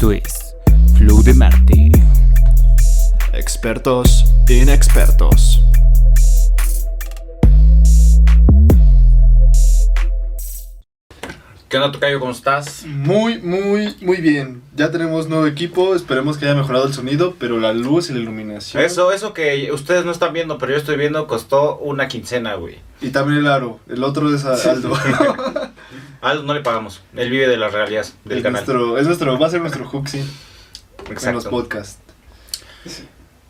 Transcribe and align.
Esto 0.00 0.12
es 0.12 0.56
Flow 0.96 1.22
de 1.22 1.34
Marte. 1.34 1.92
Expertos 3.34 4.24
inexpertos. 4.62 5.62
¿Qué 11.70 11.76
onda, 11.76 11.92
Tocayo? 11.92 12.18
¿Cómo 12.18 12.32
estás? 12.32 12.84
Muy, 12.84 13.38
muy, 13.38 13.94
muy 14.00 14.16
bien. 14.16 14.60
Ya 14.74 14.90
tenemos 14.90 15.28
nuevo 15.28 15.46
equipo, 15.46 15.94
esperemos 15.94 16.36
que 16.36 16.46
haya 16.46 16.56
mejorado 16.56 16.84
el 16.84 16.92
sonido, 16.92 17.36
pero 17.38 17.60
la 17.60 17.72
luz 17.72 18.10
y 18.10 18.12
la 18.12 18.18
iluminación. 18.18 18.82
Eso, 18.82 19.12
eso 19.12 19.32
que 19.34 19.70
ustedes 19.72 20.04
no 20.04 20.10
están 20.10 20.32
viendo, 20.32 20.58
pero 20.58 20.72
yo 20.72 20.78
estoy 20.78 20.96
viendo, 20.96 21.28
costó 21.28 21.78
una 21.78 22.08
quincena, 22.08 22.54
güey. 22.54 22.80
Y 23.00 23.10
también 23.10 23.38
el 23.38 23.46
aro, 23.46 23.78
el 23.88 24.02
otro 24.02 24.34
es 24.34 24.44
a- 24.44 24.54
Aldo. 24.68 24.92
Aldo 26.20 26.42
no 26.42 26.54
le 26.54 26.60
pagamos. 26.62 27.02
Él 27.14 27.30
vive 27.30 27.46
de 27.46 27.56
las 27.56 27.72
regalías 27.72 28.16
del 28.24 28.38
es, 28.38 28.42
canal. 28.42 28.64
nuestro, 28.66 28.98
es 28.98 29.06
nuestro, 29.06 29.38
va 29.38 29.46
a 29.46 29.50
ser 29.50 29.60
nuestro 29.60 29.86
hook, 29.86 30.08
sí, 30.08 30.28
en 31.24 31.34
los 31.34 31.46
podcasts. 31.46 32.00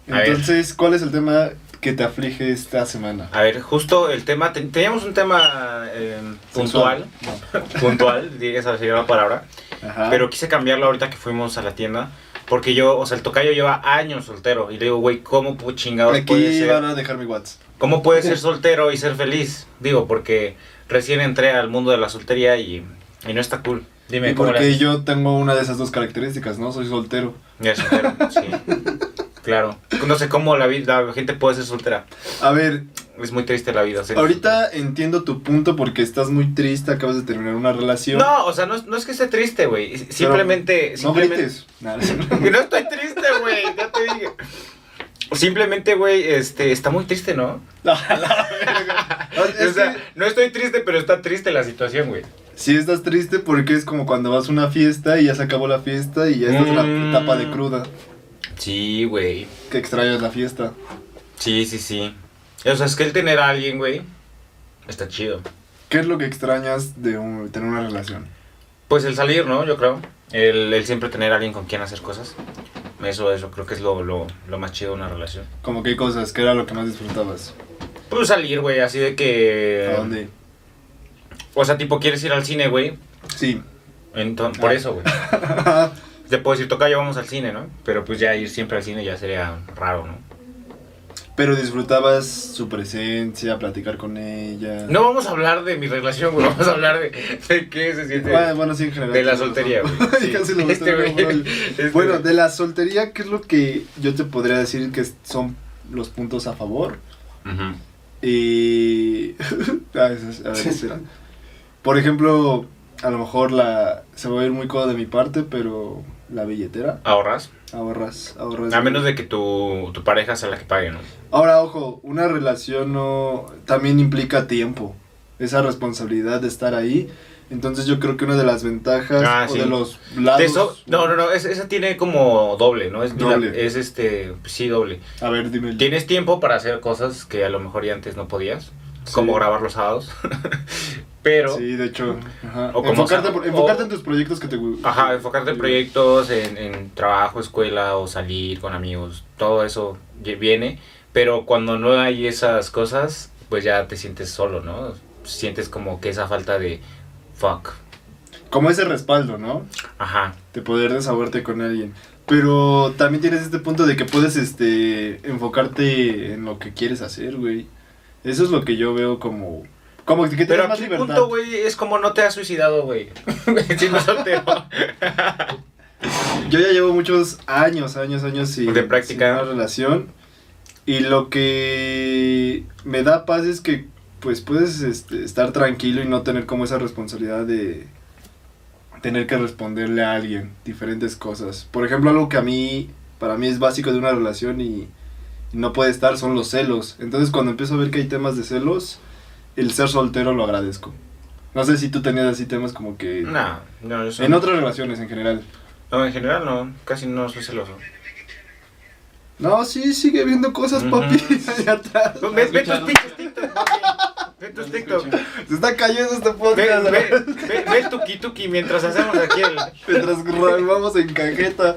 Entonces, 0.06 0.74
¿cuál 0.74 0.92
es 0.92 1.00
el 1.00 1.10
tema 1.10 1.52
que 1.80 1.92
te 1.92 2.04
aflige 2.04 2.50
esta 2.52 2.84
semana? 2.86 3.28
A 3.32 3.42
ver, 3.42 3.60
justo 3.60 4.10
el 4.10 4.24
tema, 4.24 4.52
ten- 4.52 4.70
teníamos 4.70 5.04
un 5.04 5.14
tema 5.14 5.84
eh, 5.92 6.18
puntual, 6.52 7.06
Sexual. 7.20 7.64
puntual, 7.80 8.38
diga 8.38 8.60
esa 8.60 8.76
sería 8.78 8.94
la 8.94 9.06
palabra, 9.06 9.44
No. 9.82 9.88
Ajá. 9.88 10.08
pero 10.10 10.28
quise 10.30 10.48
cambiarlo 10.48 10.86
ahorita 10.86 11.08
que 11.10 11.16
fuimos 11.16 11.56
a 11.58 11.62
la 11.62 11.74
tienda, 11.74 12.10
porque 12.46 12.74
yo, 12.74 12.98
o 12.98 13.06
sea, 13.06 13.16
el 13.16 13.22
Tocayo 13.22 13.52
lleva 13.52 13.80
años 13.84 14.24
soltero, 14.26 14.70
y 14.70 14.74
le 14.78 14.84
digo, 14.86 14.98
güey, 14.98 15.20
¿cómo 15.20 15.56
chingados 15.72 16.18
puede 16.26 16.48
Aquí 16.48 16.58
ser? 16.58 16.68
van 16.72 16.84
a 16.84 16.94
dejar 16.94 17.16
mi 17.16 17.24
WhatsApp. 17.24 17.60
¿Cómo 17.78 18.02
puedes 18.02 18.24
ser 18.26 18.36
soltero 18.38 18.92
y 18.92 18.96
ser 18.98 19.14
feliz? 19.14 19.66
Digo, 19.78 20.06
porque 20.06 20.56
recién 20.88 21.20
entré 21.20 21.52
al 21.52 21.68
mundo 21.70 21.90
de 21.92 21.96
la 21.96 22.08
soltería 22.10 22.56
y, 22.58 22.84
y 23.26 23.32
no 23.32 23.40
está 23.40 23.62
cool. 23.62 23.84
Dime, 24.10 24.32
Y 24.32 24.34
¿cómo 24.34 24.48
porque 24.50 24.76
yo 24.76 25.02
tengo 25.02 25.38
una 25.38 25.54
de 25.54 25.62
esas 25.62 25.78
dos 25.78 25.90
características, 25.90 26.58
¿no? 26.58 26.72
Soy 26.72 26.86
soltero. 26.88 27.32
Ya 27.60 27.74
soltero, 27.76 28.14
sí. 28.30 28.40
Claro. 29.42 29.78
No 30.06 30.16
sé 30.18 30.28
cómo 30.28 30.56
la 30.56 30.66
vida, 30.66 31.00
la 31.02 31.12
gente 31.12 31.32
puede 31.34 31.56
ser 31.56 31.64
soltera. 31.64 32.04
A 32.42 32.50
ver, 32.52 32.82
Es 33.22 33.32
muy 33.32 33.42
triste 33.44 33.72
la 33.72 33.82
vida. 33.82 34.02
ahorita 34.16 34.70
entiendo 34.72 35.24
tu 35.24 35.42
punto 35.42 35.76
porque 35.76 36.02
estás 36.02 36.30
muy 36.30 36.54
triste, 36.54 36.90
acabas 36.92 37.16
de 37.16 37.22
terminar 37.22 37.54
una 37.54 37.72
relación. 37.72 38.18
No, 38.18 38.44
o 38.46 38.52
sea, 38.52 38.66
no, 38.66 38.74
es- 38.74 38.86
no 38.86 38.96
es 38.96 39.04
que 39.06 39.12
esté 39.12 39.26
triste, 39.28 39.66
güey. 39.66 39.96
Simplemente. 40.10 40.92
No 40.92 40.96
simplemente 40.98 41.36
grites. 41.36 41.66
Nada. 41.80 41.98
Que 41.98 42.50
no 42.50 42.58
estoy 42.60 42.88
triste, 42.88 43.22
güey. 43.40 43.62
Ya 43.76 43.90
te 43.92 44.02
dije. 44.02 44.28
Simplemente, 45.32 45.94
güey, 45.94 46.22
este, 46.28 46.72
está 46.72 46.90
muy 46.90 47.04
triste, 47.04 47.34
¿no? 47.34 47.60
Es 49.58 49.70
o 49.70 49.72
sea, 49.74 49.96
no 50.16 50.26
estoy 50.26 50.50
triste, 50.50 50.80
pero 50.80 50.98
está 50.98 51.22
triste 51.22 51.50
la 51.52 51.62
situación, 51.64 52.08
güey. 52.08 52.22
sí 52.54 52.76
estás 52.76 53.02
triste 53.02 53.38
porque 53.38 53.74
es 53.74 53.84
como 53.84 54.06
cuando 54.06 54.30
vas 54.30 54.48
a 54.48 54.52
una 54.52 54.68
fiesta 54.70 55.20
y 55.20 55.24
ya 55.26 55.34
se 55.34 55.42
acabó 55.42 55.66
la 55.68 55.78
fiesta 55.80 56.28
y 56.28 56.40
ya 56.40 56.48
estás 56.50 56.66
en 56.66 56.72
Mm. 56.74 57.12
la 57.12 57.18
etapa 57.18 57.36
de 57.36 57.50
cruda. 57.50 57.82
Sí, 58.60 59.04
güey. 59.04 59.46
Que 59.70 59.78
extrañas 59.78 60.20
la 60.22 60.30
fiesta. 60.30 60.72
Sí, 61.38 61.64
sí, 61.66 61.78
sí. 61.78 62.14
O 62.66 62.76
sea, 62.76 62.86
es 62.86 62.94
que 62.94 63.04
el 63.04 63.12
tener 63.12 63.38
a 63.38 63.48
alguien, 63.48 63.78
güey, 63.78 64.02
está 64.86 65.08
chido. 65.08 65.40
¿Qué 65.88 65.98
es 66.00 66.06
lo 66.06 66.18
que 66.18 66.26
extrañas 66.26 67.02
de 67.02 67.16
un- 67.18 67.50
tener 67.50 67.68
una 67.68 67.80
relación? 67.82 68.26
Pues 68.86 69.04
el 69.04 69.14
salir, 69.16 69.46
¿no? 69.46 69.64
Yo 69.64 69.76
creo. 69.76 70.00
El, 70.30 70.72
el 70.72 70.84
siempre 70.86 71.08
tener 71.08 71.32
a 71.32 71.36
alguien 71.36 71.52
con 71.52 71.64
quien 71.64 71.80
hacer 71.82 72.00
cosas. 72.02 72.36
Eso, 73.02 73.32
eso 73.32 73.50
creo 73.50 73.64
que 73.66 73.74
es 73.74 73.80
lo, 73.80 74.04
lo, 74.04 74.26
lo 74.48 74.58
más 74.58 74.72
chido 74.72 74.90
de 74.90 74.96
una 74.98 75.08
relación. 75.08 75.46
Como 75.62 75.82
qué 75.82 75.96
cosas, 75.96 76.32
¿qué 76.34 76.42
era 76.42 76.52
lo 76.54 76.66
que 76.66 76.74
más 76.74 76.86
disfrutabas? 76.86 77.54
Pues 78.10 78.28
salir, 78.28 78.60
güey, 78.60 78.80
así 78.80 78.98
de 78.98 79.16
que... 79.16 79.90
¿A 79.94 79.98
dónde? 80.00 80.28
O 81.54 81.64
sea, 81.64 81.78
tipo, 81.78 81.98
¿quieres 81.98 82.22
ir 82.24 82.32
al 82.32 82.44
cine, 82.44 82.68
güey? 82.68 82.98
Sí. 83.36 83.62
Enton- 84.14 84.58
por 84.58 84.70
Ah. 84.70 84.74
eso, 84.74 84.92
güey. 84.94 85.04
Te 86.30 86.38
puedo 86.38 86.56
decir, 86.56 86.68
toca, 86.68 86.88
ya 86.88 86.96
vamos 86.96 87.16
al 87.16 87.26
cine, 87.26 87.52
¿no? 87.52 87.66
Pero 87.84 88.04
pues 88.04 88.18
ya 88.20 88.34
ir 88.36 88.48
siempre 88.48 88.78
al 88.78 88.84
cine 88.84 89.04
ya 89.04 89.16
sería 89.16 89.58
raro, 89.76 90.06
¿no? 90.06 90.30
Pero 91.34 91.56
disfrutabas 91.56 92.26
su 92.26 92.68
presencia, 92.68 93.58
platicar 93.58 93.96
con 93.96 94.16
ella. 94.16 94.86
No 94.88 95.02
vamos 95.02 95.26
a 95.26 95.30
hablar 95.30 95.64
de 95.64 95.76
mi 95.76 95.86
relación, 95.86 96.34
güey. 96.34 96.46
Vamos 96.46 96.68
a 96.68 96.72
hablar 96.72 97.00
de, 97.00 97.10
de 97.48 97.68
qué 97.70 97.94
se 97.94 98.06
siente. 98.06 98.30
Bueno, 98.30 98.56
bueno, 98.56 98.74
sí, 98.74 98.84
en 98.84 98.92
general. 98.92 99.12
de 99.14 99.22
la 99.24 99.36
soltería, 99.36 99.82
güey. 99.82 99.94
Sí. 100.20 100.32
Casi 100.32 100.54
lo 100.54 100.66
me 100.66 100.72
Este 100.72 100.90
este 101.70 101.90
Bueno, 101.90 102.18
de 102.18 102.34
la 102.34 102.50
soltería, 102.50 103.12
¿qué 103.12 103.22
es 103.22 103.28
lo 103.28 103.40
que 103.40 103.84
yo 104.00 104.14
te 104.14 104.24
podría 104.24 104.58
decir 104.58 104.92
que 104.92 105.04
son 105.22 105.56
los 105.90 106.10
puntos 106.10 106.46
a 106.46 106.52
favor? 106.52 106.98
Ujú. 107.46 107.74
Y. 108.22 109.34
a 109.98 110.08
veces, 110.08 110.44
a 110.44 110.50
ver, 110.50 110.66
espera. 110.68 111.00
Por 111.82 111.96
ejemplo, 111.96 112.66
a 113.02 113.10
lo 113.10 113.18
mejor 113.18 113.50
la. 113.50 114.02
Se 114.14 114.28
va 114.28 114.42
a 114.42 114.44
ir 114.44 114.52
muy 114.52 114.68
codo 114.68 114.88
de 114.88 114.94
mi 114.94 115.06
parte, 115.06 115.42
pero 115.42 116.04
la 116.32 116.44
billetera. 116.44 117.00
¿Ahorras? 117.04 117.50
Ahorras, 117.72 118.36
ahorras. 118.38 118.72
A 118.74 118.80
menos 118.80 119.04
de 119.04 119.14
que 119.14 119.22
tu, 119.22 119.90
tu 119.92 120.02
pareja 120.04 120.36
sea 120.36 120.48
la 120.50 120.58
que 120.58 120.64
pague, 120.64 120.90
¿no? 120.90 120.98
Ahora, 121.30 121.62
ojo, 121.62 122.00
una 122.02 122.26
relación 122.28 122.92
no. 122.92 123.46
También 123.66 124.00
implica 124.00 124.46
tiempo. 124.46 124.94
Esa 125.38 125.62
responsabilidad 125.62 126.40
de 126.40 126.48
estar 126.48 126.74
ahí. 126.74 127.08
Entonces, 127.50 127.86
yo 127.86 127.98
creo 127.98 128.16
que 128.16 128.24
una 128.24 128.36
de 128.36 128.44
las 128.44 128.62
ventajas 128.62 129.24
Ah, 129.26 129.46
o 129.48 129.52
sí. 129.52 129.58
de 129.58 129.66
los 129.66 129.98
lados. 130.16 130.38
De 130.38 130.44
eso, 130.46 130.76
no, 130.86 131.08
no, 131.08 131.16
no, 131.16 131.32
es- 131.32 131.44
esa 131.44 131.66
tiene 131.66 131.96
como 131.96 132.56
doble, 132.58 132.90
¿no? 132.90 133.02
Es, 133.02 133.16
Doble. 133.18 133.66
es 133.66 133.74
este, 133.74 134.34
sí, 134.44 134.68
doble. 134.68 135.00
A 135.20 135.30
ver, 135.30 135.50
dime. 135.50 135.74
Tienes 135.74 136.06
tiempo 136.06 136.38
para 136.38 136.54
hacer 136.56 136.78
cosas 136.80 137.24
que 137.24 137.44
a 137.44 137.48
lo 137.48 137.58
mejor 137.58 137.84
ya 137.84 137.94
antes 137.94 138.16
no 138.16 138.28
podías, 138.28 138.66
Sí. 139.04 139.14
como 139.14 139.34
grabar 139.34 139.62
los 139.62 139.72
sábados. 139.72 140.10
Pero, 141.22 141.56
Sí, 141.56 141.76
de 141.76 141.84
hecho. 141.86 142.18
Ajá. 142.46 142.70
O 142.74 142.84
enfocarte, 142.84 143.28
sea- 143.30 143.44
enfocarte 143.44 143.82
o- 143.82 143.86
en 143.86 143.90
tus 143.90 144.02
proyectos 144.02 144.40
que 144.40 144.48
te 144.48 144.56
gustan. 144.56 144.90
ajá, 144.90 145.12
enfocarte 145.14 145.50
en 145.50 145.58
proyectos, 145.58 146.30
en, 146.30 146.56
en 146.56 146.90
trabajo, 146.94 147.40
escuela 147.40 147.96
o 147.96 148.06
salir 148.06 148.58
con 148.60 148.72
amigos, 148.74 149.24
todo 149.36 149.64
eso 149.64 149.98
viene. 150.22 150.78
Pero 151.12 151.44
cuando 151.44 151.78
no 151.78 151.98
hay 152.00 152.26
esas 152.26 152.70
cosas, 152.70 153.30
pues 153.50 153.64
ya 153.64 153.86
te 153.86 153.96
sientes 153.96 154.30
solo, 154.30 154.60
¿no? 154.62 154.94
Sientes 155.24 155.68
como 155.68 156.00
que 156.00 156.08
esa 156.08 156.26
falta 156.28 156.58
de 156.58 156.80
fuck. 157.34 157.70
Como 158.48 158.70
ese 158.70 158.84
respaldo, 158.84 159.36
¿no? 159.38 159.66
Ajá. 159.98 160.34
de 160.54 160.62
poder 160.62 160.92
desahogarte 160.92 161.42
con 161.44 161.60
alguien. 161.60 161.94
Pero 162.26 162.94
también 162.96 163.20
tienes 163.20 163.42
este 163.42 163.58
punto 163.58 163.86
de 163.86 163.94
que 163.96 164.04
puedes 164.04 164.36
este 164.36 165.20
enfocarte 165.28 166.32
en 166.34 166.44
lo 166.44 166.58
que 166.58 166.72
quieres 166.72 167.02
hacer, 167.02 167.36
güey. 167.36 167.66
Eso 168.24 168.44
es 168.44 168.50
lo 168.50 168.64
que 168.64 168.76
yo 168.76 168.94
veo 168.94 169.18
como 169.20 169.64
como 170.10 170.28
que 170.28 170.44
Pero 170.44 170.64
aquí 170.64 170.82
el 170.82 170.96
punto, 170.96 171.28
güey, 171.28 171.54
es 171.54 171.76
como 171.76 172.00
no 172.00 172.12
te 172.12 172.22
has 172.22 172.34
suicidado, 172.34 172.82
güey. 172.82 173.10
Siendo 173.78 174.00
soltero. 174.00 174.42
Yo 176.50 176.58
ya 176.58 176.72
llevo 176.72 176.92
muchos 176.92 177.38
años, 177.46 177.96
años, 177.96 178.24
años 178.24 178.48
sin, 178.48 178.74
De 178.74 178.82
práctica. 178.82 179.26
sin 179.26 179.34
una 179.34 179.52
relación 179.52 180.08
y 180.84 180.98
lo 180.98 181.30
que 181.30 182.64
me 182.84 183.04
da 183.04 183.24
paz 183.24 183.44
es 183.44 183.60
que 183.60 183.86
pues 184.18 184.40
puedes 184.40 184.82
este, 184.82 185.22
estar 185.22 185.52
tranquilo 185.52 186.02
y 186.02 186.08
no 186.08 186.22
tener 186.22 186.44
como 186.44 186.64
esa 186.64 186.78
responsabilidad 186.78 187.46
de 187.46 187.86
tener 189.02 189.28
que 189.28 189.38
responderle 189.38 190.02
a 190.02 190.14
alguien 190.14 190.50
diferentes 190.64 191.14
cosas. 191.14 191.68
Por 191.70 191.86
ejemplo, 191.86 192.10
algo 192.10 192.28
que 192.28 192.36
a 192.36 192.42
mí, 192.42 192.90
para 193.20 193.36
mí 193.36 193.46
es 193.46 193.60
básico 193.60 193.92
de 193.92 193.98
una 193.98 194.10
relación 194.10 194.60
y, 194.60 194.88
y 195.52 195.56
no 195.56 195.72
puede 195.72 195.92
estar 195.92 196.18
son 196.18 196.34
los 196.34 196.48
celos. 196.48 196.96
Entonces 196.98 197.30
cuando 197.30 197.52
empiezo 197.52 197.74
a 197.74 197.76
ver 197.78 197.92
que 197.92 197.98
hay 197.98 198.08
temas 198.08 198.36
de 198.36 198.42
celos, 198.42 198.98
el 199.56 199.72
ser 199.72 199.88
soltero 199.88 200.32
lo 200.34 200.44
agradezco. 200.44 200.92
No 201.54 201.64
sé 201.64 201.76
si 201.76 201.88
tú 201.88 202.00
tenías 202.02 202.26
así 202.26 202.46
temas 202.46 202.72
como 202.72 202.96
que... 202.96 203.22
no, 203.22 203.58
no, 203.82 204.04
yo 204.04 204.12
soy- 204.12 204.26
En 204.26 204.34
otras 204.34 204.54
relaciones 204.56 205.00
en 205.00 205.08
general. 205.08 205.42
No, 205.90 206.06
en 206.06 206.12
general 206.12 206.44
no, 206.44 206.72
casi 206.84 207.06
no 207.06 207.28
soy 207.28 207.42
celoso. 207.42 207.76
No, 209.38 209.64
sí, 209.64 209.94
sigue 209.94 210.24
viendo 210.24 210.52
cosas, 210.52 210.84
papi. 210.84 211.16
Allá 211.58 211.72
atrás. 211.72 212.20
Ve, 212.20 212.46
ve 212.46 212.62
tus 212.62 212.78
pinches. 212.80 213.14
Ve 214.40 214.48
tus 214.48 214.72
TikTok. 214.72 215.06
Se 215.48 215.54
está 215.54 215.76
cayendo 215.76 216.14
este 216.14 216.30
Ve, 216.30 216.34
podcast. 216.34 216.90
ve, 216.90 217.24
ve, 217.46 217.64
ve 217.70 217.78
el 217.78 217.90
tuki 217.90 218.18
tuki 218.18 218.48
mientras 218.48 218.82
hacemos 218.84 219.14
aquí 219.18 219.42
el... 219.42 219.56
Mientras 219.86 220.24
vamos 220.24 220.96
en 220.96 221.12
cajeta. 221.12 221.74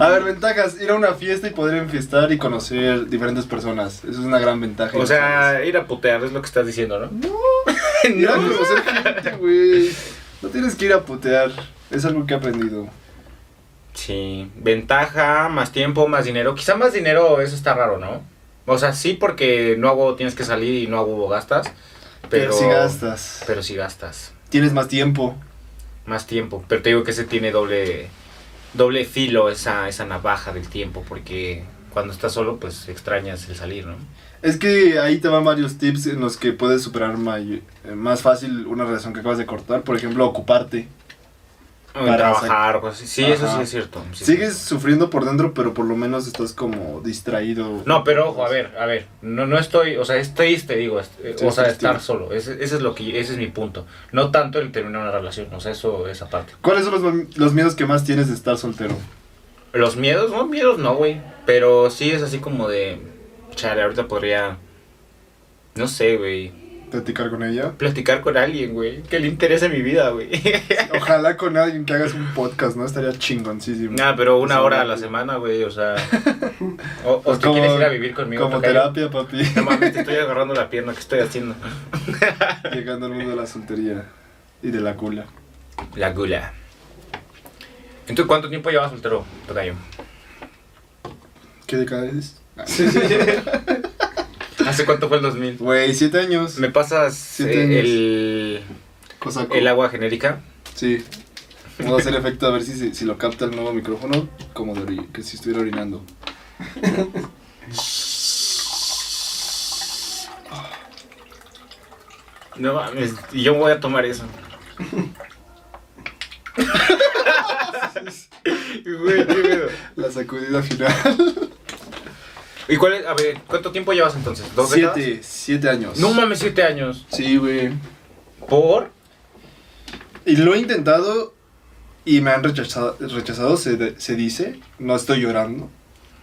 A 0.00 0.08
ver, 0.08 0.24
ventajas. 0.24 0.80
Ir 0.80 0.90
a 0.90 0.94
una 0.94 1.14
fiesta 1.14 1.46
y 1.46 1.50
poder 1.50 1.76
enfiestar 1.76 2.32
y 2.32 2.38
conocer 2.38 3.06
diferentes 3.06 3.46
personas. 3.46 4.02
Eso 4.02 4.10
es 4.20 4.26
una 4.26 4.40
gran 4.40 4.60
ventaja. 4.60 4.98
O 4.98 5.06
sea, 5.06 5.64
ir 5.64 5.76
a 5.76 5.86
putear 5.86 6.24
es 6.24 6.32
lo 6.32 6.40
que 6.40 6.46
estás 6.46 6.66
diciendo, 6.66 6.98
¿no? 6.98 7.10
ir 8.08 8.28
a 8.28 8.34
conocer 8.34 8.82
gente, 8.82 9.30
güey. 9.36 9.90
No 10.42 10.48
tienes 10.48 10.74
que 10.74 10.86
ir 10.86 10.92
a 10.94 11.02
putear. 11.02 11.52
Es 11.92 12.04
algo 12.04 12.26
que 12.26 12.34
he 12.34 12.36
aprendido. 12.36 12.88
Sí, 13.94 14.50
ventaja, 14.56 15.48
más 15.48 15.70
tiempo, 15.70 16.08
más 16.08 16.24
dinero. 16.24 16.56
Quizá 16.56 16.74
más 16.74 16.92
dinero, 16.92 17.40
eso 17.40 17.54
está 17.54 17.74
raro, 17.74 17.98
¿no? 17.98 18.39
O 18.72 18.78
sea, 18.78 18.92
sí 18.92 19.14
porque 19.14 19.74
no 19.76 19.88
hago, 19.88 20.14
tienes 20.14 20.36
que 20.36 20.44
salir 20.44 20.84
y 20.84 20.86
no 20.86 20.98
hago 20.98 21.28
gastas. 21.28 21.66
Pero, 22.28 22.50
Pero 22.50 22.52
si 22.52 22.66
gastas. 22.66 23.42
Pero 23.44 23.62
si 23.64 23.74
gastas. 23.74 24.32
Tienes 24.48 24.72
más 24.72 24.86
tiempo. 24.86 25.34
Más 26.06 26.28
tiempo. 26.28 26.64
Pero 26.68 26.80
te 26.80 26.90
digo 26.90 27.02
que 27.02 27.10
ese 27.10 27.24
tiene 27.24 27.50
doble, 27.50 28.06
doble 28.74 29.04
filo, 29.04 29.50
esa, 29.50 29.88
esa 29.88 30.06
navaja 30.06 30.52
del 30.52 30.68
tiempo. 30.68 31.04
Porque 31.08 31.64
cuando 31.92 32.12
estás 32.12 32.32
solo, 32.32 32.60
pues 32.60 32.88
extrañas 32.88 33.48
el 33.48 33.56
salir, 33.56 33.86
¿no? 33.86 33.96
Es 34.40 34.56
que 34.56 35.00
ahí 35.00 35.18
te 35.18 35.26
van 35.26 35.42
varios 35.42 35.78
tips 35.78 36.06
en 36.06 36.20
los 36.20 36.36
que 36.36 36.52
puedes 36.52 36.80
superar 36.80 37.16
eh, 37.16 37.60
más 37.96 38.22
fácil 38.22 38.68
una 38.68 38.84
relación 38.84 39.12
que 39.12 39.18
acabas 39.18 39.38
de 39.38 39.46
cortar. 39.46 39.82
Por 39.82 39.96
ejemplo, 39.96 40.24
ocuparte. 40.24 40.86
Para 41.92 42.16
trabajar 42.16 42.80
así. 42.86 43.06
Sí, 43.06 43.24
eso 43.24 43.46
Ajá. 43.46 43.56
sí 43.56 43.62
es 43.64 43.70
cierto. 43.70 44.02
sí, 44.12 44.24
Sigues 44.24 44.54
sí. 44.56 44.68
sufriendo 44.68 45.10
por 45.10 45.24
dentro, 45.24 45.52
pero 45.54 45.74
por 45.74 45.86
lo 45.86 45.96
menos 45.96 46.26
estás 46.28 46.52
como 46.52 47.00
distraído. 47.00 47.82
No, 47.84 48.04
pero 48.04 48.28
ojo, 48.30 48.44
a 48.46 48.48
ver, 48.48 48.76
a 48.78 48.86
ver, 48.86 49.06
no, 49.22 49.46
no 49.46 49.58
estoy, 49.58 49.96
o 49.96 50.04
sea, 50.04 50.16
es 50.16 50.34
triste, 50.34 50.76
digo, 50.76 51.00
es- 51.00 51.10
eh, 51.22 51.34
Sí, 51.36 51.44
o 51.44 51.50
sea, 51.50 51.64
es 51.64 51.72
estar 51.72 52.00
solo, 52.00 52.32
ese, 52.32 52.54
ese 52.62 52.76
es 52.76 52.80
lo 52.82 52.94
que, 52.94 53.18
ese 53.18 53.32
es 53.32 53.38
mi 53.38 53.48
punto, 53.48 53.86
no 54.12 54.30
tanto 54.30 54.60
el 54.60 54.70
terminar 54.70 55.02
una 55.02 55.10
relación, 55.10 55.48
o 55.52 55.60
sea, 55.60 55.72
eso, 55.72 56.06
esa 56.08 56.30
parte. 56.30 56.52
¿Cuáles 56.60 56.84
son 56.84 57.02
los, 57.02 57.36
los 57.38 57.52
miedos 57.54 57.74
que 57.74 57.86
más 57.86 58.04
tienes 58.04 58.28
de 58.28 58.34
estar 58.34 58.56
soltero? 58.56 58.94
Los 59.72 59.96
miedos, 59.96 60.30
no, 60.30 60.46
miedos 60.46 60.78
no, 60.78 60.94
güey, 60.94 61.20
pero 61.46 61.90
sí 61.90 62.10
es 62.10 62.22
así 62.22 62.38
como 62.38 62.68
de, 62.68 63.00
chale, 63.56 63.82
ahorita 63.82 64.06
podría, 64.06 64.58
no 65.74 65.88
sé, 65.88 66.16
güey, 66.16 66.52
Platicar 66.90 67.30
con 67.30 67.42
ella. 67.44 67.72
platicar 67.72 68.20
con 68.20 68.36
alguien, 68.36 68.72
güey, 68.74 69.02
que 69.02 69.20
le 69.20 69.28
interese 69.28 69.68
mi 69.68 69.80
vida, 69.82 70.10
güey. 70.10 70.28
Ojalá 70.96 71.36
con 71.36 71.56
alguien 71.56 71.84
que 71.84 71.92
hagas 71.94 72.14
un 72.14 72.26
podcast, 72.34 72.76
¿no? 72.76 72.84
Estaría 72.84 73.12
chingoncísimo. 73.12 73.92
Nah, 73.96 74.14
pero 74.16 74.38
una 74.38 74.56
Sí, 74.56 74.60
hora 74.60 74.80
a 74.80 74.82
sí. 74.82 74.88
la 74.88 74.96
semana, 74.96 75.36
güey, 75.36 75.62
o 75.62 75.70
sea, 75.70 75.94
o, 77.04 77.12
o 77.12 77.22
Pues 77.22 77.38
si 77.38 77.44
quieres 77.44 77.74
ir 77.76 77.84
a 77.84 77.88
vivir 77.88 78.12
conmigo, 78.14 78.44
Como 78.44 78.60
terapia, 78.60 79.10
papi. 79.10 79.42
No 79.56 79.62
mames, 79.64 79.92
te 79.92 80.00
estoy 80.00 80.16
agarrando 80.16 80.52
la 80.54 80.68
pierna, 80.68 80.92
¿qué 80.92 81.00
estoy 81.00 81.20
haciendo? 81.20 81.54
Llegando 82.72 83.06
al 83.06 83.12
mundo 83.12 83.30
de 83.30 83.36
la 83.36 83.46
soltería 83.46 84.04
y 84.62 84.70
de 84.70 84.80
la 84.80 84.94
cula. 84.96 85.26
La 85.94 86.10
gula. 86.12 86.52
Entonces, 88.08 88.26
¿cuánto 88.26 88.48
tiempo 88.48 88.70
llevas 88.70 88.90
soltero, 88.90 89.24
Tocayo? 89.46 89.74
¿Qué 91.66 91.76
década 91.76 92.06
es? 92.06 92.40
Ah. 92.56 92.64
¿Hace 94.70 94.84
cuánto 94.84 95.08
fue 95.08 95.16
el 95.16 95.22
2000? 95.24 95.58
Güey, 95.58 95.94
siete 95.94 96.20
años. 96.20 96.58
¿Me 96.58 96.70
pasas 96.70 97.16
Siete 97.16 97.58
eh, 97.58 97.64
años. 97.64 97.84
el, 97.84 98.62
Cosa 99.18 99.48
el 99.52 99.66
agua 99.66 99.90
genérica? 99.90 100.40
Sí. 100.74 101.04
Vamos 101.80 101.98
a 101.98 102.00
hacer 102.02 102.14
efecto 102.14 102.46
a 102.46 102.50
ver 102.50 102.62
si, 102.62 102.74
si, 102.74 102.94
si 102.94 103.04
lo 103.04 103.18
capta 103.18 103.46
el 103.46 103.50
nuevo 103.50 103.72
micrófono, 103.72 104.28
como 104.52 104.74
de 104.74 105.06
que 105.12 105.22
si 105.22 105.36
estuviera 105.36 105.60
orinando. 105.62 106.04
No 112.56 112.74
mames, 112.74 113.14
y 113.32 113.42
yo 113.42 113.54
voy 113.54 113.72
a 113.72 113.80
tomar 113.80 114.04
eso. 114.04 114.24
Güey, 118.84 119.26
qué. 119.26 119.68
La 119.96 120.10
sacudida 120.10 120.62
final. 120.62 121.50
¿Y 122.70 122.76
cuál 122.76 122.94
es? 122.94 123.06
A 123.06 123.14
ver, 123.14 123.38
¿cuánto 123.46 123.72
tiempo 123.72 123.92
llevas 123.92 124.14
entonces? 124.14 124.46
¿Dos 124.54 124.70
décadas? 124.70 124.94
Siete, 124.96 125.20
siete 125.22 125.68
años. 125.68 125.98
No 125.98 126.14
mames, 126.14 126.38
siete 126.38 126.62
años. 126.62 127.04
Sí, 127.10 127.36
güey. 127.36 127.70
¿Por? 128.48 128.90
Y 130.24 130.36
lo 130.36 130.54
he 130.54 130.58
intentado 130.58 131.34
y 132.04 132.20
me 132.20 132.30
han 132.30 132.42
rechazado, 132.44 132.96
rechazado 133.00 133.56
se, 133.56 133.76
de- 133.76 134.00
se 134.00 134.14
dice. 134.14 134.60
No 134.78 134.94
estoy 134.96 135.20
llorando. 135.20 135.68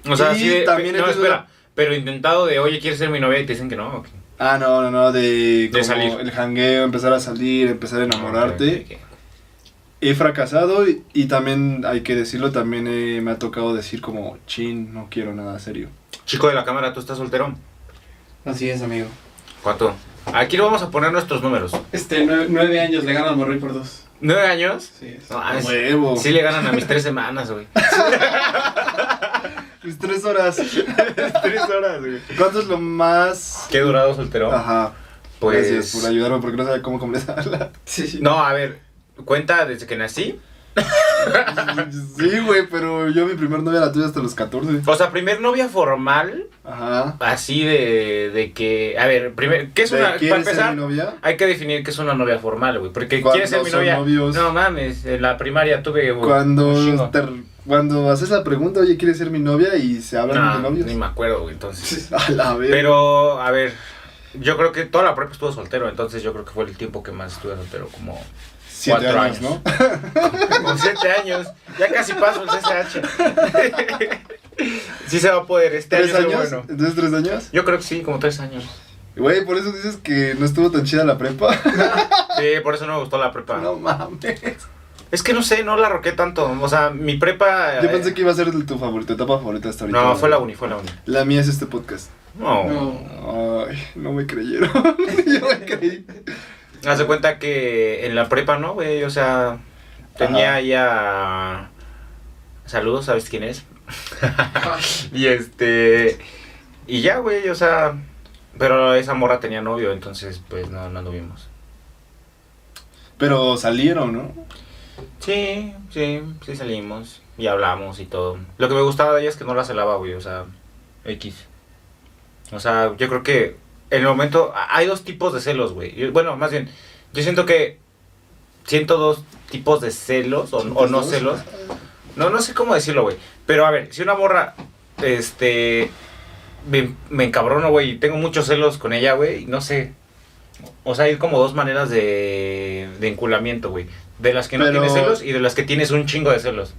O 0.10 0.16
sea, 0.16 0.36
Y 0.36 0.48
de... 0.48 0.62
también 0.62 0.96
he 0.96 1.00
no, 1.00 1.08
espera. 1.08 1.48
Pero 1.76 1.94
intentado 1.94 2.46
de, 2.46 2.60
oye, 2.60 2.80
¿quieres 2.80 2.98
ser 2.98 3.10
mi 3.10 3.20
novia? 3.20 3.40
Y 3.40 3.46
te 3.46 3.54
dicen 3.54 3.70
que 3.70 3.76
no. 3.76 3.98
ok. 3.98 4.08
Ah, 4.40 4.58
no, 4.60 4.82
no, 4.84 4.92
no, 4.92 5.12
de, 5.12 5.70
como 5.72 5.84
salir. 5.84 6.12
el 6.20 6.32
jangueo, 6.32 6.84
empezar 6.84 7.12
a 7.12 7.20
salir, 7.20 7.68
empezar 7.70 8.02
a 8.02 8.06
enamorarte. 8.06 8.86
Ok, 8.86 8.92
ok. 8.94 8.98
He 10.00 10.14
fracasado 10.14 10.88
y, 10.88 11.02
y 11.14 11.26
también, 11.26 11.84
hay 11.86 12.02
que 12.02 12.16
decirlo, 12.16 12.52
también 12.52 12.86
eh, 12.88 13.20
me 13.22 13.32
ha 13.32 13.40
tocado 13.40 13.74
decir 13.76 14.00
como, 14.00 14.38
chin, 14.46 14.94
no 14.94 15.08
quiero 15.10 15.34
nada 15.34 15.58
serio. 15.58 15.90
Chico 16.26 16.48
de 16.48 16.54
la 16.54 16.66
cámara, 16.66 16.94
¿tú 16.94 17.00
estás 17.00 17.18
soltero? 17.18 17.54
Así 18.46 18.70
es, 18.70 18.82
amigo. 18.82 19.08
¿Cuánto? 19.64 19.96
Aquí 20.34 20.58
lo 20.58 20.66
vamos 20.66 20.82
a 20.82 20.90
poner 20.90 21.12
nuestros 21.12 21.42
números. 21.42 21.72
Este, 21.92 22.26
nueve, 22.26 22.48
nueve 22.50 22.80
años 22.80 23.04
le 23.04 23.14
gano 23.14 23.30
al 23.30 23.38
morri 23.38 23.60
por 23.60 23.74
dos. 23.74 24.04
¿Nueve 24.20 24.48
años? 24.48 24.92
Sí, 25.00 25.16
es. 25.18 25.30
No, 25.30 25.38
mames. 25.38 25.66
Huevo. 25.66 26.18
Sí 26.18 26.32
le 26.32 26.42
ganan 26.42 26.66
a 26.68 26.72
mis 26.72 26.88
tres 26.88 27.04
semanas, 27.04 27.52
güey. 27.52 27.68
Mis 29.84 29.98
tres 29.98 30.26
horas. 30.26 30.58
tres 31.44 31.62
horas, 31.62 32.00
güey. 32.02 32.20
¿Cuánto 32.38 32.60
es 32.60 32.68
lo 32.68 32.78
más...? 32.78 33.68
¿Qué 33.72 33.80
durado 33.80 34.14
soltero? 34.14 34.52
Ajá. 34.52 34.94
Pues... 35.40 35.72
Gracias 35.72 36.02
por 36.02 36.10
ayudarme 36.10 36.40
porque 36.40 36.58
no 36.58 36.66
sabía 36.66 36.82
cómo 36.82 37.00
comenzarla. 37.00 37.72
Sí, 37.86 38.06
sí. 38.12 38.20
No, 38.22 38.44
a 38.44 38.52
ver, 38.52 38.82
cuenta 39.24 39.66
desde 39.66 39.88
que 39.88 39.96
nací. 39.96 40.42
sí, 42.18 42.40
güey, 42.46 42.68
pero 42.70 43.10
yo 43.10 43.26
mi 43.26 43.34
primer 43.36 43.62
novia 43.62 43.80
la 43.80 43.92
tuve 43.92 44.06
hasta 44.06 44.20
los 44.22 44.34
14. 44.36 44.82
O 44.86 44.96
sea, 44.96 45.10
primer 45.12 45.42
novia 45.42 45.68
formal, 45.70 46.46
Ajá. 46.64 47.16
así 47.20 47.64
de, 47.64 48.30
de 48.34 48.52
que... 48.54 48.98
A 49.00 49.08
ver, 49.08 49.34
primer, 49.34 49.72
¿qué 49.72 49.84
es 49.84 49.92
¿De 49.92 49.98
una... 49.98 50.08
Para 50.08 50.20
¿Quieres 50.20 50.44
ser 50.46 50.54
empezar, 50.54 50.76
mi 50.76 50.82
novia? 50.82 51.16
hay 51.22 51.38
que 51.38 51.46
definir 51.48 51.84
qué 51.84 51.92
es 51.92 52.00
una 52.00 52.14
novia 52.14 52.40
formal, 52.40 52.80
güey. 52.80 52.92
Porque 52.92 53.22
quieres 53.22 53.50
ser 53.50 53.64
mi 53.64 53.72
novia... 53.72 53.98
novios. 53.98 54.36
No 54.36 54.52
mames, 54.54 55.06
en 55.06 55.22
la 55.22 55.38
primaria 55.38 55.82
tuve 55.84 56.12
un 56.12 56.22
Cuando, 56.22 57.10
te- 57.10 57.24
cuando 57.66 58.10
haces 58.10 58.30
la 58.30 58.44
pregunta, 58.44 58.80
oye, 58.80 58.98
¿quieres 58.98 59.18
ser 59.18 59.30
mi 59.30 59.40
novia? 59.40 59.76
Y 59.76 60.02
se 60.02 60.18
hablan 60.18 60.38
No, 60.46 60.56
de 60.58 60.62
novios. 60.64 60.86
ni 60.88 60.96
me 60.96 61.06
acuerdo, 61.06 61.42
güey, 61.42 61.54
entonces... 61.54 62.12
A 62.14 62.32
la 62.32 62.54
vez. 62.56 62.70
Pero, 62.72 63.42
a 63.42 63.52
ver, 63.52 63.74
yo 64.40 64.56
creo 64.58 64.72
que 64.72 64.86
toda 64.86 65.04
la 65.04 65.16
prepa 65.16 65.32
estuvo 65.34 65.52
soltero, 65.52 65.90
entonces 65.90 66.24
yo 66.24 66.32
creo 66.34 66.46
que 66.46 66.52
fue 66.52 66.64
el 66.66 66.78
tiempo 66.78 67.04
que 67.04 67.12
más 67.12 67.34
estuve 67.34 67.56
soltero, 67.56 67.88
como, 67.90 68.20
Siete 68.78 69.00
cuatro 69.02 69.22
años, 69.22 69.38
años. 69.38 69.60
¿no? 69.64 70.58
como 70.62 70.78
siete 70.78 71.12
años. 71.12 71.48
Ya 71.80 71.92
casi 71.92 72.14
paso 72.14 72.44
el 72.44 72.50
CCH. 72.50 73.02
sí 75.08 75.20
se 75.20 75.30
va 75.32 75.38
a 75.38 75.46
poder, 75.46 75.74
este 75.74 75.98
¿Tres 75.98 76.14
año 76.14 76.28
años? 76.28 76.52
bueno. 76.52 76.66
¿Entonces 76.70 76.96
tres 76.96 77.14
años? 77.14 77.50
Yo 77.52 77.66
creo 77.66 77.78
que 77.78 77.84
sí, 77.84 78.02
como 78.02 78.20
tres 78.20 78.40
años. 78.40 78.66
Güey, 79.16 79.44
por 79.46 79.58
eso 79.58 79.72
dices 79.72 79.98
que 79.98 80.36
no 80.38 80.46
estuvo 80.46 80.70
tan 80.70 80.84
chida 80.84 81.04
la 81.04 81.18
prepa. 81.18 81.54
Sí, 82.38 82.44
por 82.62 82.76
eso 82.76 82.86
no 82.86 82.94
me 82.94 83.00
gustó 83.00 83.18
la 83.18 83.32
prepa. 83.32 83.58
no 83.58 83.78
mames. 83.78 84.40
Es 85.10 85.24
que 85.24 85.34
no 85.34 85.42
sé, 85.42 85.64
no 85.64 85.76
la 85.76 85.90
roqué 85.90 86.12
tanto. 86.12 86.56
O 86.62 86.70
sea, 86.70 86.92
mi 86.92 87.18
prepa... 87.18 87.82
Yo 87.82 87.90
eh, 87.90 87.92
pensé 87.92 88.14
que 88.14 88.22
iba 88.22 88.32
a 88.32 88.36
ser 88.36 88.52
tu 88.66 88.78
favorita, 88.78 89.14
etapa 89.14 89.40
favorita 89.40 89.70
hasta 89.70 89.86
ahorita. 89.86 90.00
No, 90.04 90.16
fue 90.16 90.30
la 90.30 90.38
uni, 90.38 90.54
fue 90.54 90.68
la 90.68 90.78
uni. 90.78 90.90
La 91.06 91.26
mía 91.26 91.42
es 91.42 91.48
este 91.48 91.66
podcast. 91.66 92.10
No. 92.38 92.66
No. 92.66 93.66
Ay, 93.68 93.82
no 93.96 94.14
me 94.14 94.28
creyeron. 94.28 94.70
Yo 95.26 95.48
me 95.48 95.66
creí. 95.66 96.06
Haz 96.86 97.00
de 97.00 97.06
cuenta 97.06 97.40
que 97.40 98.06
en 98.06 98.16
la 98.16 98.30
prepa, 98.30 98.58
¿no, 98.58 98.74
güey? 98.74 99.04
O 99.04 99.10
sea, 99.10 99.58
tenía 100.18 100.52
Ajá. 100.52 100.62
ya... 100.62 101.70
Saludos, 102.66 103.06
¿sabes 103.06 103.30
quién 103.30 103.44
es? 103.44 103.66
y 105.14 105.28
este... 105.28 106.20
Y 106.86 107.02
ya, 107.02 107.18
güey, 107.18 107.50
o 107.50 107.56
sea... 107.56 107.96
Pero 108.58 108.96
esa 108.96 109.14
morra 109.14 109.40
tenía 109.40 109.62
novio, 109.62 109.92
entonces 109.92 110.42
pues 110.50 110.70
no, 110.70 110.90
no 110.90 111.00
anduvimos. 111.00 111.48
Pero 113.18 113.58
salieron, 113.58 114.14
¿no? 114.14 114.34
Sí, 115.20 115.74
sí, 115.92 116.22
sí 116.46 116.56
salimos 116.56 117.22
y 117.38 117.48
hablamos 117.48 118.00
y 118.00 118.06
todo. 118.06 118.38
Lo 118.58 118.68
que 118.68 118.76
me 118.76 118.82
gustaba 118.82 119.14
de 119.14 119.22
ella 119.22 119.30
es 119.30 119.38
que 119.38 119.46
no 119.46 119.54
la 119.54 119.64
celaba, 119.64 119.98
güey, 119.98 120.14
o 120.14 120.22
sea, 120.22 120.46
X. 121.06 121.46
O 122.52 122.60
sea, 122.60 122.96
yo 122.98 123.08
creo 123.10 123.24
que 123.24 123.58
en 123.90 124.02
el 124.02 124.08
momento 124.08 124.54
hay 124.70 124.86
dos 124.88 125.04
tipos 125.04 125.34
de 125.34 125.42
celos, 125.42 125.74
güey. 125.74 126.10
Bueno, 126.12 126.36
más 126.38 126.52
bien, 126.52 126.70
yo 127.14 127.24
siento 127.24 127.46
que 127.46 127.78
siento 128.66 128.98
dos 128.98 129.24
tipos 129.50 129.82
de 129.82 129.92
celos 129.92 130.54
o, 130.54 130.58
o 130.58 130.88
no 130.88 131.04
celos. 131.04 131.40
No, 132.16 132.30
no 132.30 132.42
sé 132.42 132.54
cómo 132.54 132.74
decirlo, 132.76 133.04
güey. 133.04 133.16
Pero 133.46 133.66
a 133.66 133.72
ver, 133.72 133.94
si 133.94 134.02
una 134.02 134.16
morra, 134.16 134.56
este, 135.02 135.90
me, 136.70 136.94
me 137.10 137.24
encabrono, 137.26 137.70
güey, 137.70 137.92
y 137.92 137.98
tengo 137.98 138.18
muchos 138.18 138.46
celos 138.48 138.78
con 138.78 138.92
ella, 138.94 139.14
güey, 139.14 139.46
no 139.46 139.62
sé. 139.62 139.94
O 140.84 140.96
sea, 140.96 141.06
hay 141.06 141.18
como 141.18 141.38
dos 141.40 141.54
maneras 141.54 141.90
de, 141.90 142.90
de 143.00 143.08
enculamiento, 143.08 143.70
güey. 143.70 143.86
De 144.20 144.34
las 144.34 144.48
que 144.48 144.58
no 144.58 144.66
Pero- 144.66 144.80
tienes 144.82 144.94
celos 144.94 145.22
y 145.24 145.32
de 145.32 145.40
las 145.40 145.54
que 145.54 145.64
tienes 145.64 145.92
un 145.92 146.06
chingo 146.08 146.32
de 146.32 146.40
celos. 146.40 146.74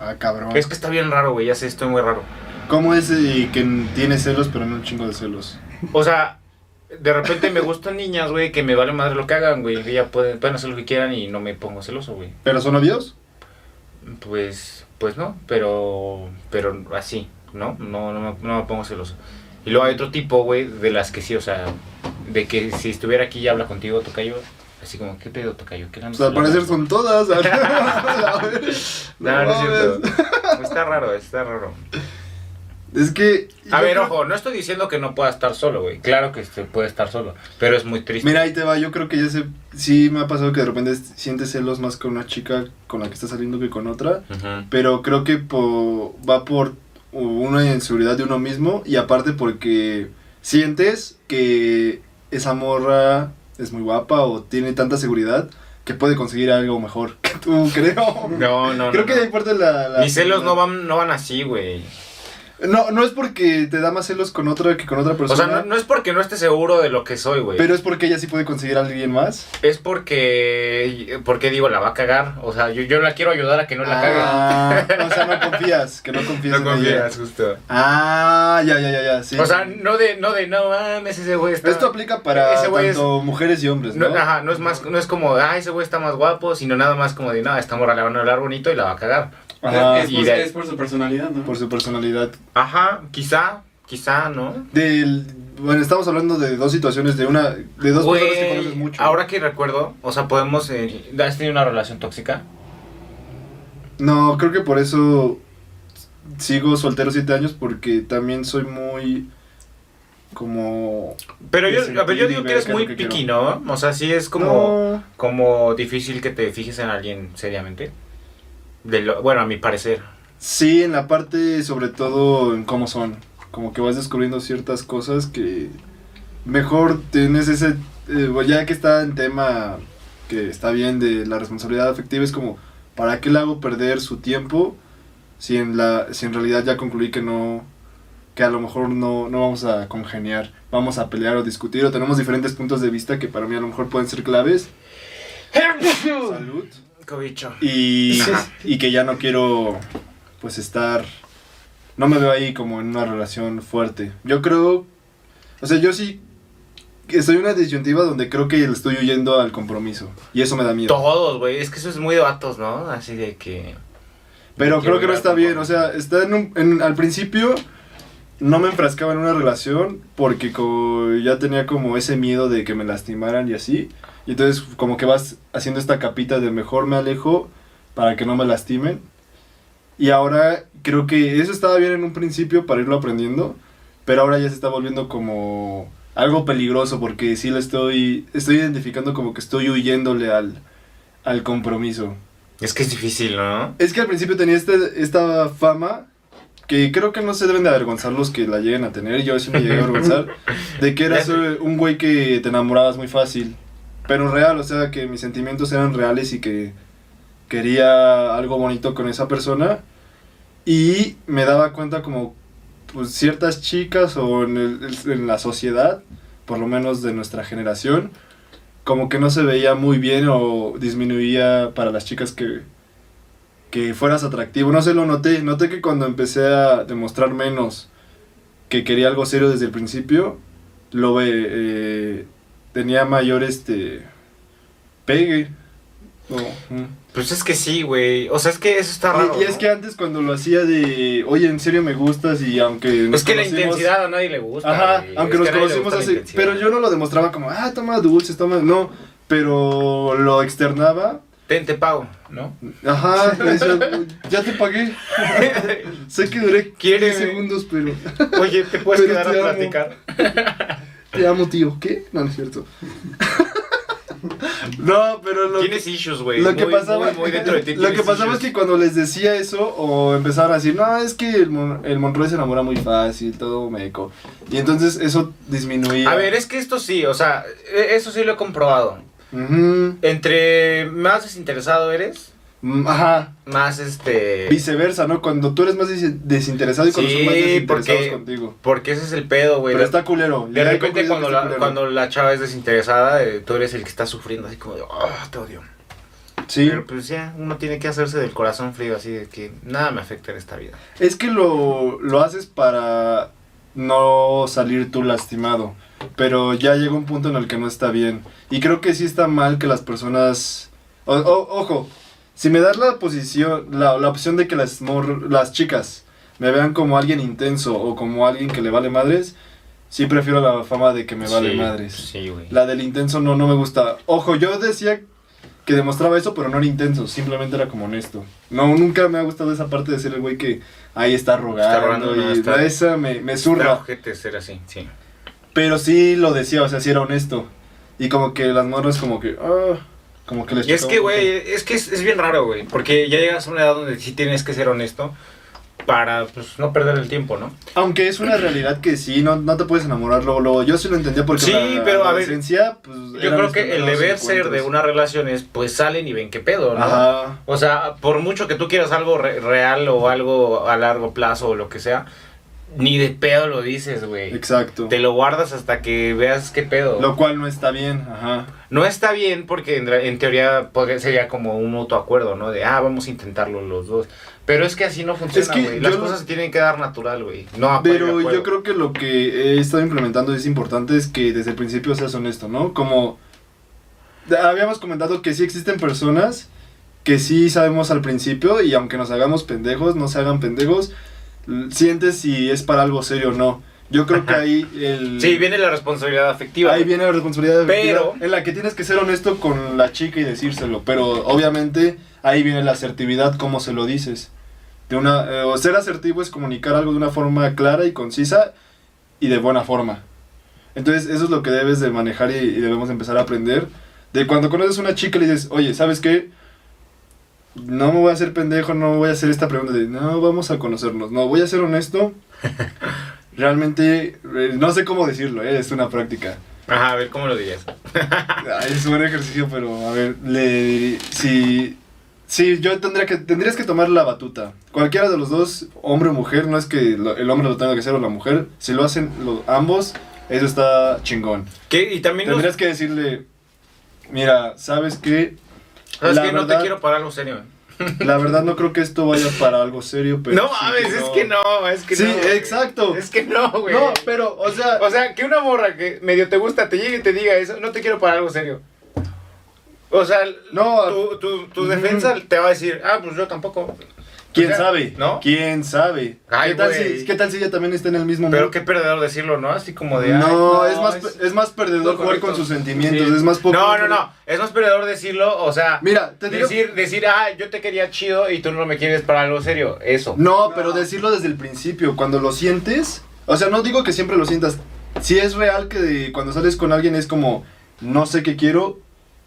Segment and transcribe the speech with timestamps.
[0.00, 0.56] Ah, cabrón.
[0.56, 2.22] Es que está bien raro, güey, ya sé, estoy muy raro.
[2.68, 3.62] ¿Cómo es eh, que
[3.94, 5.58] tiene celos pero no un chingo de celos?
[5.92, 6.38] O sea,
[7.00, 9.82] de repente me gustan niñas, güey, que me vale madre lo que hagan, güey.
[9.82, 12.30] Que ya pueden, pueden hacer lo que quieran y no me pongo celoso, güey.
[12.44, 13.16] ¿Pero son novios?
[14.20, 17.76] Pues, pues no, pero, pero así, ¿no?
[17.78, 19.14] No, no, me, no me pongo celoso.
[19.66, 21.66] Y luego hay otro tipo, güey, de las que sí, o sea,
[22.30, 24.36] de que si estuviera aquí y habla contigo, Tocayo,
[24.82, 25.88] así como, ¿qué pedo, Tocayo?
[25.92, 27.28] ¿Qué O sea, al parecer son todas.
[29.18, 29.60] No, no es mames.
[29.60, 30.62] cierto.
[30.62, 31.74] Está raro, está raro.
[32.94, 33.48] Es que.
[33.70, 35.98] A ver, creo- ojo, no estoy diciendo que no pueda estar solo, güey.
[36.00, 38.26] Claro que se puede estar solo, pero es muy triste.
[38.28, 38.78] Mira, ahí te va.
[38.78, 39.44] Yo creo que ya sé.
[39.76, 43.08] Sí, me ha pasado que de repente sientes celos más con una chica con la
[43.08, 44.22] que estás saliendo que con otra.
[44.30, 44.66] Ujú.
[44.70, 46.74] Pero creo que po- va por
[47.12, 48.82] una inseguridad de uno mismo.
[48.86, 50.08] Y aparte porque
[50.40, 55.50] sientes que esa morra es muy guapa o tiene tanta seguridad
[55.84, 58.28] que puede conseguir algo mejor que tú, creo.
[58.30, 59.16] No, no, Creo no, que no.
[59.16, 61.82] de ahí parte la, la- Mis celos no van, no van así, güey.
[62.60, 65.44] No, no es porque te da más celos con otra que con otra O persona.
[65.46, 67.56] sea, no, no es porque no esté seguro de lo que soy, güey.
[67.56, 69.46] Pero es porque ella sí puede conseguir a alguien más.
[69.62, 72.34] Es porque, porque digo, la va a cagar.
[72.42, 74.18] O sea, yo, yo la quiero ayudar a que no la cague.
[74.20, 77.02] Ah, o sea, no confías, que no confías No en ella.
[77.02, 77.56] confías, justo.
[77.68, 79.38] Ah, ya, ya, ya, ya, sí.
[79.38, 81.70] O sea, no de, no de, no mames, ese güey está...
[81.70, 84.08] Esto aplica para Ese güey tanto mujeres y hombres, ¿no?
[84.08, 86.76] No, ajá, no es más, no es como, ah, ese güey está más guapo, sino
[86.76, 88.90] nada más como de, no, esta morra le van a hablar bonito y la va
[88.92, 89.30] a cagar.
[89.60, 91.42] Ajá, es, y por, de- es por su personalidad, ¿no?
[91.44, 92.30] por su personalidad.
[92.54, 94.66] Ajá, quizá, quizá, ¿no?
[94.72, 95.26] Del,
[95.60, 99.02] bueno, estamos hablando de dos situaciones, de una, de dos personas que conoces mucho.
[99.02, 102.42] ahora que recuerdo, o sea, podemos, eh, ¿has tenido una relación tóxica?
[103.98, 105.38] No, creo que por eso
[106.36, 109.28] sigo soltero siete años, porque también soy muy
[110.34, 111.16] como...
[111.50, 113.62] Pero yo, a ver, yo digo que eres muy que piqui, ¿no?
[113.66, 117.90] O sea, sí es como, No, como difícil que te fijes en alguien seriamente.
[118.84, 120.02] De lo, bueno, a mi parecer.
[120.38, 123.16] Sí, en la parte, sobre todo en cómo son.
[123.50, 125.70] Como que vas descubriendo ciertas cosas que
[126.44, 127.76] mejor tienes ese.
[128.08, 129.78] eh, ya que está en tema
[130.28, 132.58] que está bien de la responsabilidad afectiva, es como,
[132.94, 134.76] ¿para qué le hago perder su tiempo
[135.38, 137.64] si en, la, si en realidad ya concluí que no.
[138.34, 141.90] que a lo mejor no, no vamos a congeniar, vamos a pelear o discutir, o
[141.90, 144.68] tenemos diferentes puntos de vista que para mí a lo mejor pueden ser claves?
[146.04, 146.66] Salud
[147.06, 147.54] Cobicho.
[147.62, 148.20] y,
[148.64, 149.78] y que ya no quiero
[150.40, 151.04] pues estar
[151.96, 154.12] no me veo ahí como en una relación fuerte.
[154.24, 154.86] Yo creo
[155.60, 156.20] o sea yo sí
[157.08, 160.64] estoy en una disyuntiva donde creo que le estoy huyendo al compromiso y eso me
[160.64, 160.94] da miedo.
[160.94, 162.90] Todos, güey, es que eso es muy de vatos, ¿no?
[162.90, 163.74] Así de que...
[164.56, 167.54] pero creo que no está bien o sea está en un, en- al principio
[168.40, 170.52] no me enfrascaba en una relación porque
[171.24, 173.88] ya tenía como ese miedo de que me lastimaran y así.
[174.26, 177.48] Y entonces como que vas haciendo esta capita de mejor me alejo
[177.94, 179.00] para que no me lastimen
[179.98, 183.56] Y ahora creo que eso estaba bien en un principio para irlo aprendiendo,
[184.04, 189.14] pero ahora ya se está volviendo como algo peligroso porque sí lo estoy, estoy identificando
[189.14, 190.62] como que estoy huyéndole al,
[191.24, 192.14] al compromiso.
[192.60, 193.74] Es que es difícil, ¿no?
[193.78, 196.06] Es que al principio tenía este, esta fama
[196.66, 199.38] que creo que no se deben de avergonzar los que la lleguen a tener, yo
[199.40, 200.26] sí me llegué a avergonzar,
[200.80, 203.56] de que eras un güey que te enamorabas muy fácil,
[204.06, 206.74] pero real, o sea, que mis sentimientos eran reales y que
[207.48, 209.80] quería algo bonito con esa persona
[210.64, 212.34] y me daba cuenta como
[212.92, 216.02] pues, ciertas chicas o en, el- la sociedad,
[216.46, 218.10] por lo menos de nuestra generación,
[218.84, 222.62] como que no se veía muy bien o disminuía para las chicas que,
[223.70, 224.72] que fueras atractivo.
[224.72, 225.42] No sé, lo noté.
[225.42, 227.88] Noté que cuando empecé a demostrar menos
[228.68, 230.38] que quería algo serio desde el principio,
[230.92, 232.26] lo eh,
[232.72, 234.04] tenía mayor este
[235.04, 235.50] pegue.
[236.70, 236.97] Mm.
[237.12, 238.28] Pues es que sí, güey.
[238.28, 239.34] O sea, es que eso está raro.
[239.38, 239.58] Y, y es ¿no?
[239.58, 242.88] que antes cuando lo hacía de, oye, en serio me gustas y aunque...
[243.08, 244.70] nos Es que la intensidad a nadie le gusta.
[244.70, 245.16] Ajá, güey.
[245.16, 248.58] aunque Es nos conocimos así, pero yo no lo demostraba como, ah, toma dulces, toma,
[248.58, 248.90] no,
[249.26, 252.54] pero lo externaba, Ten, te pago, ¿no?
[252.84, 253.78] ajá, decía,
[254.28, 254.94] ya te pagué,
[256.08, 257.14] sé que duré 15 Quiéreme.
[257.14, 257.94] segundos, pero
[258.38, 259.54] Oye, ¿te puedes Pero quedar te a amo.
[259.56, 259.96] platicar?
[261.10, 262.04] te amo, tío, ¿qué?
[262.12, 262.66] No, no es cierto.
[264.78, 266.40] No, pero lo Tienes issues, güey.
[266.40, 268.94] lo que pasaba, muy, muy dentro de ti lo que pasaba es que cuando les
[268.94, 272.62] decía eso o empezaban a decir, no, es que el, Mon- el Monroy se enamora
[272.62, 274.10] muy fácil, todo meco.
[274.50, 276.10] Y entonces eso disminuía.
[276.10, 277.44] A ver, es que esto sí, o sea,
[277.74, 278.98] e- eso sí lo he comprobado.
[280.02, 282.32] Entre más desinteresado eres,
[282.86, 284.48] Ajá, más este...
[284.48, 285.22] viceversa, ¿no?
[285.22, 288.54] Cuando tú eres más des- desinteresado y cuando son más Sí, desinteresados porque, contigo.
[288.62, 289.74] porque ese es el pedo, güey.
[289.74, 290.48] Pero está culero.
[290.50, 291.58] De repente cuando la, culero.
[291.58, 294.82] cuando la chava es desinteresada, eh, tú eres el que está sufriendo así como de,
[294.82, 295.62] oh, te odio.
[296.48, 299.90] Sí, Pero pues ya, uno tiene que hacerse del corazón frío así de que nada
[299.90, 300.72] me afecta en esta vida.
[300.98, 303.30] es que lo, lo haces para
[303.74, 305.74] no salir tú lastimado.
[306.16, 308.22] Pero ya llega un punto en el que no está bien.
[308.50, 310.70] Y creo que sí está mal que las personas...
[311.04, 311.88] o- o- ojo,
[312.38, 316.04] si me das la posición, la, la opción de que las, mor- las chicas
[316.38, 319.34] me vean como alguien intenso o como alguien que le vale madres,
[319.88, 321.92] sí prefiero la fama de que me vale Sí, madres.
[321.94, 322.46] Sí, güey.
[322.50, 323.96] La del intenso no, no me gusta.
[324.06, 325.00] Ojo, yo decía
[325.64, 328.24] que demostraba eso, pero no era intenso, simplemente era como honesto.
[328.50, 330.60] No, nunca me ha gustado esa parte de ser el güey que
[330.94, 331.86] ahí está rogando.
[331.86, 333.84] rogando, no, y está- esa me, me Está zurra.
[334.14, 334.88] ser así, sí.
[335.54, 337.46] Pero sí lo decía, o sea, sí era honesto.
[337.98, 339.36] Y como que las morras como que...
[339.42, 339.78] ah,
[340.28, 342.62] como que les Y es que, güey, es que es, es bien raro, güey.
[342.64, 345.14] Porque ya llegas a una edad donde sí tienes que ser honesto.
[345.86, 347.50] para pues, no perder el tiempo, ¿no?
[347.74, 350.62] Aunque es una realidad que sí, no, no te puedes enamorar luego, luego.
[350.62, 352.48] Yo sí lo entendía porque Sí, la, pero, la a ver, pues,
[353.22, 356.40] Yo creo que el deber ser de una relación es, pues salen y ven qué
[356.40, 356.84] pedo, ¿no?
[356.84, 357.38] Ajá.
[357.46, 361.48] O sea, por mucho que tú quieras algo re- real o algo a largo plazo
[361.48, 362.04] o lo que sea,
[362.76, 364.34] ni de pedo lo dices, güey.
[364.34, 364.88] Exacto.
[364.88, 367.00] Te lo guardas hasta que veas qué pedo.
[367.00, 368.46] Lo cual no está bien, ajá.
[368.70, 372.50] No está bien porque en, teoría podría- sería como un mutuo acuerdo, ¿no?
[372.50, 374.06] De, ah, vamos a intentarlo los dos.
[374.44, 375.80] Pero es que así no funciona, que güey.
[375.80, 377.46] Las yo- cosas se tienen que dar natural, güey.
[377.56, 381.50] No Pero yo creo que lo que he estado implementando es importante es que desde
[381.50, 382.74] el principio seas honesto, ¿no?
[382.74, 383.18] Como
[384.42, 386.48] habíamos comentado que sí existen personas
[387.04, 390.92] que sí sabemos al principio y aunque nos hagamos pendejos, no se hagan pendejos,
[391.70, 393.62] sientes si es para algo serio o no.
[393.90, 395.18] Yo creo que ahí el...
[395.20, 396.74] Sí, viene la responsabilidad afectiva.
[396.74, 400.20] Ahí viene la responsabilidad Pero- en la que tienes que ser honesto con la chica
[400.20, 404.30] y decírselo, pero obviamente ahí viene la asertividad, cómo se lo dices.
[404.90, 408.52] De una, eh, ser asertivo es comunicar algo de una forma clara y concisa
[409.20, 410.02] y de buena forma.
[410.74, 413.68] Entonces eso es lo que debes de manejar y, y debemos empezar a aprender.
[414.12, 416.28] De cuando conoces a una chica y le dices, oye, ¿sabes qué?
[417.66, 420.50] No me voy a hacer pendejo, no voy a hacer esta pregunta de, no, vamos
[420.50, 421.10] a conocernos.
[421.10, 422.12] No, voy a ser honesto.
[423.36, 426.38] Realmente, eh, no sé cómo decirlo, eh, es una práctica.
[426.66, 427.64] Ajá, a ver, ¿cómo lo dirías?
[428.68, 431.78] Es un buen ejercicio, pero a ver, le si
[432.26, 434.52] sí, yo tendría que tendrías que tomar la batuta.
[434.72, 437.72] Cualquiera de los dos, hombre o mujer, no es que lo- el hombre lo tenga
[437.74, 439.94] que hacer o la mujer, si lo hacen lo- ambos,
[440.28, 441.46] eso está chingón.
[441.68, 441.94] ¿Qué?
[441.94, 442.36] Y también los...
[442.36, 443.24] Tendrías que decirle,
[444.10, 445.36] mira, sabes qué,
[446.00, 446.32] ¿Sabes la qué?
[446.32, 447.40] No te verdad- quiero para algo serio.
[448.00, 451.04] la verdad no creo que esto vaya para algo serio, pero no sí mames, es
[451.10, 452.14] que no, es que Sí, no.
[452.22, 452.36] güey.
[452.36, 452.96] exacto.
[452.96, 453.72] Es que no, güey.
[453.74, 456.96] No, pero o sea, O sea, que una morra que medio te gusta te llegue
[456.96, 458.60] y te diga eso, no te quiero para algo serio.
[459.90, 460.18] O sea,
[460.52, 460.82] No.
[460.88, 463.76] tu, tu, tu defensa te va a decir, ah, pues yo tampoco.
[464.38, 465.20] Quién o sea, sabe, ¿no?
[465.20, 466.18] ¿Quién sabe?
[466.30, 468.52] Ay, ¿Qué tal si qué tal si ella también está en el mismo Pero mood?
[468.52, 469.50] qué perdedor decirlo, ¿no?
[469.50, 472.48] Así como de, ay, no, no, es más es- es más perdedor jugar con sus
[472.48, 473.14] sentimientos, Sí.
[473.14, 474.12] es más poco No, no, no.
[474.26, 477.90] Es más perdedor decirlo, o sea, Mira, te digo decir, decir, ah, yo te quería
[477.90, 479.78] chido y tú no me quieres para algo serio.
[479.82, 480.14] Eso.
[480.18, 480.54] No, No.
[480.54, 484.24] pero decirlo desde el principio, cuando lo sientes, o sea, no digo que siempre lo
[484.26, 484.58] sientas.
[485.00, 487.44] Si es real que cuando sales con alguien es como
[487.80, 488.80] no sé qué quiero,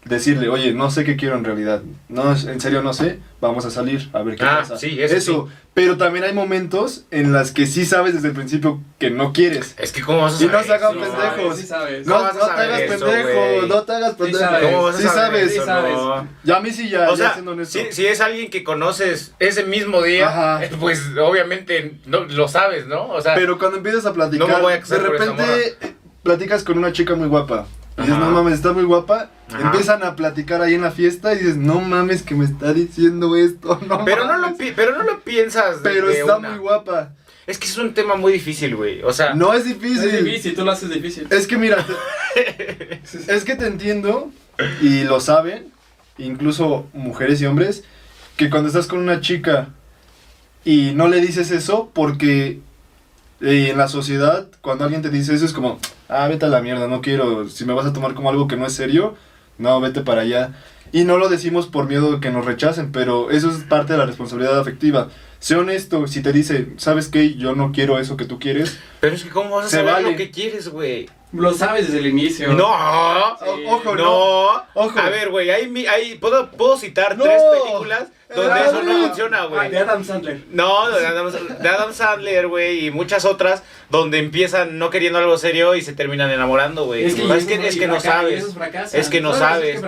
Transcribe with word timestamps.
decirle, 0.04 0.48
"Oye, 0.48 0.72
no 0.74 0.90
sé 0.90 1.04
qué 1.04 1.16
quiero 1.16 1.36
en 1.36 1.44
realidad. 1.44 1.82
No, 2.08 2.32
en 2.32 2.60
serio 2.60 2.82
no 2.82 2.92
sé, 2.92 3.18
vamos 3.40 3.64
a 3.64 3.70
salir 3.70 4.08
a 4.12 4.22
ver 4.22 4.36
qué 4.36 4.44
Ah, 4.44 4.58
pasa." 4.60 4.76
sí, 4.76 5.00
eso 5.00 5.48
pero 5.74 5.96
también 5.96 6.22
hay 6.24 6.34
momentos 6.34 7.06
en 7.10 7.32
las 7.32 7.50
que 7.50 7.66
sí 7.66 7.86
sabes 7.86 8.12
desde 8.12 8.28
el 8.28 8.34
principio 8.34 8.82
que 8.98 9.08
no 9.10 9.32
quieres. 9.32 9.74
Es 9.78 9.90
que, 9.90 10.02
¿cómo 10.02 10.20
vas 10.20 10.38
a 10.38 10.44
Y 10.44 10.48
no 10.48 10.62
se 10.62 10.70
hagan 10.74 10.98
eso? 10.98 11.12
pendejos. 11.16 11.56
Sí 11.56 11.66
sabes. 11.66 12.06
No, 12.06 12.12
¿Cómo 12.16 12.24
vas 12.24 12.34
a 12.36 12.38
no 12.40 12.44
te 12.44 12.60
hagas 12.60 12.80
eso, 12.82 13.06
pendejo, 13.06 13.66
no 13.68 13.82
te 13.84 13.92
hagas 13.92 14.14
pendejo. 14.16 14.38
sabes. 14.38 14.66
¿Cómo 14.70 14.82
vas 14.82 14.94
a 14.94 14.98
sí 14.98 15.04
saber 15.04 15.16
sabes. 15.24 15.52
eso? 15.52 15.60
Sí 15.62 15.66
sabes. 15.66 15.94
No. 15.94 16.28
Ya 16.44 16.56
a 16.56 16.60
mí 16.60 16.70
sí 16.72 16.88
ya, 16.90 17.06
O 17.08 17.10
ya 17.12 17.16
sea, 17.16 17.32
siendo 17.32 17.52
honesto. 17.52 17.78
si, 17.78 17.92
si 17.92 18.06
es 18.06 18.20
alguien 18.20 18.50
que 18.50 18.62
conoces 18.64 19.32
ese 19.38 19.64
mismo 19.64 20.02
día, 20.02 20.28
Ajá. 20.28 20.62
eh, 20.64 20.70
pues 20.78 21.00
obviamente 21.18 21.94
no, 22.04 22.24
lo 22.24 22.48
sabes, 22.48 22.86
¿no? 22.86 23.08
O 23.08 23.20
sea, 23.22 23.34
Pero 23.34 23.58
cuando 23.58 23.78
empiezas 23.78 24.04
a 24.04 24.12
platicar, 24.12 24.46
No 24.48 24.54
me 24.56 24.60
voy 24.62 24.72
a 24.74 24.78
de 24.80 24.98
repente 24.98 25.76
platicas 26.22 26.64
con 26.64 26.76
una 26.76 26.92
chica 26.92 27.14
muy 27.14 27.28
guapa. 27.28 27.66
Y 27.98 28.00
dices, 28.02 28.16
Ajá. 28.16 28.24
no 28.24 28.30
mames, 28.32 28.54
está 28.54 28.72
muy 28.72 28.84
guapa. 28.84 29.30
Ajá. 29.48 29.60
Empiezan 29.66 30.02
a 30.02 30.16
platicar 30.16 30.62
ahí 30.62 30.74
en 30.74 30.80
la 30.82 30.90
fiesta 30.90 31.34
y 31.34 31.38
dices, 31.38 31.56
no 31.56 31.80
mames, 31.80 32.22
que 32.22 32.34
me 32.34 32.44
está 32.44 32.72
diciendo 32.72 33.36
esto. 33.36 33.78
No 33.86 34.04
pero, 34.04 34.24
no 34.24 34.34
lo, 34.36 34.40
mames". 34.42 34.58
pi- 34.58 34.72
pero 34.74 34.96
no 34.96 35.02
lo 35.04 35.20
piensas. 35.20 35.76
Pero 35.82 36.08
de 36.08 36.20
está 36.20 36.38
una. 36.38 36.50
muy 36.50 36.58
guapa. 36.58 37.12
Es 37.46 37.58
que 37.58 37.66
es 37.66 37.76
un 37.76 37.92
tema 37.92 38.14
muy 38.14 38.32
difícil, 38.32 38.76
güey. 38.76 39.02
O 39.02 39.12
sea, 39.12 39.34
No 39.34 39.52
es 39.52 39.66
Es 39.66 39.74
difícil. 39.80 40.24
difícil, 40.24 40.54
tú 40.54 40.64
lo 40.64 40.70
haces 40.70 40.88
difícil. 40.90 41.26
Es 41.30 41.46
que 41.46 41.56
mira, 41.58 41.84
te- 41.84 43.00
es 43.34 43.44
que 43.44 43.56
te 43.56 43.66
entiendo 43.66 44.30
y 44.80 45.04
lo 45.04 45.20
saben, 45.20 45.66
incluso 46.18 46.86
mujeres 46.92 47.40
y 47.42 47.46
hombres, 47.46 47.84
que 48.36 48.48
cuando 48.48 48.68
estás 48.68 48.86
con 48.86 49.00
una 49.00 49.20
chica 49.20 49.68
y 50.64 50.92
no 50.94 51.08
le 51.08 51.20
dices 51.20 51.50
eso 51.50 51.90
porque 51.92 52.60
eh, 53.40 53.68
en 53.70 53.76
la 53.76 53.88
sociedad 53.88 54.48
cuando 54.60 54.84
alguien 54.84 55.02
te 55.02 55.10
dice 55.10 55.34
eso 55.34 55.44
es 55.44 55.52
como, 55.52 55.80
ah, 56.12 56.28
vete 56.28 56.46
a 56.46 56.48
la 56.48 56.60
mierda, 56.60 56.88
no 56.88 57.00
quiero, 57.00 57.48
si 57.48 57.64
me 57.64 57.72
vas 57.72 57.86
a 57.86 57.92
tomar 57.92 58.14
como 58.14 58.30
algo 58.30 58.48
que 58.48 58.56
no 58.56 58.66
es 58.66 58.72
serio, 58.72 59.16
no, 59.58 59.80
vete 59.80 60.02
para 60.02 60.22
allá. 60.22 60.54
Y 60.92 61.04
no 61.04 61.16
lo 61.16 61.28
decimos 61.28 61.66
por 61.66 61.86
miedo 61.86 62.12
de 62.12 62.20
que 62.20 62.30
nos 62.30 62.44
rechacen, 62.44 62.92
pero 62.92 63.30
eso 63.30 63.50
es 63.50 63.64
parte 63.64 63.94
de 63.94 63.98
la 63.98 64.06
responsabilidad 64.06 64.58
afectiva. 64.58 65.08
Sé 65.38 65.56
honesto, 65.56 66.06
si 66.06 66.22
te 66.22 66.32
dice, 66.32 66.68
¿sabes 66.76 67.08
qué? 67.08 67.34
Yo 67.34 67.54
no 67.54 67.72
quiero 67.72 67.98
eso 67.98 68.16
que 68.16 68.26
tú 68.26 68.38
quieres. 68.38 68.78
pero 69.00 69.14
es 69.14 69.24
que 69.24 69.30
¿cómo 69.30 69.56
vas 69.56 69.66
a 69.66 69.70
saber 69.70 69.92
vale. 69.94 70.10
lo 70.12 70.16
que 70.16 70.30
quieres, 70.30 70.68
güey? 70.68 71.08
Lo 71.32 71.52
sabes 71.54 71.86
desde 71.86 72.00
el 72.00 72.06
inicio. 72.06 72.52
No, 72.52 73.36
Sí. 73.38 73.64
O- 73.66 73.74
ojo, 73.76 73.94
no. 73.96 74.02
no. 74.04 74.64
Ojo. 74.74 74.98
A 75.00 75.08
ver, 75.08 75.30
güey, 75.30 75.50
hay, 75.50 75.66
mi- 75.68 75.86
hay, 75.86 76.16
¿puedo, 76.16 76.50
puedo 76.50 76.76
citar 76.76 77.16
No. 77.16 77.24
tres 77.24 77.42
películas 77.62 78.08
donde 78.34 78.52
Ah, 78.52 78.64
eso 78.66 78.82
no 78.82 78.92
no. 78.98 79.06
funciona, 79.06 79.42
Ah, 79.42 79.46
güey. 79.46 79.70
de 79.70 79.78
Adam 79.78 80.04
Sandler. 80.04 80.40
No, 80.50 80.90
de 80.90 81.06
Adam, 81.06 81.30
de 81.32 81.68
Adam 81.68 81.92
Sandler, 81.92 82.48
güey, 82.48 82.86
y 82.86 82.90
muchas 82.90 83.24
otras 83.24 83.62
donde 83.90 84.18
empiezan 84.18 84.78
no 84.78 84.90
queriendo 84.90 85.18
algo 85.18 85.36
serio 85.38 85.74
y 85.74 85.82
se 85.82 85.92
terminan 85.94 86.30
enamorando, 86.30 86.84
güey. 86.84 87.04
Es, 87.04 87.14
que, 87.14 87.22
es 87.22 87.46
que, 87.46 87.66
es 87.66 87.76
que 87.76 87.86
no 87.88 88.00
sabes. 88.00 88.44
Es 88.92 89.08
que 89.08 89.20
no 89.20 89.34
sabes. 89.34 89.82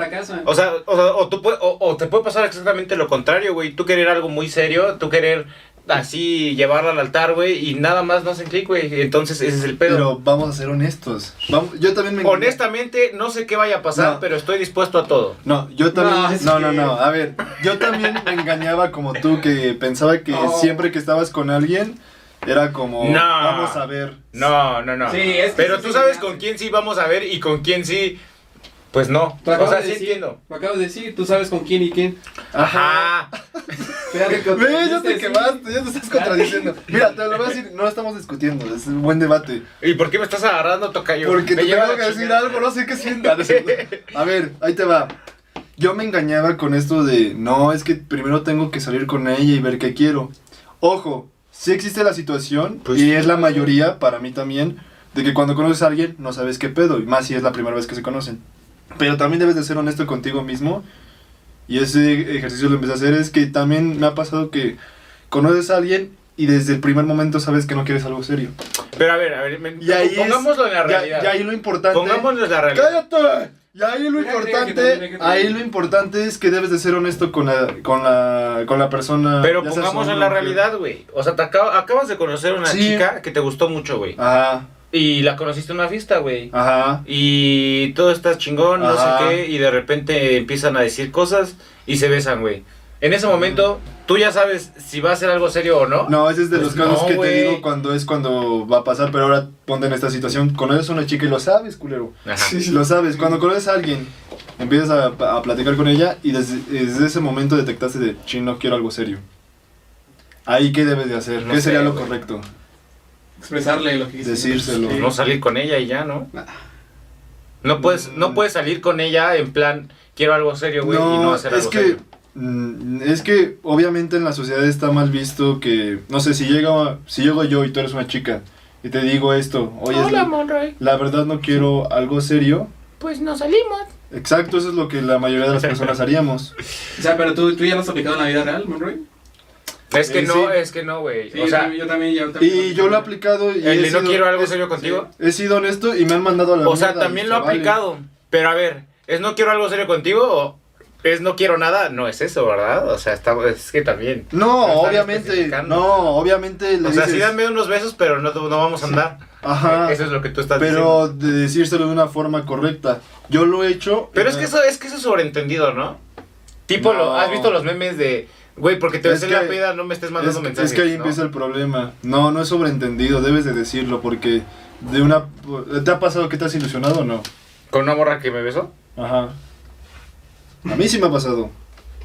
O 0.47 0.55
sea, 0.55 0.73
o, 0.87 0.95
sea, 0.97 1.07
o 1.15 1.29
tú 1.29 1.43
o, 1.47 1.77
o 1.81 1.97
te 1.97 2.07
puede 2.07 2.25
pasar 2.25 2.45
exactamente 2.47 2.97
lo 2.97 3.09
contrario, 3.09 3.53
güey. 3.55 3.71
Tú 3.73 3.85
querer 3.87 4.09
algo 4.09 4.29
muy 4.29 4.49
serio, 4.49 4.97
tú 4.99 5.09
querer 5.11 5.47
así 5.89 6.55
llevarla 6.57 6.91
al 6.91 6.99
altar, 6.99 7.35
güey, 7.35 7.69
y 7.71 7.75
nada 7.75 8.03
más 8.03 8.25
no 8.25 8.31
hacen 8.31 8.49
clic, 8.49 8.67
güey. 8.67 9.03
Entonces 9.03 9.41
ese 9.41 9.57
es 9.59 9.65
el 9.65 9.77
pedo. 9.77 9.97
Pero 9.97 10.19
vamos 10.23 10.49
a 10.49 10.53
ser 10.53 10.69
honestos. 10.69 11.35
Vamos, 11.49 11.79
yo 11.81 11.93
también 11.95 12.17
me 12.17 12.25
Honestamente, 12.25 13.13
no 13.15 13.31
sé 13.31 13.47
qué 13.47 13.57
vaya 13.57 13.79
a 13.79 13.83
pasar, 13.83 14.15
No. 14.15 14.21
pero 14.21 14.37
estoy 14.37 14.59
dispuesto 14.59 14.99
a 14.99 15.07
todo. 15.07 15.37
No, 15.45 15.69
yo 15.71 15.93
también. 15.93 16.41
No, 16.45 16.59
No, 16.59 16.73
no, 16.73 16.93
A 16.95 17.11
ver, 17.11 17.35
yo 17.63 17.79
también 17.79 18.15
me 18.25 18.33
engañaba 18.33 18.91
como 18.91 19.13
tú, 19.13 19.41
que 19.41 19.75
pensaba 19.75 20.19
que 20.21 20.33
No. 20.33 20.53
siempre 20.59 20.91
que 20.91 20.99
estabas 20.99 21.31
con 21.31 21.51
alguien 21.51 21.99
era 22.47 22.73
como. 22.73 23.05
No. 23.05 23.19
Vamos 23.21 23.77
a 23.77 23.87
ver. 23.87 24.15
No, 24.33 24.83
no, 24.83 24.97
no. 24.97 25.11
Sí, 25.11 25.19
es 25.21 25.53
que 25.53 25.57
pero 25.57 25.77
sí 25.79 25.83
tú 25.87 25.93
sabes 25.93 26.19
con 26.19 26.39
quién 26.39 26.59
sí 26.59 26.69
vamos 26.71 26.99
a 26.99 27.07
ver 27.07 27.23
y 27.25 27.41
con 27.41 27.63
quién 27.63 27.85
sí, 27.85 28.19
pues 28.95 29.09
no. 29.09 29.37
O 29.45 29.45
sea, 29.45 29.81
de 29.81 29.83
sí 29.83 29.89
decir, 29.89 30.03
entiendo. 30.03 30.41
Lo 30.49 30.55
acabas 30.55 30.79
de 30.79 30.85
decir, 30.85 31.17
tú 31.17 31.27
sabes 31.27 31.49
con 31.49 31.65
quién 31.65 31.83
y 31.83 31.91
quién. 31.91 32.17
Ajá. 32.53 33.29
Fíjate 34.13 34.55
Ve, 34.55 34.89
ya 34.89 35.03
te 35.03 35.19
quemaste, 35.19 35.73
ya 35.73 35.83
te 35.83 35.89
estás 35.89 36.09
contradiciendo. 36.09 36.77
Mira, 36.87 37.11
te 37.11 37.25
lo 37.25 37.37
voy 37.37 37.47
a 37.47 37.49
decir, 37.49 37.73
no 37.75 37.89
estamos 37.89 38.17
discutiendo, 38.17 38.73
es 38.73 38.87
un 38.87 39.03
buen 39.03 39.19
debate. 39.19 39.63
¿Y 39.83 39.95
por 39.95 40.13
qué 40.13 40.19
me 40.21 40.25
estás 40.25 40.45
agarrando, 40.45 40.93
Tocayo? 40.93 41.27
Porque 41.27 41.57
Me 41.57 41.65
te 41.65 41.71
tengo 41.71 41.97
que 41.97 42.03
decir 42.03 42.33
algo, 42.33 42.61
no 42.61 42.71
sé 42.71 42.87
qué 42.87 42.97
sienta. 42.97 43.37
A 44.15 44.25
ver, 44.25 44.53
ahí 44.61 44.75
te 44.75 44.85
va. 44.85 45.09
Yo 45.77 45.95
me 45.95 46.05
engañaba 46.05 46.57
con 46.57 46.73
esto 46.73 47.03
de, 47.03 47.35
no, 47.35 47.73
es 47.73 47.83
que 47.83 47.97
primero 47.97 48.45
tengo 48.45 48.71
que 48.71 48.79
salir 48.79 49.09
con 49.09 49.27
ella 49.27 49.43
y 49.43 49.59
ver 49.59 49.79
qué 49.79 49.93
quiero. 49.95 50.31
Ojo, 50.79 51.29
sí 51.51 51.73
existe 51.73 52.05
la 52.05 52.15
situación, 52.15 52.81
Pues 52.85 53.01
y 53.01 53.11
es 53.11 53.27
la 53.27 53.37
mayoría, 53.37 53.99
para 53.99 54.21
mí 54.21 54.31
también, 54.31 54.79
de 55.15 55.25
que 55.25 55.35
cuando 55.35 55.57
conoces 55.57 55.83
a 55.83 55.89
alguien 55.89 56.15
no 56.21 56.33
sabes 56.33 56.59
qué 56.59 56.69
pedo, 56.69 57.01
y 57.01 57.07
más 57.07 57.27
si 57.27 57.35
es 57.35 57.43
la 57.43 57.51
primera 57.51 57.75
vez 57.75 57.89
que 57.89 57.97
se 57.97 58.03
conocen. 58.03 58.41
Pero 58.99 59.17
también 59.17 59.41
debes 59.41 59.55
de 59.57 59.63
ser 59.65 59.77
honesto 59.79 60.07
contigo 60.07 60.43
mismo, 60.43 60.85
y 61.67 61.79
ese 61.79 62.37
ejercicio 62.37 62.69
lo 62.69 62.75
empecé 62.77 62.93
a 62.93 62.97
hacer, 62.97 63.15
es 63.15 63.31
que 63.31 63.47
también 63.47 63.99
me 63.99 64.07
ha 64.07 64.15
pasado 64.15 64.51
que 64.51 64.77
conoces 65.31 65.71
a 65.71 65.77
alguien 65.79 66.17
y 66.37 66.47
desde 66.47 66.75
el 66.75 66.81
primer 66.81 67.05
momento 67.05 67.41
sabes 67.41 67.65
que 67.67 67.75
no 67.75 67.85
quieres 67.85 68.05
algo 68.05 68.23
serio. 68.23 68.51
Pero 68.99 69.13
a 69.13 69.17
ver, 69.17 69.35
a 69.35 69.43
ver, 69.43 69.59
me- 69.61 69.77
Y 69.81 69.91
ahí 69.93 70.09
es- 70.09 70.19
pongámoslo 70.19 70.67
en 70.67 70.75
la 70.75 70.83
realidad. 70.85 71.23
ya 71.23 71.31
ahí 71.31 71.43
lo 71.43 71.53
importante. 71.53 71.99
Pongámoslo 71.99 72.45
en 72.45 72.51
la 72.51 72.61
realidad. 72.61 73.09
¡Cállate! 73.11 73.51
Y 73.77 73.83
ahí 73.83 74.09
lo 74.09 74.21
importante, 74.21 75.17
ahí 75.21 75.49
lo 75.49 75.59
importante 75.59 76.25
es 76.27 76.39
que 76.39 76.51
debes 76.53 76.71
de 76.71 76.79
ser 76.79 76.95
honesto 76.95 77.33
con 77.33 77.47
la, 77.47 77.75
con 77.83 78.05
la, 78.05 78.63
con 78.67 78.79
la 78.79 78.89
persona. 78.89 79.41
Pero 79.43 79.65
pongamos 79.65 80.07
en 80.09 80.21
la 80.21 80.29
realidad, 80.29 80.77
güey. 80.77 81.07
O 81.13 81.25
sea, 81.25 81.35
te 81.35 81.43
acaba- 81.43 81.77
acabas 81.77 82.07
de 82.07 82.17
conocer 82.17 82.53
una 82.55 82.67
Sí. 82.67 82.79
chica 82.79 83.21
que 83.21 83.33
te 83.33 83.41
gustó 83.41 83.69
mucho, 83.69 83.99
güey. 83.99 84.15
Ajá, 84.17 84.67
Y 84.97 85.23
la 85.23 85.35
conociste 85.35 85.73
en 85.73 85.81
una 85.81 85.89
fiesta, 85.89 86.19
güey. 86.19 86.51
ajá. 86.53 87.03
Y 87.07 87.93
todo 87.95 88.13
está 88.13 88.39
chingón, 88.39 88.81
no 88.81 88.97
sé 88.97 89.07
qué. 89.19 89.49
Y 89.49 89.59
de 89.59 89.71
repente 89.71 90.37
empiezan 90.37 90.77
a 90.77 90.83
decir 90.83 91.11
cosas 91.11 91.57
y 91.85 91.97
se 91.97 92.09
besan, 92.09 92.41
güey. 92.43 92.63
En 93.01 93.13
ese 93.13 93.27
momento, 93.27 93.81
tú 94.07 94.17
ya 94.17 94.31
sabes 94.31 94.71
si 94.79 95.01
va 95.01 95.11
a 95.13 95.17
ser 95.17 95.31
algo 95.31 95.51
serio 95.51 95.81
o 95.81 95.87
no. 95.89 96.09
No, 96.09 96.31
ese 96.31 96.45
es 96.45 96.51
de 96.51 96.59
Pues 96.59 96.77
los 96.77 96.87
casos 96.87 97.03
no, 97.03 97.09
que 97.09 97.17
te 97.17 97.43
digo 97.43 97.61
cuando 97.61 97.93
es 97.93 98.05
cuando 98.05 98.67
va 98.69 98.79
a 98.79 98.85
pasar, 98.85 99.11
pero 99.11 99.25
ahora 99.25 99.49
ponte 99.67 99.89
en 99.89 99.93
esta 99.93 100.11
situación. 100.11 100.55
Conoces 100.55 100.89
a 100.89 100.93
una 100.93 101.05
chica 101.07 101.27
y 101.27 101.29
lo 101.29 101.41
sabes, 101.41 101.77
culero. 101.77 102.13
Ajá. 102.25 102.47
Lo 102.71 102.85
sabes, 102.85 103.17
cuando 103.17 103.41
conoces 103.41 103.67
a 103.67 103.75
alguien, 103.75 104.07
empiezas 104.61 104.91
a, 104.91 105.07
a 105.37 105.43
platicar 105.43 105.75
con 105.77 105.89
ella 105.89 106.19
y 106.23 106.31
desde, 106.31 106.57
desde 106.71 107.07
ese 107.07 107.19
momento 107.21 107.57
detectaste 107.57 107.99
de, 107.99 108.17
ching, 108.25 108.45
no 108.45 108.59
quiero 108.59 108.77
algo 108.77 108.91
serio. 108.93 109.19
Ahí, 110.47 110.73
¿qué 110.73 110.85
debes 110.85 111.09
de 111.09 111.17
hacer? 111.17 111.43
No 111.43 111.51
¿Qué 111.53 111.57
sé, 111.57 111.63
sería 111.65 111.83
lo 111.83 111.95
correcto? 111.95 112.41
Expresarle 113.45 113.99
lo 113.99 114.07
que 114.07 114.13
quieres 114.13 114.29
Decírselo. 114.29 114.91
Sí. 114.91 114.99
No 114.99 115.11
salir 115.11 115.39
con 115.39 115.59
ella 115.59 115.79
y 115.79 115.87
ya, 115.87 116.05
¿no? 116.05 116.29
Nah. 116.33 116.47
No 117.63 117.83
puedes, 117.83 118.11
no 118.17 118.33
puedes 118.33 118.55
salir 118.55 118.81
con 118.81 119.01
ella 119.01 119.37
en 119.37 119.53
plan, 119.53 119.93
quiero 120.17 120.33
algo 120.33 120.57
serio, 120.57 120.85
güey, 120.85 120.99
y 120.99 121.03
no 121.03 121.33
hacer 121.35 121.53
es 121.53 121.59
algo 121.61 121.71
que, 121.71 121.79
serio. 121.79 121.97
mm, 122.35 123.03
es 123.03 123.21
que 123.23 123.59
obviamente 123.63 124.17
en 124.17 124.25
la 124.25 124.33
sociedad 124.33 124.65
está 124.65 124.91
mal 124.93 125.11
visto 125.11 125.61
que, 125.61 125.99
no 126.09 126.21
sé, 126.21 126.33
si 126.33 126.47
llega, 126.47 126.99
si 127.07 127.23
llego 127.23 127.45
yo 127.45 127.65
y 127.65 127.71
tú 127.71 127.81
eres 127.81 127.93
una 127.93 128.07
chica 128.07 128.41
y 128.83 128.89
te 128.89 129.01
digo 129.03 129.35
esto, 129.35 129.73
oye, 129.81 130.01
es 130.01 130.11
la, 130.11 130.25
Monroy. 130.25 130.75
la 130.79 130.97
verdad 130.97 131.27
no 131.27 131.41
quiero 131.41 131.91
algo 131.93 132.21
serio. 132.23 132.69
Pues 132.99 133.21
no 133.21 133.37
salimos. 133.37 133.83
Exacto, 134.11 134.57
eso 134.57 134.71
es 134.71 134.75
lo 134.75 134.89
que 134.89 135.03
la 135.03 135.19
mayoría 135.19 135.47
de 135.47 135.55
las 135.55 135.63
personas 135.63 136.01
haríamos. 136.01 136.55
O 136.99 137.03
sea, 137.03 137.17
pero 137.17 137.35
tú, 137.35 137.55
tú 137.57 137.65
ya 137.67 137.75
lo 137.75 137.83
has 137.83 137.89
aplicado 137.89 138.17
en 138.17 138.23
la 138.23 138.29
vida 138.29 138.45
real, 138.45 138.65
Monroy. 138.67 139.03
Es 139.97 140.11
que 140.11 140.21
Eh, 140.21 140.23
no, 140.23 140.51
es 140.51 140.73
que 140.73 140.83
no, 140.83 141.01
güey. 141.01 141.31
Sí, 141.31 141.39
o 141.41 141.45
yo 141.45 141.49
sea, 141.51 141.73
yo 141.73 141.87
también, 141.87 142.15
yo 142.15 142.31
también. 142.31 142.55
Y 142.57 142.75
yo 142.75 142.89
lo 142.89 142.97
he 142.97 142.99
aplicado 142.99 143.51
y 143.55 143.67
el 143.67 143.85
he 143.85 143.91
no 143.91 143.99
sido- 144.01 144.11
quiero 144.11 144.27
algo 144.27 144.47
serio 144.47 144.69
contigo. 144.69 145.09
He 145.19 145.33
sido 145.33 145.57
honesto 145.59 145.95
y 145.97 146.05
me 146.07 146.15
han 146.15 146.23
mandado 146.23 146.55
a 146.55 146.57
la 146.57 146.69
O 146.69 146.77
sea, 146.77 146.89
mierda, 146.89 147.03
también 147.03 147.29
lo 147.29 147.37
he 147.37 147.39
aplicado. 147.39 147.99
Pero 148.31 148.49
a 148.51 148.55
ver, 148.55 148.85
¿es 149.07 149.21
no 149.21 149.35
quiero 149.35 149.51
algo 149.51 149.69
serio 149.69 149.87
contigo 149.87 150.23
o 150.27 150.59
es 151.05 151.21
no 151.21 151.37
quiero 151.37 151.59
nada? 151.59 151.91
No 151.91 152.09
es 152.09 152.21
eso, 152.21 152.47
¿verdad? 152.47 152.89
O 152.91 152.99
sea, 152.99 153.13
está, 153.13 153.37
es 153.49 153.71
que 153.71 153.83
también. 153.83 154.27
No, 154.33 154.65
obviamente, 154.81 155.51
no, 155.67 156.17
obviamente 156.17 156.79
le 156.79 156.89
O 156.89 156.93
sea, 156.93 157.03
dices, 157.05 157.13
sí 157.13 157.19
dame 157.19 157.47
unos 157.47 157.69
besos, 157.69 157.95
pero 157.97 158.21
no, 158.21 158.33
no 158.33 158.49
vamos 158.49 158.83
a 158.83 158.87
andar. 158.87 159.19
ajá, 159.43 159.93
Eso 159.93 160.05
es 160.05 160.11
lo 160.11 160.23
que 160.23 160.31
tú 160.31 160.41
estás 160.41 160.59
pero 160.59 161.09
diciendo. 161.09 161.33
de 161.35 161.41
decírselo 161.43 161.87
de 161.87 161.93
una 161.93 162.09
forma 162.09 162.47
correcta. 162.47 163.01
Yo 163.29 163.45
lo 163.45 163.63
he 163.65 163.69
hecho. 163.69 164.11
Pero 164.15 164.29
eh, 164.29 164.33
es 164.33 164.37
que 164.39 164.45
eso 164.45 164.63
es 164.63 164.79
que 164.79 164.87
eso 164.89 164.97
es 164.97 165.03
sobreentendido, 165.03 165.73
¿no? 165.75 165.99
Tipo, 166.67 166.95
No. 166.95 166.99
lo, 167.01 167.15
¿has 167.17 167.31
visto 167.31 167.51
los 167.51 167.63
memes 167.63 167.99
de, 167.99 168.27
güey, 168.57 168.79
porque 168.79 168.99
te 168.99 169.09
Es 169.09 169.21
ves 169.21 169.23
en 169.25 169.33
la 169.33 169.43
peda, 169.49 169.75
no 169.75 169.85
me 169.85 169.95
estés 169.95 170.11
mandando 170.11 170.39
es, 170.39 170.45
mensajes? 170.45 170.71
es 170.73 170.77
que 170.77 170.83
ahí 170.83 170.91
¿no? 170.91 170.97
empieza 170.97 171.23
el 171.23 171.31
problema. 171.31 171.93
No, 172.03 172.31
no 172.31 172.43
es 172.43 172.49
sobreentendido, 172.49 173.21
debes 173.21 173.45
de 173.45 173.53
decirlo 173.53 174.01
porque 174.01 174.43
de 174.81 175.03
una 175.03 175.27
¿te 175.85 175.91
ha 175.91 175.99
pasado 176.01 176.29
que 176.29 176.37
te 176.37 176.45
has 176.45 176.55
ilusionado 176.55 177.01
o 177.01 177.05
no? 177.05 177.23
¿Con 177.71 177.83
una 177.83 177.95
morra 177.95 178.21
que 178.21 178.31
me 178.31 178.43
besó? 178.43 178.73
Ajá. 178.97 179.31
A 180.71 180.77
mí 180.77 180.89
sí 180.89 180.99
me 180.99 181.07
ha 181.07 181.11
pasado. 181.11 181.51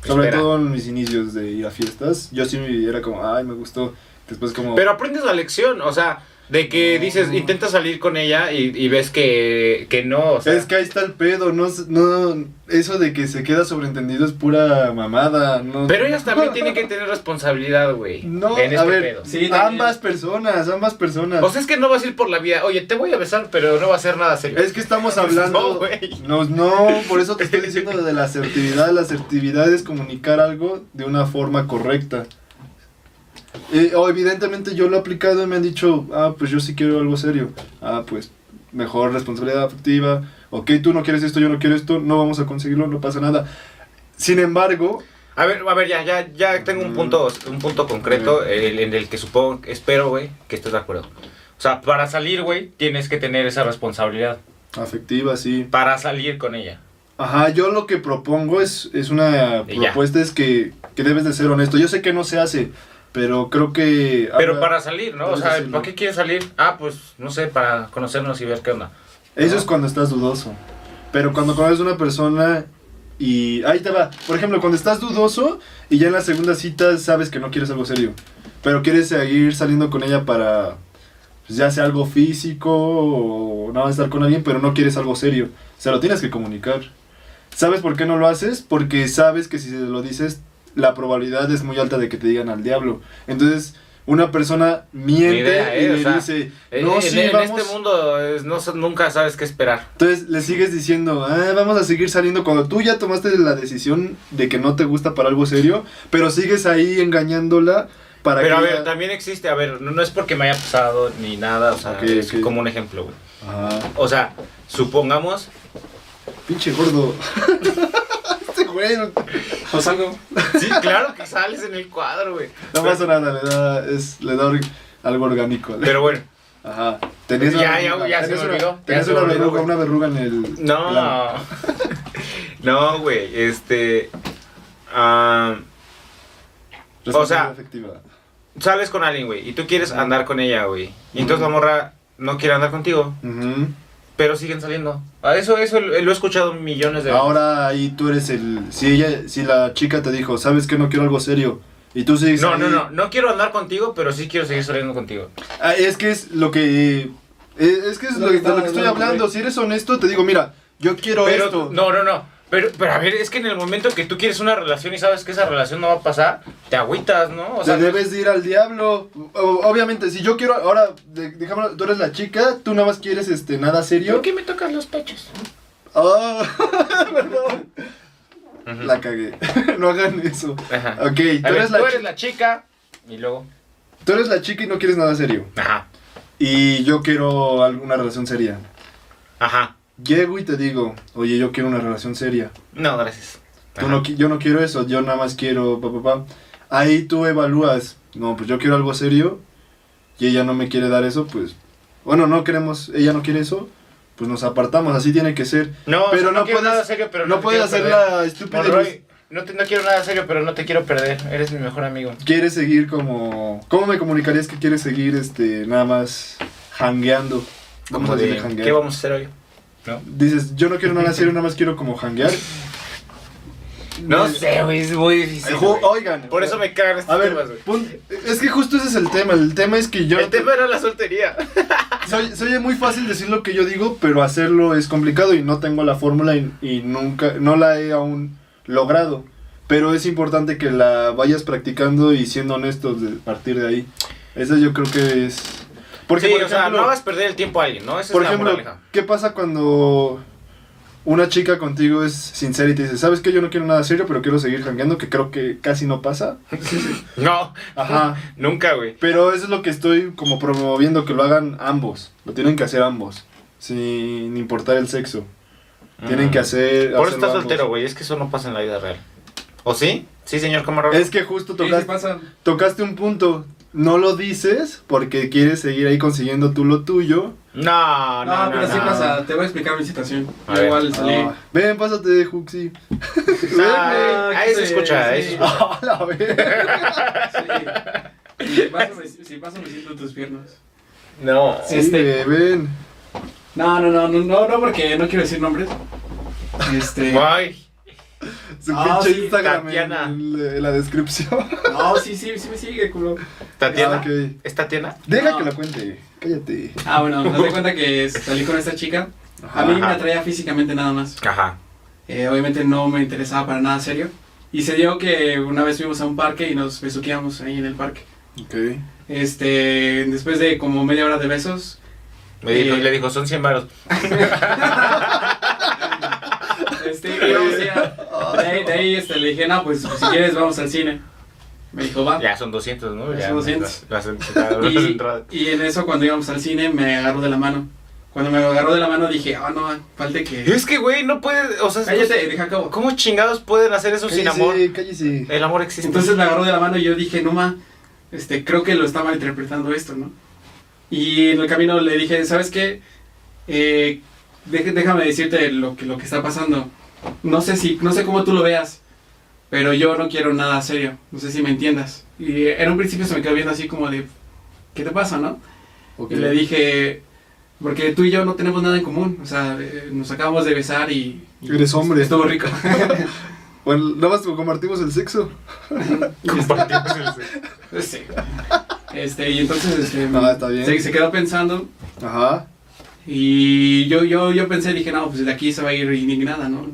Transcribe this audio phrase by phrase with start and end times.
[0.04, 0.42] Sobre Espera.
[0.42, 2.30] todo en mis inicios de ir a fiestas.
[2.32, 2.58] Yo sí
[2.88, 3.94] era como, ay, me gustó.
[4.28, 4.76] Después como...
[4.76, 7.06] Pero aprendes la lección, o sea, de que No.
[7.06, 10.54] dices, intentas salir con ella y, y ves que, que no, o sea.
[10.54, 14.32] es que ahí está el pedo, no, no, eso de que se queda sobreentendido es
[14.32, 15.86] pura mamada, no.
[15.88, 18.24] Pero ellas también tienen que tener responsabilidad, güey.
[18.24, 19.26] No, en a este ver, pedo.
[19.26, 21.44] Sí, ambas personas, ambas personas.
[21.44, 23.18] O sea, es que no vas a ir por la vida, oye, te voy a
[23.18, 24.58] besar, pero no va a ser nada serio.
[24.60, 25.60] es que estamos hablando.
[25.60, 26.00] No, güey.
[26.28, 28.92] No, no, por eso te estoy diciendo de la asertividad.
[28.92, 32.26] La asertividad es comunicar algo de una forma correcta.
[33.74, 36.76] Eh, o evidentemente yo lo he aplicado y me han dicho, ah, pues yo sí
[36.76, 37.52] quiero algo serio.
[37.82, 38.32] Ah, pues
[38.72, 40.24] mejor responsabilidad afectiva.
[40.52, 43.20] Ok, tú no quieres esto, yo no quiero esto, no vamos a conseguirlo, no pasa
[43.20, 43.48] nada.
[44.18, 45.04] Sin embargo,
[45.36, 46.96] A ver, a ver, ya, ya, ya tengo un Mm.
[46.96, 51.04] punto, un punto concreto el- en el que supongo, espero, güey, que estés de acuerdo.
[51.04, 54.40] O sea, para salir, güey, tienes que tener esa responsabilidad.
[54.78, 55.66] afectiva, sí.
[55.70, 56.82] Para salir con ella.
[57.18, 61.48] Ajá, yo lo que propongo es, es una propuesta, es que, que debes de ser
[61.48, 61.78] honesto.
[61.78, 62.72] Yo sé que no se hace,
[63.20, 64.32] pero creo que...
[64.38, 65.28] Pero para salir, ¿no?
[65.28, 65.74] O sea, decirlo.
[65.74, 66.50] ¿para qué quieres salir?
[66.56, 68.92] Ah, pues, no sé, para conocernos y ver qué onda.
[69.36, 69.60] Eso ¿no?
[69.60, 70.54] es cuando estás dudoso.
[71.12, 72.64] Pero cuando conoces a una persona
[73.18, 73.62] y...
[73.64, 74.10] Ahí te va.
[74.26, 77.70] Por ejemplo, cuando estás dudoso y ya en la segunda cita sabes que no quieres
[77.72, 78.14] algo serio.
[78.64, 80.78] Pero quieres seguir saliendo con ella para...
[81.46, 85.18] Pues ya sea algo físico o nada más estar con alguien, pero no quieres algo
[85.18, 85.50] serio.
[85.78, 86.84] Se lo tienes que comunicar.
[87.54, 88.62] ¿Sabes por qué no lo haces?
[88.62, 90.40] Porque sabes que si se lo dices,
[90.76, 93.02] la probabilidad es muy alta de que te digan al diablo.
[93.28, 95.38] Entonces, una persona miente
[95.80, 95.90] y ¿eh?
[95.92, 97.60] O le sea, dice, Eh, no, en, sí, en vamos...
[97.60, 99.88] este mundo es- no, nunca sabes qué esperar.
[99.92, 104.18] Entonces le sigues diciendo, ah, vamos a seguir saliendo cuando tú ya tomaste la decisión
[104.32, 107.88] de que no te gusta para algo serio, pero sigues ahí engañándola
[108.24, 110.50] para Pero a que ver, ella- también existe, a ver, no, no es porque me
[110.50, 112.42] haya pasado ni nada, o sea, Ok, es ok.
[112.42, 113.16] como un ejemplo, güey.
[113.96, 114.34] O sea,
[114.68, 115.50] supongamos,
[116.48, 117.14] Pinche gordo.
[118.72, 119.12] güey no,
[119.74, 120.18] ¿Os algo?
[120.60, 122.50] sí, claro que sales en el cuadro, güey.
[122.74, 124.60] no pasa nada, le da, es, le da or-
[125.04, 125.76] algo orgánico.
[125.80, 126.20] Pero bueno,
[126.64, 127.00] Ajá.
[127.26, 127.60] Tenías Ya,
[127.96, 130.18] una, ya, ya se tenías me una- olvidó, tenías una olvidó, verruga, una verruga en
[130.18, 130.66] el...
[130.66, 131.30] no.
[132.64, 134.10] No, güey, este...
[137.06, 138.04] Responsabilidad sea,
[138.60, 140.92] sales con alguien, güey, y tú quieres andar con ella, güey.
[141.14, 143.68] Y entonces la morra no quiere andar contigo, Ujú.
[144.20, 145.02] Pero siguen saliendo.
[145.22, 147.22] A eso, eso lo he escuchado millones de veces.
[147.24, 148.60] Ahora ahí tú eres el...
[148.70, 151.62] Si ella, si la chica te dijo, sabes que no quiero algo serio,
[151.94, 154.66] y tú sigues No, ahí- no, no, no quiero andar contigo, pero sí quiero seguir
[154.66, 155.30] saliendo contigo.
[155.62, 157.12] Ah, es que es lo que.
[157.58, 159.30] eh, Es que es Lo lo, que de lo que estoy hablando.
[159.30, 161.70] Si eres honesto, te digo, mira, yo quiero Pero, esto.
[161.72, 162.26] no, no, no.
[162.50, 164.98] Pero, pero a ver, es que en el momento que tú quieres una relación y
[164.98, 167.58] sabes que esa relación no va a pasar, te agüitas, ¿no?
[167.58, 169.10] O sea, te debes de ir al diablo.
[169.34, 170.56] O- obviamente, si yo quiero.
[170.56, 174.14] Ahora, de- dejémoslo, tú eres la chica, tú nada más quieres este, nada serio.
[174.14, 175.28] ¿por qué me tocas los pechos?
[175.94, 176.42] Ah,
[177.14, 177.66] perdón.
[178.66, 178.84] Ujú.
[178.84, 179.38] La cagué.
[179.78, 180.56] no hagan eso.
[180.72, 180.98] Ajá.
[181.02, 181.88] Ok, A tú ver, eres la tú chica.
[181.90, 182.66] eres la chica
[183.08, 183.46] y luego...
[184.06, 185.46] tú eres la chica y no quieres nada serio.
[185.56, 185.88] Ajá.
[186.40, 188.58] Y yo quiero alguna relación seria.
[189.40, 189.76] Ajá.
[190.04, 192.52] Llego y te digo, oye, yo quiero una relación seria.
[192.74, 193.40] No, gracias.
[193.80, 196.26] Tú no, yo no quiero eso, yo nada más quiero pa, pa, pa.
[196.70, 199.40] Ahí tú evalúas, no, pues yo quiero algo serio
[200.20, 201.56] y ella no me quiere dar eso, pues
[202.06, 203.70] bueno, no queremos, ella no quiere eso,
[204.16, 205.74] pues nos apartamos, así tiene que ser.
[205.86, 207.98] No, o Pero sea, no, no puedes- nada serio, pero no, no puedes hacer perder.
[208.12, 211.18] la estúpida Monroy, no, te- no quiero nada serio, pero no te quiero perder.
[211.32, 212.12] Eres mi mejor amigo.
[212.26, 216.38] Quieres seguir como ¿Cómo me comunicarías que quieres seguir este nada más
[216.78, 217.44] hangueando?
[217.92, 218.66] Vamos a decirle de, hanguear.
[218.66, 219.28] ¿qué vamos a hacer hoy?
[219.90, 220.02] ¿No?
[220.06, 222.32] Dices, yo no quiero nada serio, nada más quiero como hanguear.
[224.06, 225.58] No sé, güey, es muy difícil.
[225.58, 225.74] güey.
[225.84, 228.00] Oigan, Por eso me cagan estos A ver, temas, güey.
[228.26, 229.34] es que justo ese es el tema.
[229.34, 230.20] El tema es que yo.
[230.20, 231.36] El tema era la soltería.
[232.08, 235.60] Soy, soy muy fácil decir lo que yo digo, pero hacerlo es complicado y no
[235.60, 239.26] tengo la fórmula y, y nunca, no la he aún logrado.
[239.68, 243.86] Pero es importante que la vayas practicando y siendo honestos de partir de ahí.
[244.34, 245.68] Eso yo creo que es.
[246.10, 248.00] Porque, sí, por o sea, no hagas perder el tiempo a alguien, ¿no?
[248.00, 248.80] Esa por es ejemplo, moraleja.
[248.92, 250.20] ¿qué pasa cuando
[251.06, 254.06] una chica contigo es sincera y te dice, ¿sabes que Yo no quiero nada serio,
[254.08, 256.38] pero quiero seguir jangueando, que creo que casi no pasa.
[257.16, 258.18] No, Ajá.
[258.38, 258.98] nunca, güey.
[259.00, 262.12] Pero eso es lo que estoy como promoviendo, que lo hagan ambos.
[262.26, 263.24] Lo tienen que hacer ambos.
[263.60, 265.26] Sin importar el sexo.
[266.08, 266.32] Tienen Mm.
[266.32, 266.94] que hacer...
[266.94, 267.44] Por eso estás ambos.
[267.44, 267.86] soltero, güey.
[267.86, 268.98] Es que eso no pasa en la vida real.
[269.64, 270.08] ¿O sí?
[270.26, 270.96] Sí, señor Camarón.
[270.96, 272.20] Es que justo Sí, sí tocaste, pasa.
[272.44, 273.46] tocaste un punto.
[273.72, 277.34] No lo dices porque quieres seguir ahí consiguiendo tú lo tuyo.
[277.54, 278.52] No, no, No, no.
[278.52, 278.86] pero sí no.
[278.86, 279.26] pasa.
[279.26, 280.28] Te voy a explicar mi situación.
[280.48, 281.14] A Yo igual salí.
[281.14, 282.72] Ah, ven, pásate, Juxi.
[283.62, 285.54] Ah, ahí se escucha, ahí se escucha.
[285.82, 288.12] A la verga.
[288.40, 288.56] Sí.
[288.56, 290.58] Si paso, me, si paso, me siento en tus piernas.
[291.22, 291.58] No.
[291.68, 292.70] Sí, Este- ven.
[293.56, 295.70] No, no, no, no, no, no, porque no quiero decir nombres.
[296.76, 297.18] Este.
[297.20, 297.66] Ay,
[298.64, 300.04] Su Ah, pinche sí, Instagram Tatiana.
[300.06, 301.30] en, en la descripción.
[301.72, 303.16] No, sí, sí, sí me sigue, culo.
[303.58, 303.96] Tatiana.
[303.98, 304.32] Ah, ok.
[304.44, 304.96] ¿Es Tatiana?
[305.08, 305.38] Deja No.
[305.38, 306.00] que la cuente.
[306.20, 306.74] Cállate.
[306.86, 309.08] Ah, bueno, me doy cuenta que salí con esta chica.
[309.54, 311.16] A mí me atraía físicamente nada más.
[311.26, 311.58] Ajá.
[312.10, 314.10] Eh, obviamente no me interesaba para nada serio.
[314.52, 317.66] Y se dio que una vez fuimos a un parque y nos besuqueamos ahí en
[317.66, 318.02] el parque.
[318.42, 318.56] Ok.
[319.08, 321.80] Este, después de como media hora de besos,
[322.42, 322.80] Me dijo, Eh.
[322.84, 323.66] le dijo, son 100 varos.
[326.90, 331.02] este, de ahí, de ahí, este, le dije, no, pues si quieres vamos al cine.
[331.72, 332.22] Me dijo, va.
[332.22, 333.14] Ya son 200, ¿no?
[333.14, 333.86] Ya son 200.
[333.90, 337.68] Las, las, las Y, en eso cuando íbamos al cine me agarró de la mano.
[338.12, 340.44] Cuando me agarró de la mano dije, ah, no, falta que...
[340.44, 341.62] Es que, güey, no puede.
[341.62, 342.72] O sea, Cállate, deja acabo.
[342.72, 344.56] ¿cómo chingados pueden hacer eso sin amor?
[344.74, 345.28] Cállese.
[345.30, 345.88] El amor existe.
[345.88, 347.56] Entonces me agarró de la mano y yo dije, no ma,
[348.12, 350.12] este, creo que lo está malinterpretando esto, ¿no?
[350.90, 352.82] Y en el camino le dije, ¿sabes qué?
[353.48, 354.02] Eh,
[354.46, 356.68] déjame decirte lo que, lo que está pasando.
[357.24, 358.82] No sé si, no sé cómo tú lo veas,
[359.50, 360.98] pero yo no quiero nada serio.
[361.12, 362.06] No sé si me entiendas.
[362.20, 364.06] Y en un principio se me quedó viendo así como de,
[364.74, 365.40] ¿qué te pasa, no?
[366.10, 367.02] Y le dije,
[367.62, 369.20] porque tú y yo no tenemos nada en común.
[369.22, 371.24] O sea, eh, nos acabamos de besar y...
[371.42, 372.02] y Eres hombre.
[372.04, 372.48] Estuvo rico.
[373.66, 375.30] Bueno, nada más compartimos el sexo.
[376.28, 376.86] Compartimos
[377.72, 378.00] el- Sí.
[378.94, 380.66] Este, y entonces este, Ah, está bien.
[380.66, 381.68] Se, se quedó pensando
[382.02, 382.48] Ajá.
[383.06, 386.50] y yo, yo, yo pensé, dije, no, pues de aquí se va a ir indignada,
[386.50, 386.66] ¿no?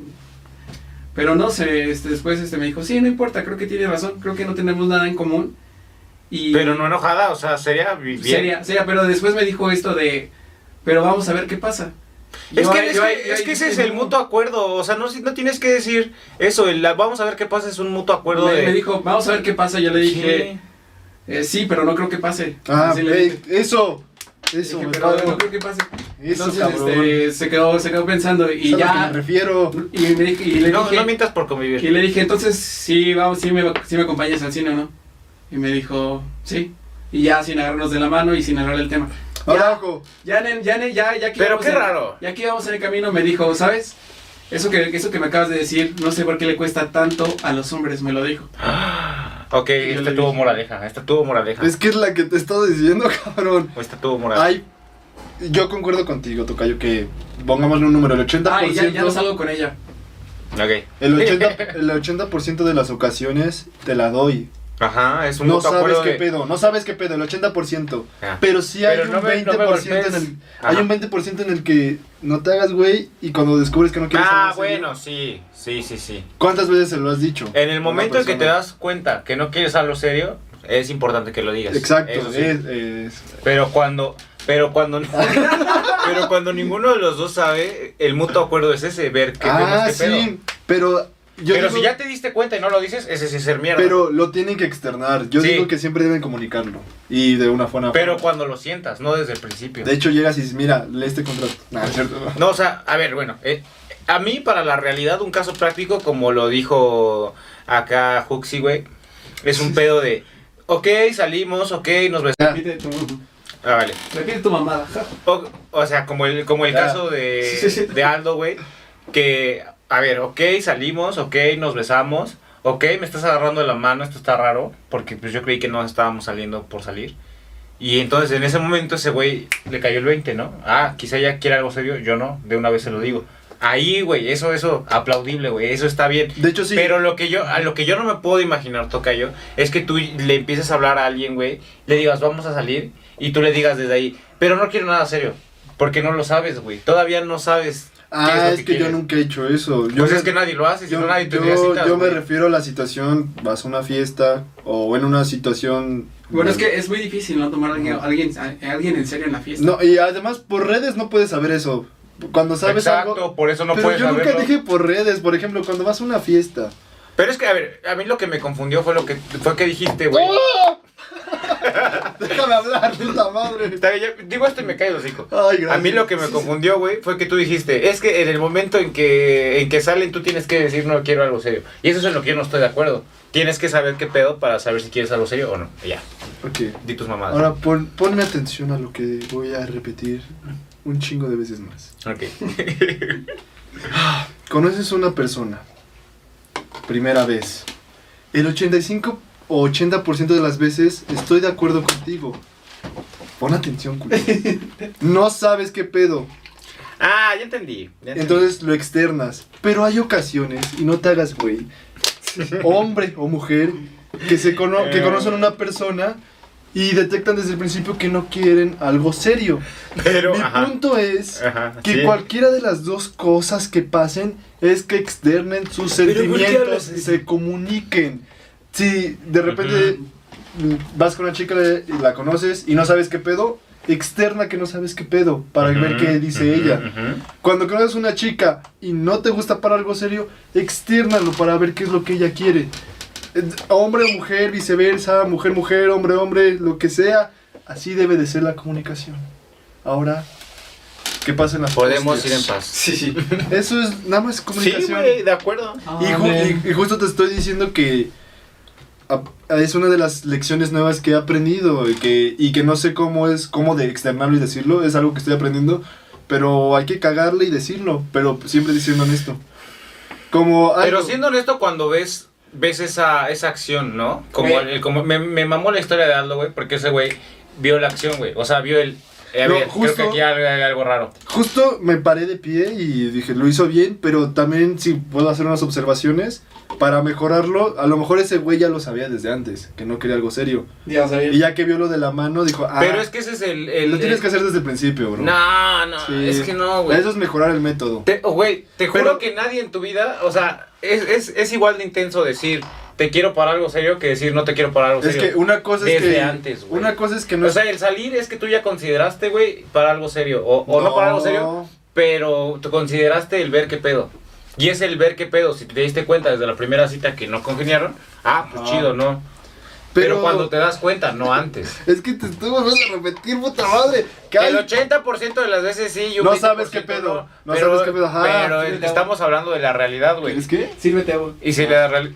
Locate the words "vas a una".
153.43-153.83, 165.83-166.19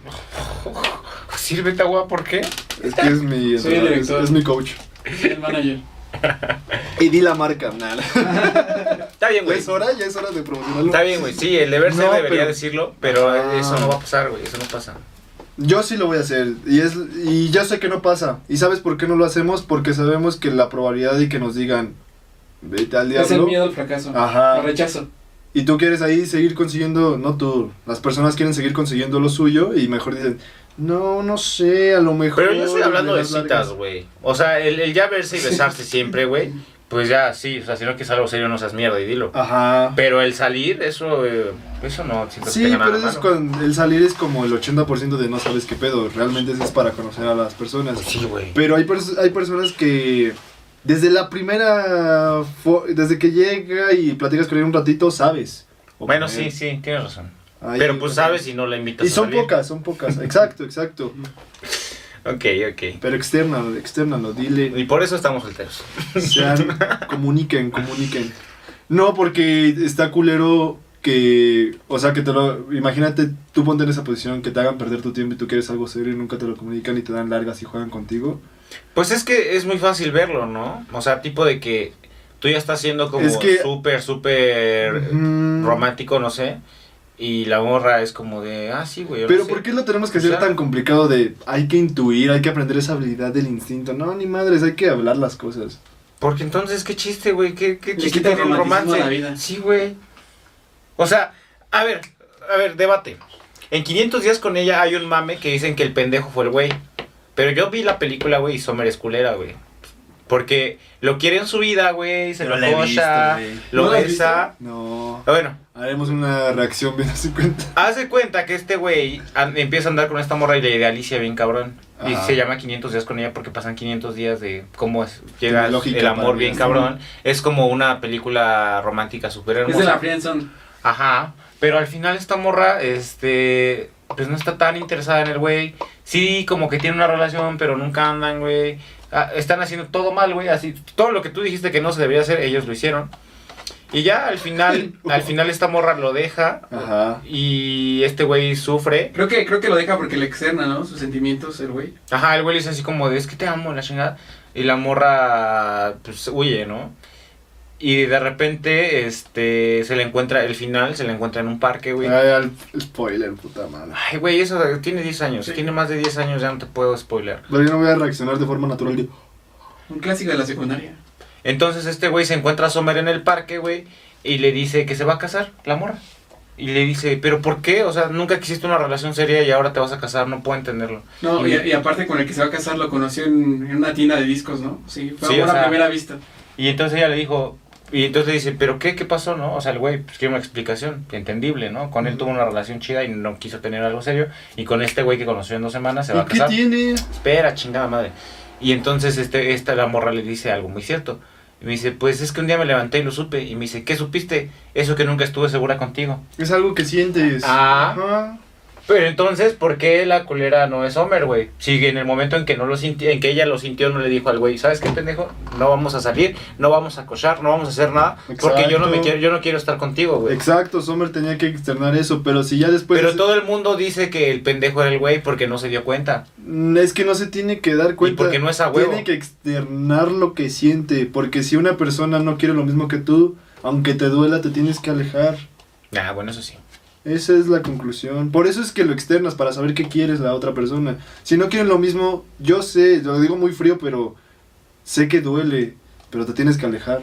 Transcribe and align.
Sírvete 1.37 1.81
agua, 1.81 2.07
¿por 2.07 2.23
qué? 2.25 2.41
Es 2.83 2.93
que 2.95 3.07
es 3.07 3.21
mi... 3.21 3.57
Soy 3.57 3.75
el 3.75 3.83
es, 3.85 3.89
director. 3.91 4.23
es 4.23 4.31
mi 4.31 4.43
coach. 4.43 4.71
El 5.23 5.39
manager. 5.39 5.77
Y 6.99 7.07
di 7.09 7.21
la 7.21 7.33
marca. 7.33 7.71
Nada. 7.71 9.08
Está 9.29 9.31
bien, 9.31 9.45
güey. 9.45 9.59
es 9.59 9.67
hora, 9.69 9.87
ya 9.97 10.05
es 10.05 10.15
hora 10.15 10.31
de 10.31 10.41
promocionarlo. 10.43 10.85
Está 10.87 11.01
bien, 11.03 11.19
güey. 11.21 11.33
Sí, 11.33 11.57
el 11.57 11.71
deber 11.71 11.93
ser 11.93 12.05
No, 12.05 12.13
debería 12.13 12.39
pero- 12.39 12.47
decirlo, 12.47 12.95
pero 12.99 13.29
Ah. 13.29 13.55
eso 13.59 13.77
no 13.79 13.87
va 13.87 13.95
a 13.95 13.99
pasar, 13.99 14.29
güey. 14.29 14.43
Eso 14.43 14.57
no 14.57 14.65
pasa. 14.65 14.95
Yo 15.57 15.83
sí 15.83 15.97
lo 15.97 16.07
voy 16.07 16.17
a 16.17 16.21
hacer. 16.21 16.53
Y, 16.65 16.79
es, 16.79 16.93
y 17.25 17.49
ya 17.49 17.65
sé 17.65 17.79
que 17.79 17.89
no 17.89 18.01
pasa. 18.01 18.39
¿Y 18.47 18.57
sabes 18.57 18.79
por 18.79 18.97
qué 18.97 19.07
no 19.07 19.15
lo 19.15 19.25
hacemos? 19.25 19.61
Porque 19.61 19.93
sabemos 19.93 20.37
que 20.37 20.51
la 20.51 20.69
probabilidad 20.69 21.15
de 21.15 21.27
que 21.29 21.37
nos 21.39 21.53
digan, 21.55 21.93
vete 22.61 22.95
al 22.97 23.11
Es 23.11 23.23
el 23.23 23.27
diablo. 23.27 23.47
miedo 23.47 23.63
al 23.65 23.71
fracaso. 23.73 24.11
Ajá. 24.15 24.55
Al 24.55 24.63
rechazo. 24.63 25.07
Y 25.53 25.63
tú 25.63 25.77
quieres 25.77 26.01
ahí 26.01 26.25
seguir 26.27 26.53
consiguiendo, 26.53 27.17
no 27.17 27.35
tú, 27.35 27.71
las 27.87 27.99
personas 27.99 28.35
quieren 28.35 28.53
seguir 28.53 28.71
consiguiendo 28.71 29.19
lo 29.19 29.29
suyo 29.29 29.73
y 29.75 29.87
mejor 29.87 30.15
dicen, 30.15 30.37
no, 30.77 31.23
no 31.23 31.37
sé, 31.37 31.95
a 31.95 31.99
lo 31.99 32.13
mejor. 32.13 32.43
Pero 32.45 32.53
yo 32.55 32.65
estoy 32.65 32.83
hablando 32.83 33.13
de 33.15 33.21
las 33.23 33.31
largas". 33.31 33.65
citas, 33.67 33.77
güey. 33.77 34.05
O 34.21 34.35
sea, 34.35 34.59
el, 34.59 34.79
el 34.79 34.93
ya 34.93 35.07
verse 35.07 35.37
y 35.37 35.41
besarse 35.41 35.83
siempre, 35.83 36.25
güey. 36.25 36.53
Pues 36.89 37.07
ya, 37.07 37.33
sí. 37.33 37.59
O 37.59 37.65
sea, 37.65 37.75
si 37.77 37.85
no 37.85 37.91
quieres 37.91 38.09
algo 38.09 38.27
serio, 38.27 38.49
no 38.49 38.57
seas 38.57 38.73
mierda 38.73 38.99
y 38.99 39.05
dilo. 39.05 39.31
Ajá. 39.35 39.93
Pero 39.95 40.21
el 40.21 40.33
salir, 40.33 40.81
eso, 40.81 41.25
eh, 41.25 41.51
eso 41.83 42.03
no 42.03 42.27
siento 42.29 42.47
que 42.47 42.51
Sí, 42.51 42.75
pero 42.77 42.97
eso 42.97 43.09
es 43.09 43.15
cuando 43.17 43.63
el 43.63 43.73
salir 43.75 44.01
es 44.01 44.13
como 44.15 44.43
el 44.43 44.51
80% 44.51 45.17
de 45.17 45.29
no 45.29 45.39
sabes 45.39 45.65
qué 45.65 45.75
pedo. 45.75 46.09
Realmente 46.09 46.51
eso 46.53 46.63
es 46.63 46.71
para 46.71 46.91
conocer 46.91 47.25
a 47.27 47.35
las 47.35 47.53
personas. 47.53 47.99
Sí, 47.99 48.23
güey. 48.25 48.51
Pero 48.53 48.75
hay, 48.75 48.85
pers- 48.85 49.17
hay 49.19 49.29
personas 49.29 49.71
que 49.73 50.33
desde 50.83 51.09
la 51.11 51.29
primera, 51.29 52.41
desde 52.87 53.19
que 53.19 53.31
llega 53.31 53.93
y 53.93 54.13
platicas 54.13 54.47
con 54.47 54.57
él 54.57 54.63
un 54.63 54.73
ratito, 54.73 55.11
sabes. 55.11 55.67
O 55.99 56.07
Bueno, 56.07 56.27
sí, 56.27 56.49
sí, 56.49 56.79
tienes 56.81 57.03
razón. 57.03 57.29
Ahí- 57.61 57.77
Pero 57.77 57.99
pues 57.99 58.13
sabes 58.15 58.43
si 58.43 58.53
no 58.53 58.65
la 58.65 58.77
invitas 58.77 59.05
Y 59.05 59.11
a 59.11 59.13
son 59.13 59.25
salir. 59.25 59.41
pocas, 59.41 59.67
son 59.67 59.83
pocas. 59.83 60.17
Exacto, 60.19 60.63
exacto. 60.63 61.13
Ok, 62.25 62.45
ok. 62.71 62.97
Pero 63.01 63.15
externalo, 63.15 63.75
externalo, 63.75 64.33
dile. 64.33 64.71
Y 64.75 64.83
por 64.85 65.03
eso 65.03 65.15
estamos 65.15 65.43
solteros. 65.43 65.83
Sean, 66.19 66.77
comuniquen, 67.09 67.71
comuniquen. 67.71 68.31
No, 68.89 69.13
porque 69.13 69.69
está 69.69 70.11
culero 70.11 70.79
que, 71.01 71.77
o 71.87 71.97
sea, 71.99 72.11
que 72.13 72.21
te 72.21 72.33
lo, 72.33 72.73
imagínate, 72.73 73.29
tú 73.53 73.63
ponte 73.63 73.83
en 73.83 73.89
esa 73.89 74.03
posición, 74.03 74.41
que 74.41 74.51
te 74.51 74.59
hagan 74.59 74.77
perder 74.77 75.01
tu 75.01 75.13
tiempo 75.13 75.35
y 75.35 75.37
tú 75.37 75.47
quieres 75.47 75.69
algo 75.69 75.87
serio 75.87 76.11
y 76.13 76.15
nunca 76.15 76.37
te 76.37 76.45
lo 76.45 76.55
comunican 76.57 76.97
y 76.97 77.01
te 77.01 77.13
dan 77.13 77.29
largas 77.29 77.61
y 77.61 77.65
juegan 77.65 77.89
contigo. 77.89 78.41
Pues 78.93 79.11
es 79.11 79.23
que 79.23 79.55
es 79.55 79.65
muy 79.65 79.77
fácil 79.77 80.11
verlo, 80.11 80.45
¿no? 80.45 80.85
O 80.91 81.01
sea, 81.01 81.21
tipo 81.21 81.45
de 81.45 81.59
que 81.59 81.93
tú 82.39 82.49
ya 82.49 82.57
estás 82.57 82.81
siendo 82.81 83.09
como 83.11 83.25
Es 83.25 83.37
que- 83.37 83.59
súper, 83.61 84.01
súper 84.01 85.13
Mm, 85.13 85.65
romántico, 85.65 86.19
no 86.19 86.29
sé. 86.29 86.57
Y 87.21 87.45
la 87.45 87.61
morra 87.61 88.01
es 88.01 88.13
como 88.13 88.41
de, 88.41 88.71
ah, 88.71 88.85
sí, 88.85 89.03
güey. 89.03 89.23
no 89.23 89.27
Pero 89.27 89.43
sé". 89.43 89.49
¿por 89.49 89.61
qué 89.61 89.73
lo 89.73 89.83
tenemos 89.83 90.09
que 90.09 90.17
O 90.17 90.21
hacer 90.21 90.31
sea- 90.31 90.39
tan 90.39 90.55
complicado 90.55 91.09
de 91.09 91.35
hay 91.45 91.67
que 91.67 91.75
intuir, 91.75 92.31
hay 92.31 92.41
que 92.41 92.47
aprender 92.49 92.77
esa 92.77 92.93
habilidad 92.93 93.33
del 93.33 93.47
instinto? 93.47 93.93
No, 93.93 94.15
ni 94.15 94.25
madres, 94.25 94.63
hay 94.63 94.73
que 94.75 94.89
hablar 94.89 95.17
las 95.17 95.35
cosas. 95.35 95.79
Porque 96.19 96.43
entonces, 96.43 96.83
qué 96.85 96.95
chiste, 96.95 97.31
güey. 97.33 97.55
¿Qué, 97.55 97.77
qué 97.77 97.97
chiste 97.97 98.21
tiene 98.21 98.41
el 98.41 98.49
romanticismo 98.55 98.93
romance? 98.95 98.99
la 98.99 99.09
vida. 99.09 99.35
Sí, 99.37 99.57
güey. 99.57 99.95
O 100.95 101.07
sea, 101.07 101.33
a 101.71 101.83
ver, 101.83 102.01
a 102.53 102.57
ver, 102.57 102.75
debate. 102.77 103.17
En 103.71 103.83
500 103.83 104.23
días 104.23 104.39
con 104.39 104.55
ella 104.57 104.81
hay 104.81 104.95
un 104.95 105.05
mame 105.05 105.37
que 105.37 105.51
dicen 105.51 105.75
que 105.75 105.83
el 105.83 105.93
pendejo 105.93 106.29
fue 106.29 106.45
el 106.45 106.49
güey. 106.51 106.69
Pero 107.35 107.51
yo 107.51 107.69
vi 107.69 107.83
la 107.83 107.99
película, 107.99 108.39
güey, 108.39 108.55
y 108.55 108.59
Sommer 108.59 108.87
es 108.87 108.97
culera, 108.97 109.33
güey. 109.35 109.55
Porque 110.27 110.77
lo 111.01 111.17
quiere 111.17 111.37
en 111.37 111.47
su 111.47 111.59
vida, 111.59 111.91
güey, 111.91 112.33
se 112.33 112.45
lo 112.45 112.51
güey. 112.51 112.61
lo 113.71 113.83
¿No 113.83 113.91
la 113.91 113.97
has 113.97 114.03
besa. 114.05 114.55
No. 114.59 115.23
Ah, 115.25 115.31
Bueno, 115.31 115.57
Haremos 115.79 116.09
una 116.09 116.51
reacción 116.51 116.97
bien 116.97 117.15
su 117.15 117.33
cuenta. 117.33 117.63
haz 117.75 117.95
de 117.95 118.09
cuenta 118.09 118.45
que 118.45 118.53
este 118.53 118.75
güey 118.75 119.21
empieza 119.55 119.87
a 119.87 119.91
andar 119.91 120.09
con 120.09 120.19
esta 120.19 120.35
morra 120.35 120.57
y 120.57 120.61
le 120.61 120.75
idealicia 120.75 121.19
bien 121.19 121.35
cabrón. 121.35 121.75
Y 122.05 122.13
Ajá. 122.13 122.25
se 122.25 122.35
llama 122.35 122.57
500 122.57 122.91
días 122.91 123.05
con 123.05 123.17
ella 123.19 123.33
porque 123.33 123.49
pasan 123.49 123.75
500 123.75 124.15
días 124.15 124.39
de 124.41 124.65
cómo 124.75 125.03
es, 125.03 125.21
llega 125.39 125.67
el 125.67 126.07
amor 126.07 126.37
bien 126.37 126.55
cabrón. 126.55 126.99
Es 127.23 127.41
como 127.41 127.67
una 127.67 128.01
película 128.01 128.81
romántica 128.81 129.31
súper 129.31 129.57
Es 129.57 129.61
hermosa. 129.63 129.79
de 129.79 129.85
la 129.85 129.99
friendzone. 129.99 130.47
Ajá, 130.83 131.33
pero 131.59 131.77
al 131.77 131.87
final 131.87 132.17
esta 132.17 132.35
morra, 132.35 132.81
este, 132.81 133.89
pues 134.15 134.27
no 134.27 134.35
está 134.35 134.57
tan 134.57 134.75
interesada 134.75 135.21
en 135.21 135.27
el 135.27 135.37
güey. 135.37 135.75
Sí, 136.03 136.45
como 136.45 136.69
que 136.69 136.77
tiene 136.77 136.95
una 136.95 137.07
relación, 137.07 137.57
pero 137.57 137.77
nunca 137.77 138.09
andan, 138.09 138.39
güey. 138.39 138.79
Ah, 139.11 139.29
están 139.35 139.61
haciendo 139.61 139.87
todo 139.87 140.11
mal, 140.11 140.33
güey. 140.33 140.49
Así, 140.49 140.73
todo 140.95 141.11
lo 141.11 141.21
que 141.21 141.29
tú 141.29 141.41
dijiste 141.41 141.71
que 141.71 141.81
no 141.81 141.91
se 141.91 142.01
debía 142.01 142.21
hacer, 142.21 142.41
ellos 142.41 142.65
lo 142.65 142.73
hicieron. 142.73 143.09
Y 143.91 144.03
ya 144.03 144.27
al 144.27 144.37
final, 144.37 144.93
al 145.09 145.21
final 145.23 145.49
esta 145.49 145.67
morra 145.67 145.97
lo 145.97 146.13
deja. 146.13 146.61
Ajá. 146.71 147.21
Y 147.25 148.03
este 148.03 148.23
güey 148.23 148.55
sufre. 148.55 149.11
Creo 149.13 149.27
que, 149.27 149.45
creo 149.45 149.59
que 149.59 149.69
lo 149.69 149.75
deja 149.75 149.97
porque 149.97 150.17
le 150.17 150.25
externa, 150.25 150.67
¿no? 150.67 150.85
Sus 150.85 150.99
sentimientos, 150.99 151.59
el 151.59 151.71
güey. 151.71 151.93
Ajá, 152.11 152.35
el 152.35 152.43
güey 152.43 152.55
le 152.55 152.59
dice 152.59 152.69
así 152.69 152.83
como 152.83 153.09
de, 153.09 153.17
es 153.17 153.27
que 153.27 153.35
te 153.35 153.47
amo, 153.47 153.73
la 153.73 153.81
chingada. 153.81 154.17
Y 154.53 154.63
la 154.63 154.75
morra, 154.75 155.95
pues, 156.03 156.27
huye, 156.27 156.65
¿no? 156.65 156.91
Y 157.81 158.07
de 158.07 158.19
repente, 158.19 159.07
este, 159.07 159.85
se 159.85 159.95
le 159.95 160.03
encuentra, 160.03 160.43
el 160.43 160.53
final, 160.53 160.97
se 160.97 161.05
le 161.05 161.13
encuentra 161.13 161.41
en 161.41 161.47
un 161.47 161.59
parque, 161.59 161.93
güey. 161.93 162.09
Ay, 162.09 162.27
al 162.27 162.51
spoiler, 162.77 163.31
puta 163.33 163.67
madre. 163.67 163.93
Ay, 164.11 164.17
güey, 164.17 164.41
eso 164.41 164.61
tiene 164.81 165.01
10 165.01 165.21
años. 165.21 165.45
Sí. 165.45 165.53
Tiene 165.53 165.71
más 165.71 165.87
de 165.87 165.95
10 165.95 166.17
años, 166.17 166.41
ya 166.41 166.51
no 166.51 166.57
te 166.57 166.65
puedo 166.65 166.95
spoiler. 166.97 167.39
Pero 167.49 167.63
yo 167.63 167.69
no 167.69 167.77
voy 167.77 167.87
a 167.87 167.95
reaccionar 167.95 168.37
de 168.37 168.45
forma 168.45 168.67
natural. 168.67 169.07
Un 169.87 169.99
clásico 169.99 170.31
de 170.31 170.37
la 170.37 170.45
secundaria. 170.45 170.93
Entonces 171.49 171.85
este 171.85 172.09
güey 172.09 172.25
se 172.25 172.35
encuentra 172.35 172.67
a 172.67 172.69
Sommer 172.69 172.97
en 172.97 173.07
el 173.07 173.21
parque, 173.23 173.57
güey, 173.57 173.85
y 174.23 174.37
le 174.37 174.51
dice 174.51 174.85
que 174.85 174.95
se 174.95 175.03
va 175.03 175.13
a 175.15 175.17
casar, 175.17 175.51
la 175.65 175.75
morra. 175.75 175.95
Y 176.57 176.67
le 176.67 176.81
dice, 176.85 177.17
¿pero 177.21 177.41
por 177.41 177.61
qué? 177.61 177.83
O 177.85 177.93
sea, 177.93 178.07
nunca 178.07 178.39
quisiste 178.39 178.67
una 178.67 178.77
relación 178.77 179.15
seria 179.15 179.41
y 179.43 179.49
ahora 179.51 179.71
te 179.71 179.79
vas 179.79 179.93
a 179.93 179.99
casar, 179.99 180.27
no 180.27 180.43
puedo 180.43 180.59
entenderlo. 180.59 181.01
No, 181.21 181.47
Y- 181.47 181.53
y, 181.55 181.67
y 181.69 181.71
aparte 181.71 182.05
con 182.05 182.19
el 182.19 182.27
que 182.27 182.33
se 182.33 182.41
va 182.41 182.47
a 182.47 182.51
casar 182.51 182.77
lo 182.77 182.89
conoció 182.89 183.23
en, 183.25 183.65
en 183.69 183.77
una 183.77 183.93
tienda 183.93 184.17
de 184.17 184.23
discos, 184.25 184.59
¿no? 184.59 184.81
Sí, 184.87 185.15
fue 185.17 185.29
Sí, 185.29 185.35
sea- 185.35 185.45
a 185.61 185.63
primera 185.63 185.87
vista. 185.87 186.17
Y 186.57 186.67
entonces 186.67 186.97
ella 186.97 187.07
le 187.07 187.15
dijo, 187.15 187.57
y 187.93 188.03
entonces 188.03 188.27
le 188.27 188.33
dice, 188.33 188.51
¿pero 188.51 188.77
qué? 188.77 188.93
¿Qué 188.95 189.05
pasó, 189.05 189.37
no? 189.37 189.55
O 189.55 189.61
sea, 189.61 189.71
el 189.71 189.79
güey 189.79 189.99
pues, 190.03 190.17
quiere 190.17 190.33
una 190.33 190.39
explicación, 190.43 191.05
entendible, 191.13 191.71
¿no? 191.71 191.89
Con 191.91 192.05
él 192.07 192.17
tuvo 192.17 192.29
una 192.29 192.43
relación 192.43 192.81
chida 192.81 193.05
y 193.05 193.07
no 193.07 193.39
quiso 193.39 193.59
tener 193.61 193.81
algo 193.81 194.01
serio. 194.01 194.27
Y 194.57 194.65
con 194.65 194.81
este 194.81 195.01
güey 195.01 195.17
que 195.17 195.25
conoció 195.25 195.55
en 195.55 195.61
dos 195.61 195.71
semanas 195.71 196.05
se 196.07 196.13
va 196.13 196.19
a 196.19 196.23
¿Y 196.23 196.27
qué 196.27 196.31
casar. 196.39 196.49
tiene? 196.49 196.91
espera, 196.91 197.55
chingada 197.55 197.87
madre. 197.87 198.11
Y 198.59 198.73
entonces 198.73 199.17
este, 199.17 199.53
esta 199.53 199.73
la 199.75 199.87
morra 199.87 200.11
le 200.11 200.21
dice 200.23 200.51
algo 200.51 200.67
muy 200.67 200.81
cierto. 200.81 201.21
Y 201.61 201.65
me 201.65 201.71
dice, 201.71 201.91
pues 201.91 202.21
es 202.21 202.31
que 202.31 202.41
un 202.41 202.47
día 202.47 202.57
me 202.57 202.65
levanté 202.65 202.99
y 202.99 203.03
lo 203.03 203.11
supe. 203.11 203.43
Y 203.43 203.55
me 203.55 203.61
dice, 203.61 203.83
¿qué 203.83 203.95
supiste? 203.95 204.49
Eso 204.73 204.95
que 204.95 205.05
nunca 205.05 205.25
estuve 205.25 205.49
segura 205.49 205.77
contigo. 205.77 206.21
Es 206.37 206.51
algo 206.51 206.73
que 206.73 206.85
sientes. 206.85 207.43
Ah. 207.45 207.95
Ajá. 207.97 208.39
Pero 208.89 209.05
entonces, 209.05 209.53
¿por 209.53 209.77
qué 209.77 210.03
la 210.07 210.25
culera 210.25 210.65
no 210.65 210.83
es 210.83 210.97
Homer, 210.97 211.25
güey? 211.25 211.51
Si 211.59 211.85
en 211.85 211.97
el 211.99 212.05
momento 212.05 212.35
en 212.37 212.45
que 212.45 212.57
no 212.57 212.65
lo 212.65 212.75
sintió, 212.75 213.11
en 213.11 213.19
que 213.19 213.29
ella 213.29 213.45
lo 213.45 213.59
sintió, 213.59 213.89
no 213.91 213.99
le 213.99 214.09
dijo 214.09 214.29
al 214.29 214.39
güey, 214.39 214.57
¿sabes 214.57 214.79
qué 214.81 214.89
pendejo? 214.89 215.29
No 215.59 215.69
vamos 215.69 215.93
a 215.93 216.01
salir, 216.01 216.35
no 216.57 216.71
vamos 216.71 216.97
a 216.97 217.05
cochar, 217.05 217.43
no 217.43 217.51
vamos 217.51 217.67
a 217.67 217.71
hacer 217.71 217.91
nada, 217.93 218.17
porque 218.41 218.63
yo 218.67 218.79
no 218.79 218.87
me 218.87 218.97
Exacto. 218.97 219.01
quiero, 219.03 219.17
yo 219.19 219.31
no 219.31 219.41
quiero 219.41 219.59
estar 219.59 219.77
contigo, 219.77 220.17
güey. 220.19 220.33
Exacto, 220.33 220.81
Sommer 220.81 221.11
tenía 221.11 221.37
que 221.37 221.45
externar 221.45 221.95
eso, 221.95 222.23
pero 222.23 222.41
si 222.41 222.57
ya 222.57 222.71
después... 222.71 222.99
Pero 222.99 223.15
todo 223.15 223.35
el 223.35 223.43
mundo 223.43 223.75
dice 223.75 224.09
que 224.09 224.31
el 224.31 224.41
pendejo 224.41 224.81
era 224.81 224.91
el 224.91 224.97
güey 224.97 225.21
porque 225.21 225.47
no 225.47 225.59
se 225.59 225.69
dio 225.69 225.83
cuenta. 225.83 226.25
Mm, 226.37 226.77
Es 226.77 226.91
que 226.93 227.05
no 227.05 227.13
se 227.13 227.27
tiene 227.27 227.59
que 227.59 227.75
dar 227.75 227.93
cuenta. 227.95 228.23
porque 228.23 228.39
no 228.39 228.49
es 228.49 228.59
a 228.59 228.71
huevo. 228.71 228.89
Tiene 228.89 229.03
que 229.03 229.13
externar 229.13 230.09
lo 230.09 230.33
que 230.33 230.49
siente, 230.49 231.05
porque 231.05 231.43
si 231.43 231.57
una 231.57 231.77
persona 231.77 232.17
no 232.17 232.39
quiere 232.39 232.55
lo 232.55 232.65
mismo 232.65 232.87
que 232.87 232.97
tú, 232.97 233.35
aunque 233.61 233.93
te 233.93 234.05
duela, 234.05 234.41
te 234.41 234.49
tienes 234.49 234.79
que 234.79 234.89
alejar. 234.89 235.37
Ah, 235.95 236.11
bueno, 236.11 236.31
eso 236.31 236.41
sí. 236.41 236.55
Esa 237.05 237.33
es 237.33 237.47
la 237.47 237.61
conclusión. 237.61 238.31
Por 238.31 238.45
eso 238.47 238.61
es 238.61 238.71
que 238.71 238.83
lo 238.83 238.93
externas, 238.93 239.35
para 239.35 239.53
saber 239.53 239.73
qué 239.73 239.87
quieres 239.87 240.19
la 240.19 240.33
otra 240.33 240.53
persona. 240.53 240.97
Si 241.23 241.37
no 241.37 241.47
quieren 241.49 241.69
lo 241.69 241.77
mismo, 241.79 242.25
yo 242.39 242.61
sé, 242.61 243.01
lo 243.03 243.19
digo 243.21 243.37
muy 243.37 243.51
frío, 243.53 243.77
pero 243.79 244.15
sé 244.83 245.07
que 245.07 245.21
duele, 245.21 245.75
pero 246.09 246.25
te 246.25 246.33
tienes 246.33 246.57
que 246.57 246.65
alejar. 246.65 247.01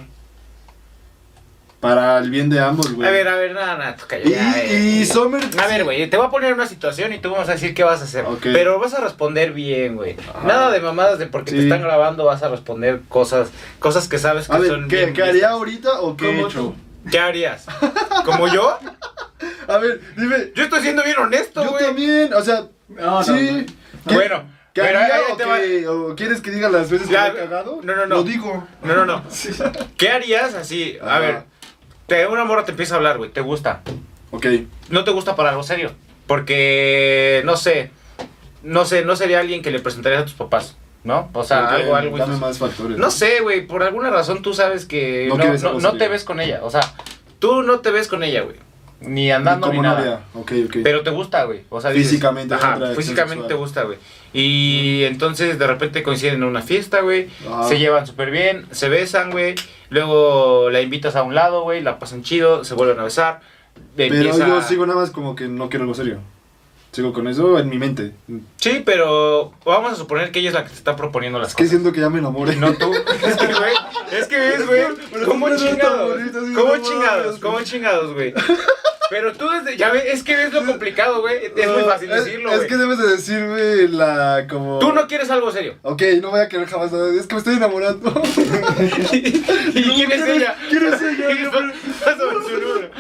Para 1.80 2.18
el 2.18 2.30
bien 2.30 2.48
de 2.48 2.58
ambos, 2.58 2.92
güey. 2.94 3.06
A 3.06 3.12
ver, 3.12 3.28
a 3.28 3.36
ver, 3.36 3.52
nada, 3.52 3.76
nada, 3.76 3.96
tú 3.96 4.06
Y, 4.24 4.32
eh. 4.32 4.98
y 5.00 5.04
Sommer... 5.04 5.42
A 5.62 5.66
ver, 5.66 5.84
güey, 5.84 6.08
te 6.08 6.16
voy 6.16 6.26
a 6.26 6.30
poner 6.30 6.52
una 6.54 6.66
situación 6.66 7.12
y 7.12 7.18
tú 7.18 7.30
vamos 7.30 7.48
a 7.48 7.52
decir 7.52 7.74
qué 7.74 7.84
vas 7.84 8.00
a 8.00 8.04
hacer. 8.04 8.24
Pero 8.42 8.78
vas 8.80 8.94
a 8.94 9.00
responder 9.00 9.52
bien, 9.52 9.94
güey. 9.94 10.16
Nada 10.44 10.70
de 10.70 10.80
mamadas 10.80 11.18
de 11.18 11.26
porque 11.26 11.50
te 11.52 11.58
Sí. 11.58 11.62
están 11.64 11.82
grabando, 11.82 12.24
vas 12.24 12.42
a 12.42 12.48
responder 12.48 13.02
cosas, 13.08 13.50
cosas 13.78 14.08
que 14.08 14.18
sabes 14.18 14.48
que 14.48 14.54
A 14.54 14.58
ver, 14.58 14.70
son 14.70 14.88
¿qué, 14.88 14.96
bien 14.96 15.12
¿qué 15.12 15.22
haría 15.22 15.50
ahorita 15.50 16.00
o 16.00 16.16
qué 16.16 16.30
he 16.30 16.34
¿Cómo 16.36 16.48
hecho? 16.48 16.58
tú? 16.60 16.74
¿Qué 17.10 17.18
harías? 17.18 17.66
¿Como 18.24 18.48
yo? 18.48 18.78
A 19.68 19.78
ver, 19.78 20.00
dime. 20.16 20.52
Yo 20.54 20.64
estoy 20.64 20.80
siendo 20.80 21.02
bien 21.02 21.16
honesto, 21.18 21.62
Yo 21.64 21.70
güey. 21.70 21.84
también, 21.84 22.32
o 22.32 22.40
sea, 22.42 22.66
No, 22.88 23.10
no, 23.10 23.22
sí. 23.22 23.32
no. 23.32 23.66
¿Qué- 24.08 24.14
Bueno, 24.14 24.44
¿Qué 24.72 24.82
pero 24.82 24.98
haría 25.00 25.14
ahí 25.16 25.22
o, 25.32 25.36
te 25.36 25.44
va- 25.44 25.58
qué- 25.58 25.88
o 25.88 26.14
quieres 26.16 26.40
que 26.40 26.50
diga 26.50 26.68
las 26.68 26.90
veces 26.90 27.08
Ya, 27.08 27.26
que 27.26 27.32
me 27.32 27.38
he 27.38 27.48
cagado? 27.48 27.80
no, 27.82 27.94
no, 27.96 28.06
no. 28.06 28.16
Lo 28.16 28.22
digo. 28.22 28.66
No, 28.82 28.94
no, 28.94 29.04
no. 29.06 29.22
¿Qué 29.96 30.08
harías 30.10 30.54
así? 30.54 30.98
A 31.02 31.06
Ajá. 31.06 31.18
ver, 31.20 31.42
te, 32.06 32.26
una 32.26 32.44
morra 32.44 32.64
te 32.64 32.70
empieza 32.72 32.94
a 32.94 32.96
hablar, 32.98 33.18
güey, 33.18 33.30
te 33.30 33.40
gusta. 33.40 33.82
Ok. 34.30 34.46
No 34.90 35.02
te 35.04 35.10
gusta 35.10 35.34
para 35.36 35.50
algo 35.50 35.62
serio. 35.62 35.92
Porque, 36.26 37.42
no 37.44 37.56
sé, 37.56 37.90
no 38.62 38.84
sé, 38.84 39.04
no 39.04 39.16
sería 39.16 39.40
alguien 39.40 39.62
que 39.62 39.70
le 39.70 39.80
presentarías 39.80 40.22
a 40.22 40.24
tus 40.26 40.34
papás, 40.34 40.76
¿no? 41.06 41.30
O 41.32 41.44
sea, 41.44 41.68
algo, 41.68 41.94
algo. 41.94 42.18
Dame 42.18 42.36
más 42.36 42.58
factores. 42.58 42.98
No 42.98 43.10
sé, 43.12 43.40
güey, 43.40 43.64
por 43.66 43.82
alguna 43.84 44.10
razón 44.10 44.42
tú 44.42 44.52
sabes 44.52 44.84
que 44.84 45.28
No 45.28 45.36
te 45.96 46.08
ves 46.08 46.24
con 46.24 46.40
ella. 46.40 46.60
O 46.64 46.70
sea, 46.70 46.80
tú 47.38 47.62
no 47.62 47.78
te 47.78 47.92
ves 47.92 48.08
con 48.08 48.24
ella, 48.24 48.42
güey. 48.42 48.56
Ni 49.00 49.30
andando 49.30 49.66
ni, 49.68 49.76
como 49.76 49.82
nada. 49.82 50.00
novia. 50.00 50.20
Ok, 50.34 50.52
ok. 50.66 50.76
Pero 50.82 51.02
te 51.02 51.10
gusta, 51.10 51.44
güey. 51.44 51.60
O 51.68 51.80
sea, 51.80 51.90
dices- 51.92 52.08
Físicamente, 52.10 52.54
Ajá, 52.54 52.78
físicamente 52.96 53.46
te 53.46 53.54
gusta, 53.54 53.82
güey. 53.84 53.98
Y 54.32 55.04
entonces 55.04 55.58
de 55.58 55.66
repente 55.66 56.02
coinciden 56.02 56.36
en 56.36 56.44
una 56.44 56.62
fiesta, 56.62 57.00
güey. 57.02 57.28
Se 57.68 57.78
llevan 57.78 58.06
súper 58.06 58.30
bien, 58.30 58.66
se 58.72 58.88
besan, 58.88 59.30
güey. 59.30 59.54
Luego 59.90 60.70
la 60.70 60.80
invitas 60.80 61.14
a 61.14 61.22
un 61.22 61.34
lado, 61.34 61.62
güey. 61.62 61.82
La 61.82 61.98
pasan 62.00 62.22
chido, 62.22 62.64
se 62.64 62.74
vuelven 62.74 62.98
a 62.98 63.04
besar. 63.04 63.40
Pero 63.96 64.14
empieza- 64.14 64.48
yo 64.48 64.62
sigo 64.62 64.86
nada 64.86 64.98
más 65.00 65.10
como 65.10 65.36
que 65.36 65.46
no 65.46 65.68
quiero 65.68 65.84
algo 65.84 65.94
serio. 65.94 66.18
Sigo 66.92 67.12
con 67.12 67.28
eso 67.28 67.58
en 67.58 67.68
mi 67.68 67.76
mente. 67.78 68.12
Sí, 68.56 68.82
pero 68.84 69.52
vamos 69.66 69.92
a 69.92 69.96
suponer 69.96 70.30
que 70.32 70.38
ella 70.38 70.48
es 70.48 70.54
la 70.54 70.62
que 70.64 70.70
te 70.70 70.76
está 70.76 70.96
proponiendo 70.96 71.38
las 71.38 71.48
Es 71.48 71.54
que 71.54 71.64
cosas. 71.64 71.70
siento 71.70 71.92
que 71.92 72.00
ya 72.00 72.08
me 72.08 72.20
enamoré. 72.20 72.56
No 72.56 72.72
tú. 72.72 72.90
Es 73.22 73.36
que, 73.36 73.46
güey. 73.46 73.72
Es 74.12 74.26
que 74.28 74.38
ves, 74.38 74.66
güey. 74.66 74.82
¿Cómo 75.26 75.54
chingados? 75.56 76.18
¿Cómo 76.54 76.76
chingados? 76.78 77.38
¿Cómo 77.38 77.60
chingados, 77.62 78.14
güey? 78.14 78.32
Pero 79.10 79.32
tú 79.34 79.48
desde. 79.50 79.76
Ya 79.76 79.90
ves, 79.90 80.04
es 80.06 80.22
que 80.24 80.34
ves 80.36 80.52
lo 80.52 80.64
complicado, 80.64 81.20
güey. 81.20 81.36
Es 81.54 81.68
muy 81.68 81.82
fácil 81.82 82.10
Es- 82.10 82.24
decirlo, 82.24 82.50
Es, 82.52 82.62
que 82.66 82.76
debes 82.76 82.98
de 82.98 83.06
decirme 83.08 83.88
la 83.88 84.46
como... 84.50 84.78
Tú 84.80 84.92
no 84.92 85.06
quieres 85.06 85.30
algo 85.30 85.52
serio. 85.52 85.74
Ok, 85.82 86.02
no 86.22 86.30
voy 86.30 86.40
a 86.40 86.48
querer 86.48 86.66
jamás 86.66 86.90
nada. 86.92 87.12
Es 87.14 87.26
que 87.26 87.34
me 87.34 87.38
estoy 87.38 87.54
enamorando. 87.56 88.10
¿Y 89.12 89.82
quién 89.92 90.10
es 90.12 90.26
ella? 90.26 90.56
¿Quién 90.70 90.86
es 90.86 91.00
ella? 91.02 91.26
¿Quién 91.26 91.38
es- 91.46 91.52
su 92.48 92.50
número. 92.58 92.90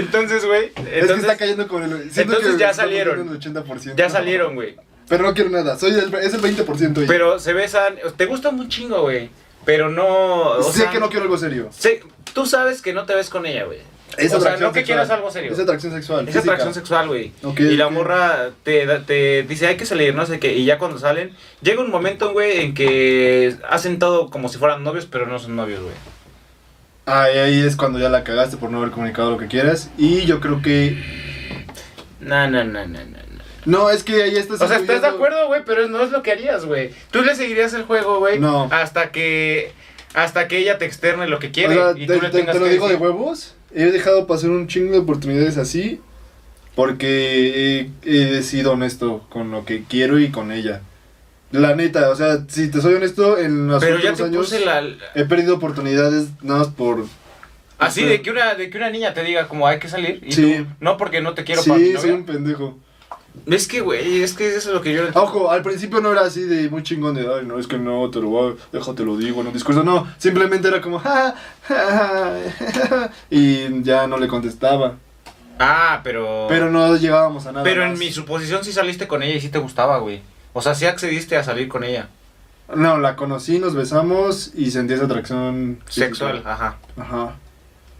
Entonces, 0.00 0.44
güey. 0.44 0.66
es 0.66 0.72
que 0.74 0.80
está 0.80 0.98
Entonces, 1.14 1.36
cayendo 1.36 1.68
con 1.68 1.82
el... 1.84 1.92
entonces 2.14 2.52
que 2.52 2.58
ya 2.58 2.72
salieron. 2.74 3.20
el 3.28 3.40
80%. 3.40 3.94
ya 3.96 4.10
salieron, 4.10 4.54
güey. 4.54 4.76
Pero 5.08 5.24
no 5.24 5.34
quiero 5.34 5.50
nada. 5.50 5.78
Soy 5.78 5.90
el, 5.92 6.12
es 6.14 6.34
el 6.34 6.40
20% 6.40 6.98
ella. 6.98 7.06
Pero 7.08 7.38
se 7.38 7.52
besan. 7.52 7.96
Te 8.16 8.26
gusta 8.26 8.48
un 8.50 8.68
chingo, 8.68 9.02
güey. 9.02 9.30
pero 9.64 9.88
no. 9.90 10.50
o 10.52 10.62
sé 10.72 10.80
sea, 10.82 10.90
que 10.90 11.00
no 11.00 11.08
quiero 11.08 11.24
algo 11.24 11.36
serio. 11.38 11.68
sé- 11.72 12.02
tú 12.32 12.46
sabes 12.46 12.80
que 12.80 12.92
no 12.92 13.04
te 13.06 13.14
ves 13.14 13.28
con 13.28 13.44
ella, 13.46 13.64
güey. 13.64 13.78
Es 14.16 14.32
o 14.34 14.40
sea, 14.40 14.52
no 14.52 14.56
que 14.72 14.80
sexual. 14.80 14.84
quieras 14.84 15.10
algo 15.10 15.30
serio. 15.30 15.52
Es 15.52 15.58
atracción 15.60 15.92
sexual. 15.92 16.20
Es 16.28 16.34
física. 16.34 16.40
atracción 16.52 16.74
sexual, 16.74 17.06
güey. 17.08 17.32
Y 17.58 17.76
la 17.76 17.88
morra 17.90 18.50
te, 18.64 18.84
te 19.00 19.44
dice, 19.44 19.68
hay 19.68 19.76
que 19.76 19.86
salir, 19.86 20.14
no 20.16 20.26
sé 20.26 20.40
qué. 20.40 20.52
Y 20.56 20.64
ya 20.64 20.78
cuando 20.78 20.98
salen, 20.98 21.32
llega 21.62 21.80
un 21.80 21.90
momento, 21.92 22.32
güey, 22.32 22.60
en 22.60 22.74
que 22.74 23.54
hacen 23.68 23.98
todo 24.00 24.28
como 24.30 24.48
si 24.48 24.58
fueran 24.58 24.82
novios, 24.82 25.06
pero 25.06 25.26
no 25.26 25.38
son 25.38 25.54
novios, 25.54 25.80
güey. 25.80 25.94
Ah, 27.12 27.28
y 27.34 27.38
ahí 27.38 27.60
es 27.60 27.76
cuando 27.76 27.98
ya 27.98 28.08
la 28.08 28.24
cagaste 28.24 28.56
por 28.56 28.70
no 28.70 28.78
haber 28.78 28.90
comunicado 28.90 29.30
lo 29.30 29.38
que 29.38 29.46
quieras. 29.46 29.90
Y 29.98 30.24
yo 30.26 30.40
creo 30.40 30.62
que. 30.62 30.96
No, 32.20 32.48
no, 32.48 32.64
no, 32.64 32.86
no, 32.86 32.98
no. 32.98 33.04
no. 33.04 33.20
No, 33.66 33.90
es 33.90 34.02
que 34.02 34.22
ahí 34.22 34.36
estás. 34.36 34.60
O 34.60 34.68
sea, 34.68 34.78
¿estás 34.78 35.02
de 35.02 35.08
acuerdo, 35.08 35.46
güey? 35.48 35.62
Pero 35.66 35.88
no 35.88 36.02
es 36.02 36.10
lo 36.10 36.22
que 36.22 36.32
harías, 36.32 36.64
güey. 36.64 36.90
Tú 37.10 37.22
le 37.22 37.34
seguirías 37.34 37.74
el 37.74 37.82
juego, 37.82 38.18
güey. 38.18 38.38
No. 38.38 38.68
Hasta 38.72 39.10
que. 39.10 39.72
Hasta 40.14 40.48
que 40.48 40.58
ella 40.58 40.78
te 40.78 40.86
externe 40.86 41.28
lo 41.28 41.38
que 41.38 41.48
O 41.48 41.52
quiere. 41.52 41.74
sea, 41.74 41.92
y 41.96 42.06
te, 42.06 42.14
tú 42.16 42.22
le 42.22 42.30
te- 42.30 42.38
tengas 42.38 42.54
te 42.54 42.60
lo 42.60 42.66
que 42.66 42.72
digo 42.72 42.88
de 42.88 42.96
huevos. 42.96 43.54
He 43.74 43.84
dejado 43.86 44.26
pasar 44.26 44.50
un 44.50 44.66
chingo 44.66 44.92
de 44.92 44.98
oportunidades 44.98 45.56
así. 45.58 46.00
Porque 46.74 47.90
he, 48.04 48.36
he 48.38 48.42
sido 48.42 48.72
honesto 48.72 49.26
con 49.28 49.50
lo 49.50 49.64
que 49.64 49.82
quiero 49.84 50.18
y 50.18 50.30
con 50.30 50.52
ella. 50.52 50.80
La 51.52 51.74
neta, 51.74 52.10
o 52.10 52.16
sea, 52.16 52.44
si 52.48 52.70
te 52.70 52.80
soy 52.80 52.94
honesto, 52.94 53.36
en 53.38 53.66
los 53.68 53.82
Pero 53.82 53.98
ya 53.98 54.10
últimos 54.10 54.18
te 54.18 54.24
años 54.36 54.46
puse 54.50 54.64
la. 54.64 54.82
he 55.14 55.24
perdido 55.24 55.56
oportunidades 55.56 56.28
nada 56.42 56.60
más 56.60 56.68
por. 56.68 57.04
Así 57.78 58.04
de 58.04 58.20
que 58.22 58.30
una 58.30 58.54
de 58.54 58.68
que 58.70 58.76
una 58.78 58.90
niña 58.90 59.14
te 59.14 59.24
diga 59.24 59.48
como 59.48 59.66
hay 59.66 59.78
que 59.78 59.88
salir 59.88 60.20
y 60.24 60.32
Sí. 60.32 60.56
tú 60.58 60.66
no 60.80 60.96
porque 60.96 61.20
no 61.22 61.34
te 61.34 61.44
quiero 61.44 61.62
Sí, 61.62 61.94
soy 61.98 62.10
un 62.10 62.24
pendejo. 62.24 62.78
Es 63.46 63.66
que 63.68 63.80
güey, 63.80 64.22
es 64.22 64.34
que 64.34 64.48
eso 64.56 64.68
es 64.70 64.74
lo 64.74 64.82
que 64.82 64.92
yo 64.92 65.04
Ojo, 65.14 65.50
al 65.50 65.62
principio 65.62 66.00
no 66.00 66.12
era 66.12 66.22
así 66.22 66.42
de 66.42 66.68
muy 66.68 66.82
chingón 66.82 67.14
de, 67.14 67.22
ay, 67.22 67.46
no, 67.46 67.58
es 67.58 67.66
que 67.68 67.78
no, 67.78 68.10
te 68.10 68.20
lo 68.20 68.28
voy 68.28 68.52
a, 68.52 68.56
déjate 68.76 69.04
lo 69.04 69.16
digo 69.16 69.40
en 69.40 69.46
un 69.46 69.52
discurso. 69.52 69.82
No, 69.82 70.06
simplemente 70.18 70.68
era 70.68 70.80
como, 70.80 70.98
ja, 70.98 71.34
ja, 71.62 72.36
ja, 72.88 73.10
y 73.30 73.82
ya 73.82 74.06
no 74.06 74.18
le 74.18 74.28
contestaba. 74.28 74.96
Ah, 75.58 76.00
pero 76.02 76.46
Pero 76.48 76.70
no 76.70 76.96
llegábamos 76.96 77.46
a 77.46 77.52
nada. 77.52 77.64
Pero 77.64 77.82
en 77.84 77.90
más. 77.90 77.98
mi 77.98 78.10
suposición 78.10 78.64
sí 78.64 78.72
saliste 78.72 79.06
con 79.08 79.22
ella 79.22 79.34
y 79.36 79.40
sí 79.40 79.48
te 79.48 79.58
gustaba, 79.58 79.98
güey. 79.98 80.20
O 80.52 80.62
sea, 80.62 80.74
sí 80.74 80.86
accediste 80.86 81.36
a 81.36 81.44
salir 81.44 81.68
con 81.68 81.84
ella. 81.84 82.08
No, 82.74 82.98
la 82.98 83.16
conocí, 83.16 83.58
nos 83.58 83.74
besamos 83.74 84.52
y 84.54 84.70
sentí 84.70 84.94
esa 84.94 85.04
atracción 85.04 85.78
física. 85.86 86.06
Sexual, 86.06 86.42
ajá. 86.46 86.76
Ajá. 86.96 87.34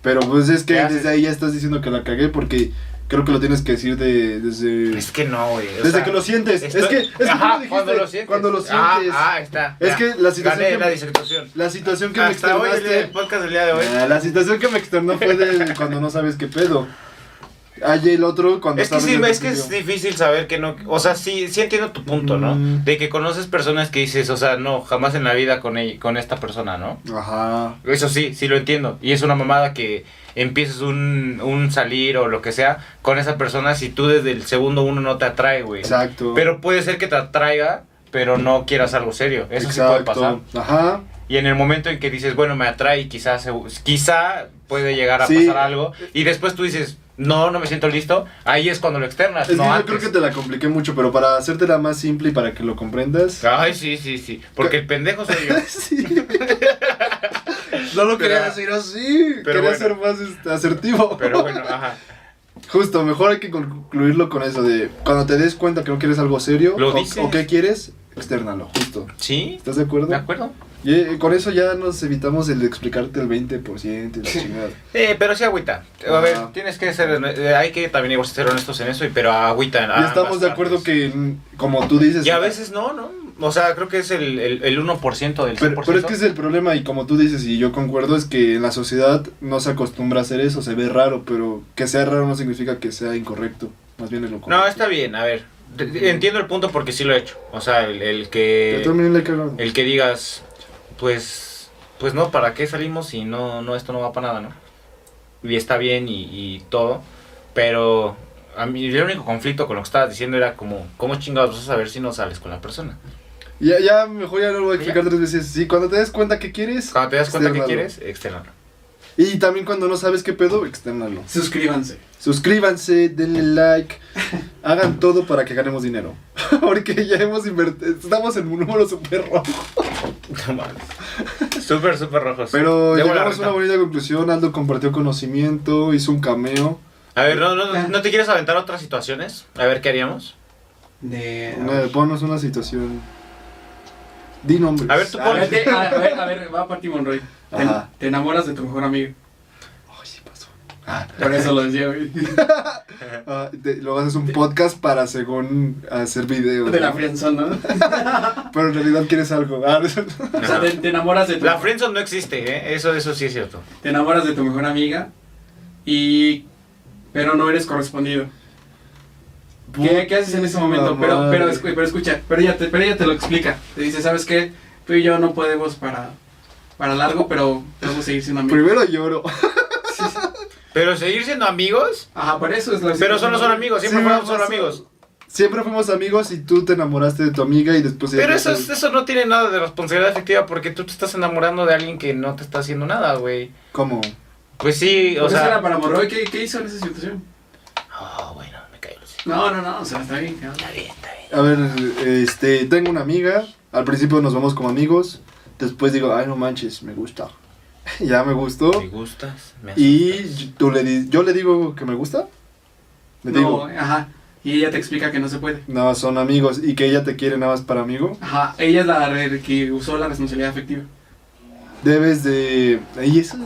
Pero 0.03 0.20
pues 0.20 0.48
es 0.48 0.62
que 0.64 0.74
desde 0.74 1.09
ahí 1.09 1.22
ya 1.22 1.30
estás 1.30 1.53
diciendo 1.53 1.80
que 1.80 1.90
la 1.90 2.05
cagué 2.05 2.28
porque 2.28 2.70
creo 3.09 3.24
que 3.24 3.32
lo 3.32 3.40
tienes 3.40 3.62
que 3.62 3.72
decir 3.72 3.96
de, 3.96 4.38
desde... 4.40 4.96
Es 4.96 5.11
que 5.11 5.24
no, 5.24 5.51
güey. 5.51 5.66
desde 5.66 5.90
sea, 5.90 6.05
que 6.05 6.12
lo 6.12 6.22
sientes. 6.22 6.62
estoy- 6.62 6.80
Es 6.82 6.86
que, 6.86 6.98
es 7.01 7.09
que 7.09 7.24
Ajá, 7.28 7.48
lo 7.48 7.55
dijiste, 7.55 7.68
cuando 7.68 7.94
lo 7.94 8.07
sientes. 8.07 8.26
Cuando 8.28 8.51
lo 8.53 8.59
Ah, 8.70 8.94
sientes. 8.98 9.14
Ah, 9.18 9.40
está. 9.40 9.76
Es 9.80 9.88
ya. 9.90 9.96
que 9.96 10.05
la 10.22 10.30
situación 10.30 10.61
Gané 10.62 10.70
que 10.70 10.78
la 10.78 10.86
me- 10.86 10.92
disertación. 10.92 11.48
La 11.57 11.70
situación 11.70 12.12
que 12.12 12.20
me 12.20 12.26
Hasta 12.26 12.57
hoy 12.57 12.68
el, 12.70 12.74
externaste... 12.76 13.01
el 13.07 13.11
podcast 13.11 13.42
del 13.42 13.51
día 13.51 13.66
de 13.66 13.72
hoy. 13.72 13.84
Ah, 13.98 14.07
la 14.09 14.20
situación 14.20 14.59
que 14.61 14.68
me 14.68 14.78
externó 14.78 15.18
fue 15.18 15.36
de 15.36 15.74
cuando 15.76 16.01
no 16.01 16.09
sabes 16.11 16.36
qué 16.36 16.46
pedo. 16.46 16.86
Hay 17.85 18.09
el 18.11 18.24
otro 18.24 18.61
cuando 18.61 18.83
Es 18.83 18.89
que 18.91 19.01
sí, 19.01 19.14
es 19.28 19.41
que 19.41 19.49
es 19.49 19.68
difícil 19.68 20.14
saber 20.16 20.47
que 20.47 20.59
no. 20.59 20.76
O 20.87 20.99
sea, 20.99 21.14
sí, 21.14 21.49
sí 21.49 21.61
entiendo 21.61 21.91
tu 21.93 22.05
punto, 22.05 22.39
¿no? 22.39 22.55
Mm. 22.55 22.85
De 22.85 22.97
que 22.99 23.09
conoces 23.09 23.47
personas 23.47 23.91
que 23.91 24.01
dices, 24.01 24.28
o 24.31 24.37
sea, 24.37 24.57
no, 24.57 24.81
jamás 24.83 25.14
en 25.14 25.24
la 25.24 25.35
vida 25.35 25.61
con, 25.61 25.78
ella, 25.78 25.99
con 26.01 26.16
esta 26.16 26.37
persona, 26.37 26.78
¿no? 26.78 26.99
Ajá. 27.16 27.76
Eso 27.85 28.09
sí, 28.09 28.35
sí 28.35 28.49
lo 28.49 28.57
entiendo. 28.57 28.99
Y 29.03 29.12
es 29.12 29.22
una 29.22 29.35
mamada 29.35 29.72
que 29.74 30.05
empieces 30.35 30.81
un, 30.81 31.41
un 31.43 31.70
salir 31.72 32.16
o 32.16 32.28
lo 32.28 32.41
que 32.43 32.53
sea 32.53 32.78
con 33.03 33.18
esa 33.18 33.37
persona 33.37 33.74
si 33.74 33.89
tú 33.89 34.07
desde 34.07 34.31
el 34.31 34.45
segundo 34.45 34.83
uno 34.83 35.01
no 35.01 35.16
te 35.18 35.24
atrae, 35.24 35.62
güey. 35.62 35.81
Exacto. 35.81 36.33
Pero 36.35 36.61
puede 36.61 36.83
ser 36.83 36.99
que 36.99 37.07
te 37.09 37.16
atraiga, 37.16 37.83
pero 38.11 38.39
no 38.39 38.64
quieras 38.66 38.95
algo 38.95 39.12
serio. 39.12 39.47
Eso 39.51 39.70
sí 39.70 39.81
puede 39.81 40.03
pasar. 40.05 40.37
Ajá. 40.55 41.01
Y 41.28 41.37
en 41.37 41.47
el 41.47 41.55
momento 41.55 41.91
en 41.91 42.01
que 42.01 42.11
dices, 42.11 42.35
bueno, 42.35 42.57
me 42.57 42.66
atrae, 42.66 43.07
quizá, 43.09 43.39
se- 43.39 43.53
quizá 43.85 44.47
puede 44.66 44.97
llegar 44.97 45.22
a 45.22 45.26
Sí. 45.28 45.35
pasar 45.47 45.59
algo. 45.59 45.93
Y 46.12 46.24
después 46.24 46.55
tú 46.55 46.64
dices, 46.64 46.97
no, 47.21 47.51
no 47.51 47.61
me 47.61 47.66
siento 47.66 47.87
listo. 47.89 48.25
Ahí 48.45 48.68
es 48.68 48.79
cuando 48.81 48.99
lo 48.99 49.07
externas, 49.07 49.49
Es 49.49 49.57
no 49.57 49.62
que 49.64 49.68
yo 49.68 49.75
antes. 49.75 49.87
creo 49.87 50.01
que 50.01 50.09
te 50.09 50.21
la 50.21 50.33
compliqué 50.33 50.68
mucho, 50.68 50.95
pero 50.95 51.12
para 51.12 51.37
hacértela 51.37 51.79
más 51.79 51.99
simple 51.99 52.31
y 52.31 52.33
para 52.33 52.53
que 52.53 52.62
lo 52.64 52.75
comprendas. 52.77 53.45
Ay, 53.45 53.75
sí, 53.75 53.97
sí, 53.97 54.18
sí. 54.18 54.41
Porque 54.55 54.79
el 54.79 54.87
pendejo 54.87 55.25
soy 55.25 55.37
yo. 55.49 55.55
Sí. 55.68 56.05
no 57.95 58.05
lo 58.05 58.18
quería 58.18 58.39
Pero- 58.39 58.51
decir 58.51 58.71
así. 58.71 59.33
pero 59.45 59.61
quería 59.62 59.71
bueno. 59.71 59.79
ser 59.79 59.97
más 59.97 60.21
este, 60.21 60.51
asertivo. 60.51 61.16
Pero 61.18 61.43
bueno, 61.43 61.61
ajá. 61.68 61.97
Justo, 62.68 63.05
mejor 63.05 63.33
hay 63.33 63.41
que 63.41 63.51
concluirlo 63.51 64.29
con 64.29 64.43
eso 64.43 64.62
de 64.62 64.91
cuando 65.05 65.27
te 65.27 65.37
des 65.37 65.55
cuenta 65.55 65.83
que 65.85 65.91
no 65.91 65.99
quieres 65.99 66.18
algo 66.18 66.39
serio 66.41 66.75
Lo 66.79 66.91
o, 66.91 66.93
dices. 66.95 67.18
o 67.23 67.31
qué 67.31 67.47
quieres, 67.47 67.93
externalo, 68.16 68.68
justo. 68.77 69.07
¿Sí? 69.16 69.55
¿Estás 69.57 69.77
de 69.77 69.85
acuerdo? 69.85 70.07
¿De 70.09 70.16
acuerdo? 70.16 70.53
Y 70.83 70.95
eh, 70.95 71.16
con 71.18 71.33
eso 71.33 71.51
ya 71.51 71.74
nos 71.74 72.03
evitamos 72.03 72.49
el 72.49 72.62
explicarte 72.62 73.20
el 73.20 73.28
20% 73.28 74.16
y 74.16 74.22
la 74.22 74.31
chingada. 74.31 74.68
Pero 74.93 75.37
sí 75.37 75.45
agüita. 75.45 75.85
A 76.09 76.20
ver, 76.20 76.37
Ajá. 76.37 76.51
tienes 76.53 76.78
que 76.78 76.93
ser, 76.95 77.20
eh, 77.39 77.55
hay 77.55 77.72
que 77.72 77.89
también 77.89 78.12
igual 78.12 78.26
ser 78.26 78.47
honestos 78.49 78.81
en 78.81 78.89
eso, 78.89 79.05
pero 79.12 79.33
agüita. 79.33 79.89
y 80.01 80.05
estamos 80.05 80.41
de 80.41 80.51
acuerdo 80.51 80.76
partes. 80.76 81.12
que, 81.12 81.16
mm, 81.16 81.41
como 81.57 81.87
tú 81.87 81.99
dices... 81.99 82.24
Y 82.24 82.31
a 82.31 82.39
veces 82.39 82.72
no, 82.72 82.93
¿no? 82.93 83.11
O 83.41 83.53
sea, 83.53 83.74
creo 83.74 83.89
que 83.89 83.99
es 83.99 84.11
el, 84.11 84.39
el, 84.39 84.62
el 84.62 84.78
1% 84.78 85.45
del 85.47 85.57
100%. 85.57 85.59
Pero, 85.59 85.83
pero 85.85 85.99
es 85.99 86.05
que 86.05 86.12
es 86.12 86.22
el 86.22 86.35
problema 86.35 86.74
y 86.76 86.83
como 86.83 87.07
tú 87.07 87.16
dices 87.16 87.45
y 87.45 87.59
yo 87.59 87.72
concuerdo 87.72 88.16
es 88.16 88.26
que 88.26 88.57
en 88.57 88.62
la 88.62 88.70
sociedad 88.70 89.24
no 89.41 89.61
se 89.61 89.70
acostumbra 89.70 90.20
a 90.20 90.22
hacer 90.22 90.41
eso, 90.41 90.61
se 90.62 90.74
ve 90.74 90.89
raro, 90.89 91.24
pero 91.26 91.62
que 91.74 91.87
sea 91.87 92.05
raro 92.05 92.26
no 92.26 92.37
significa 92.37 92.78
que 92.78 92.93
sea 92.93 93.16
incorrecto, 93.16 93.70
más 93.99 94.11
bien 94.11 94.24
es 94.24 94.31
lo 94.31 94.41
correcto. 94.41 94.62
No, 94.62 94.68
está 94.68 94.89
bien, 94.89 95.14
a 95.14 95.24
ver. 95.24 95.45
Entiendo 95.78 96.41
el 96.41 96.47
punto 96.47 96.70
porque 96.70 96.93
sí 96.93 97.05
lo 97.05 97.14
he 97.14 97.18
hecho. 97.18 97.39
O 97.53 97.61
sea, 97.61 97.87
el, 97.87 98.03
el 98.03 98.24
Yo 98.24 98.31
que 98.31 98.83
también 98.85 99.12
le 99.12 99.20
he 99.20 99.62
el 99.62 99.72
que 99.72 99.85
digas, 99.85 100.43
pues, 101.01 101.70
pues 101.98 102.14
no, 102.14 102.30
¿para 102.30 102.55
qué 102.55 102.66
salimos 102.66 103.14
y 103.14 103.24
no, 103.24 103.62
no, 103.62 103.74
esto 103.74 103.92
no 103.92 104.01
va 104.01 104.12
para 104.12 104.28
nada, 104.28 104.40
¿no? 104.42 104.53
Y 105.42 105.57
está 105.57 105.78
bien 105.78 106.09
y, 106.09 106.24
y 106.30 106.61
todo, 106.68 107.03
pero 107.55 108.16
a 108.57 108.66
mí 108.66 108.86
el 108.86 109.03
único 109.03 109.24
conflicto 109.24 109.66
con 109.66 109.76
lo 109.76 109.82
que 109.82 109.86
estabas 109.86 110.11
diciendo 110.11 110.36
era 110.36 110.55
como, 110.55 110.86
¿cómo 110.98 111.14
chingados 111.16 111.53
vas 111.53 111.62
a 111.62 111.66
saber 111.66 111.88
si 111.88 112.01
no 112.01 112.12
sales 112.12 112.38
con 112.38 112.51
la 112.51 112.61
persona? 112.61 112.98
Ya, 113.59 113.78
ya, 113.78 114.07
mejor 114.07 114.40
ya 114.40 114.53
no 114.53 114.61
lo 114.61 114.64
voy 114.66 114.72
a 114.72 114.74
explicar 114.76 115.05
tres 115.05 115.20
veces. 115.20 115.46
Sí, 115.46 115.66
cuando 115.66 115.88
te 115.88 115.96
des 115.96 116.11
cuenta 116.11 116.38
que 116.38 116.53
quieres, 116.53 116.90
Cuando 116.92 117.11
te 117.11 117.16
das 117.16 117.30
cuenta 117.30 117.53
que 117.53 117.59
externalo. 117.59 117.66
quieres, 117.66 117.98
externo. 117.98 118.42
Y 119.23 119.39
también 119.39 119.66
cuando 119.66 119.87
no 119.87 119.99
sabes 119.99 120.23
qué 120.23 120.33
pedo, 120.33 120.64
externalo. 120.64 121.23
Suscríbanse. 121.27 121.99
Suscríbanse, 122.18 123.11
denle 123.11 123.43
like, 123.43 123.97
hagan 124.62 124.99
todo 124.99 125.27
para 125.27 125.45
que 125.45 125.53
ganemos 125.53 125.83
dinero. 125.83 126.14
Porque 126.62 127.07
ya 127.07 127.16
hemos 127.16 127.47
invertido, 127.47 127.91
estamos 128.03 128.35
en 128.39 128.49
un 128.49 128.61
número 128.61 128.89
súper 128.89 129.29
rojo. 129.29 129.45
No 130.49 130.55
mames. 130.55 131.62
Súper, 131.62 131.99
súper 131.99 132.23
rojos. 132.23 132.49
Pero 132.51 132.95
Debo 132.95 133.09
llegamos 133.09 133.37
a 133.37 133.43
una 133.43 133.51
bonita 133.51 133.77
conclusión. 133.77 134.31
Aldo 134.31 134.53
compartió 134.53 134.91
conocimiento, 134.91 135.93
hizo 135.93 136.12
un 136.12 136.21
cameo. 136.21 136.81
A 137.14 137.25
ver, 137.25 137.37
¿no, 137.37 137.55
no, 137.55 137.89
¿no 137.89 138.01
te 138.01 138.09
quieres 138.09 138.31
aventar 138.31 138.57
otras 138.57 138.81
situaciones? 138.81 139.45
A 139.59 139.66
ver 139.66 139.83
qué 139.83 139.91
haríamos. 139.91 140.35
De. 141.03 141.57
Una, 141.59 141.83
ponnos 141.93 142.23
una 142.23 142.39
situación. 142.39 143.03
Di 144.43 144.59
nombres. 144.59 144.88
A 144.91 144.97
ver, 144.97 145.11
tú 145.11 145.18
A 145.20 145.32
ver, 145.32 145.49
te- 145.49 145.68
a 145.70 145.91
ver, 145.99 146.14
a 146.18 146.24
ver, 146.26 146.55
va 146.55 146.66
para 146.66 146.80
ti, 146.80 146.88
Monroy. 146.88 147.20
Te, 147.99 148.07
enamoras 148.09 148.47
de 148.47 148.55
tu 148.55 148.64
mejor 148.64 148.84
amigo. 148.84 149.12
Ay, 149.88 149.97
sí 150.05 150.20
pasó. 150.24 150.47
Por 151.18 151.34
eso 151.34 151.53
lo 151.53 151.62
decía, 151.64 151.86
güey. 151.86 152.11
Ah, 153.26 153.51
te- 153.62 153.76
luego 153.76 153.99
haces 154.01 154.14
un 154.14 154.28
podcast 154.28 154.78
para 154.78 155.07
según 155.07 155.82
hacer 155.91 156.26
videos. 156.26 156.70
De 156.70 156.80
la 156.80 156.93
friendzone, 156.93 157.41
¿no? 157.41 157.59
Pero 158.53 158.68
en 158.68 158.74
realidad 158.74 159.05
quieres 159.09 159.32
algo. 159.32 159.62
Ah, 159.66 159.80
O 159.82 159.88
sea, 159.88 160.61
te, 160.61 160.70
te 160.72 160.88
enamoras 160.91 161.28
de 161.28 161.36
tu, 161.36 161.45
La 161.45 161.59
friendzone 161.59 161.95
no 161.95 162.01
existe, 162.01 162.38
¿eh? 162.51 162.74
Eso, 162.74 162.95
eso 162.95 163.14
sí 163.14 163.24
es 163.26 163.32
cierto. 163.32 163.61
te 163.82 163.88
enamoras 163.91 164.24
de 164.26 164.32
tu 164.34 164.45
mejor 164.45 164.64
amiga 164.66 165.09
y 165.86 166.45
pero 167.12 167.34
no 167.34 167.49
eres 167.49 167.66
correspondido. 167.66 168.26
¿Qué, 169.75 170.07
qué 170.09 170.16
haces 170.16 170.35
en 170.35 170.45
ese 170.45 170.59
momento? 170.59 170.97
Pero, 171.01 171.29
pero, 171.31 171.51
pero 171.62 171.83
escucha, 171.83 172.21
pero 172.29 172.41
ella, 172.43 172.57
te, 172.57 172.66
pero 172.66 172.83
ella 172.85 172.97
te 172.97 173.07
lo 173.07 173.12
explica. 173.12 173.57
Te 173.75 173.83
dice, 173.83 174.03
¿sabes 174.03 174.25
qué? 174.25 174.53
Tú 174.87 174.95
y 174.95 175.03
yo 175.03 175.18
no 175.18 175.33
podemos 175.35 175.77
para, 175.77 176.11
para 176.77 176.95
largo, 176.95 177.29
pero 177.29 177.62
podemos 177.81 178.05
seguir 178.05 178.23
siendo 178.23 178.41
amigos. 178.41 178.59
Primero 178.61 178.85
lloro. 178.85 179.23
Sí, 179.95 180.05
sí. 180.09 180.18
Pero 180.73 180.97
seguir 180.97 181.25
siendo 181.25 181.45
amigos. 181.47 182.09
Ajá, 182.14 182.39
por 182.39 182.53
eso 182.55 182.73
es 182.75 182.81
la 182.81 182.95
Pero 182.95 183.18
solo 183.18 183.39
son 183.39 183.51
amigos, 183.53 183.81
siempre 183.83 184.01
Sí, 184.03 184.09
fueron 184.09 184.27
solo 184.27 184.45
amigos. 184.45 184.85
Siempre 185.27 185.62
fuimos 185.62 185.91
amigos 185.91 186.31
y 186.33 186.39
tú 186.41 186.64
te 186.64 186.73
enamoraste 186.73 187.25
de 187.25 187.31
tu 187.33 187.43
amiga 187.43 187.77
y 187.77 187.83
después... 187.83 188.12
Pero 188.12 188.35
eso, 188.35 188.51
es- 188.53 188.68
eso 188.71 188.91
no 188.91 189.05
tiene 189.05 189.27
nada 189.27 189.51
de 189.51 189.59
responsabilidad 189.61 190.11
efectiva 190.12 190.47
porque 190.47 190.71
tú 190.71 190.85
te 190.85 190.93
estás 190.93 191.14
enamorando 191.14 191.66
de 191.66 191.75
alguien 191.75 191.99
que 191.99 192.14
no 192.14 192.35
te 192.35 192.43
está 192.45 192.61
haciendo 192.61 192.87
nada, 192.87 193.14
güey. 193.16 193.51
¿Cómo? 193.73 194.01
Pues 194.57 194.79
sí, 194.79 195.18
o 195.18 195.27
O 195.27 195.29
sea, 195.29 195.41
era 195.41 195.49
sea. 195.55 195.62
para 195.62 195.77
Morroy, 195.79 196.09
¿qué, 196.09 196.25
¿qué 196.25 196.45
hizo 196.45 196.61
en 196.61 196.66
esa 196.66 196.79
situación? 196.79 197.23
Oh, 198.01 198.33
bueno. 198.35 198.59
No, 199.27 199.51
no, 199.51 199.62
no, 199.62 199.81
o 199.81 199.85
sea, 199.85 200.01
está 200.03 200.18
bien. 200.18 200.35
Está 200.35 200.71
bien, 200.73 200.87
está 200.87 201.09
bien. 201.12 201.39
A 201.39 201.41
ver, 201.43 202.07
este, 202.07 202.64
tengo 202.66 202.91
una 202.91 203.01
amiga. 203.03 203.45
Al 203.73 203.85
principio 203.85 204.21
nos 204.21 204.35
vamos 204.35 204.55
como 204.55 204.68
amigos. 204.68 205.21
Después 205.59 205.93
digo, 205.93 206.14
ay, 206.14 206.27
no 206.27 206.37
manches, 206.37 206.83
me 206.83 206.95
gusta. 206.95 207.29
ya 208.01 208.25
me 208.25 208.33
gustó. 208.33 208.81
Me 208.81 208.89
gustas, 208.89 209.55
me 209.62 209.73
Y 209.77 210.55
tú 210.57 210.71
le 210.71 210.83
di- 210.85 211.09
yo 211.11 211.23
le 211.23 211.33
digo 211.33 211.75
que 211.75 211.85
me 211.85 211.95
gusta. 211.95 212.29
Le 213.23 213.33
digo, 213.33 213.68
No, 213.68 213.79
ajá. 213.81 214.09
Y 214.43 214.53
ella 214.55 214.71
te 214.71 214.79
explica 214.79 215.11
que 215.12 215.21
no 215.21 215.29
se 215.29 215.39
puede. 215.39 215.62
no, 215.68 215.95
son 215.95 216.16
amigos 216.16 216.61
y 216.64 216.75
que 216.75 216.87
ella 216.87 217.05
te 217.05 217.14
quiere 217.14 217.37
nada 217.37 217.53
más 217.53 217.61
para 217.61 217.83
amigo. 217.83 218.16
Ajá, 218.23 218.55
ella 218.57 218.81
es 218.81 218.87
la 218.87 219.07
re- 219.11 219.41
que 219.43 219.71
usó 219.71 219.99
la 219.99 220.09
responsabilidad 220.09 220.49
afectiva. 220.51 220.83
debes 221.83 222.25
de... 222.25 222.81
Y 223.03 223.18
eso 223.18 223.37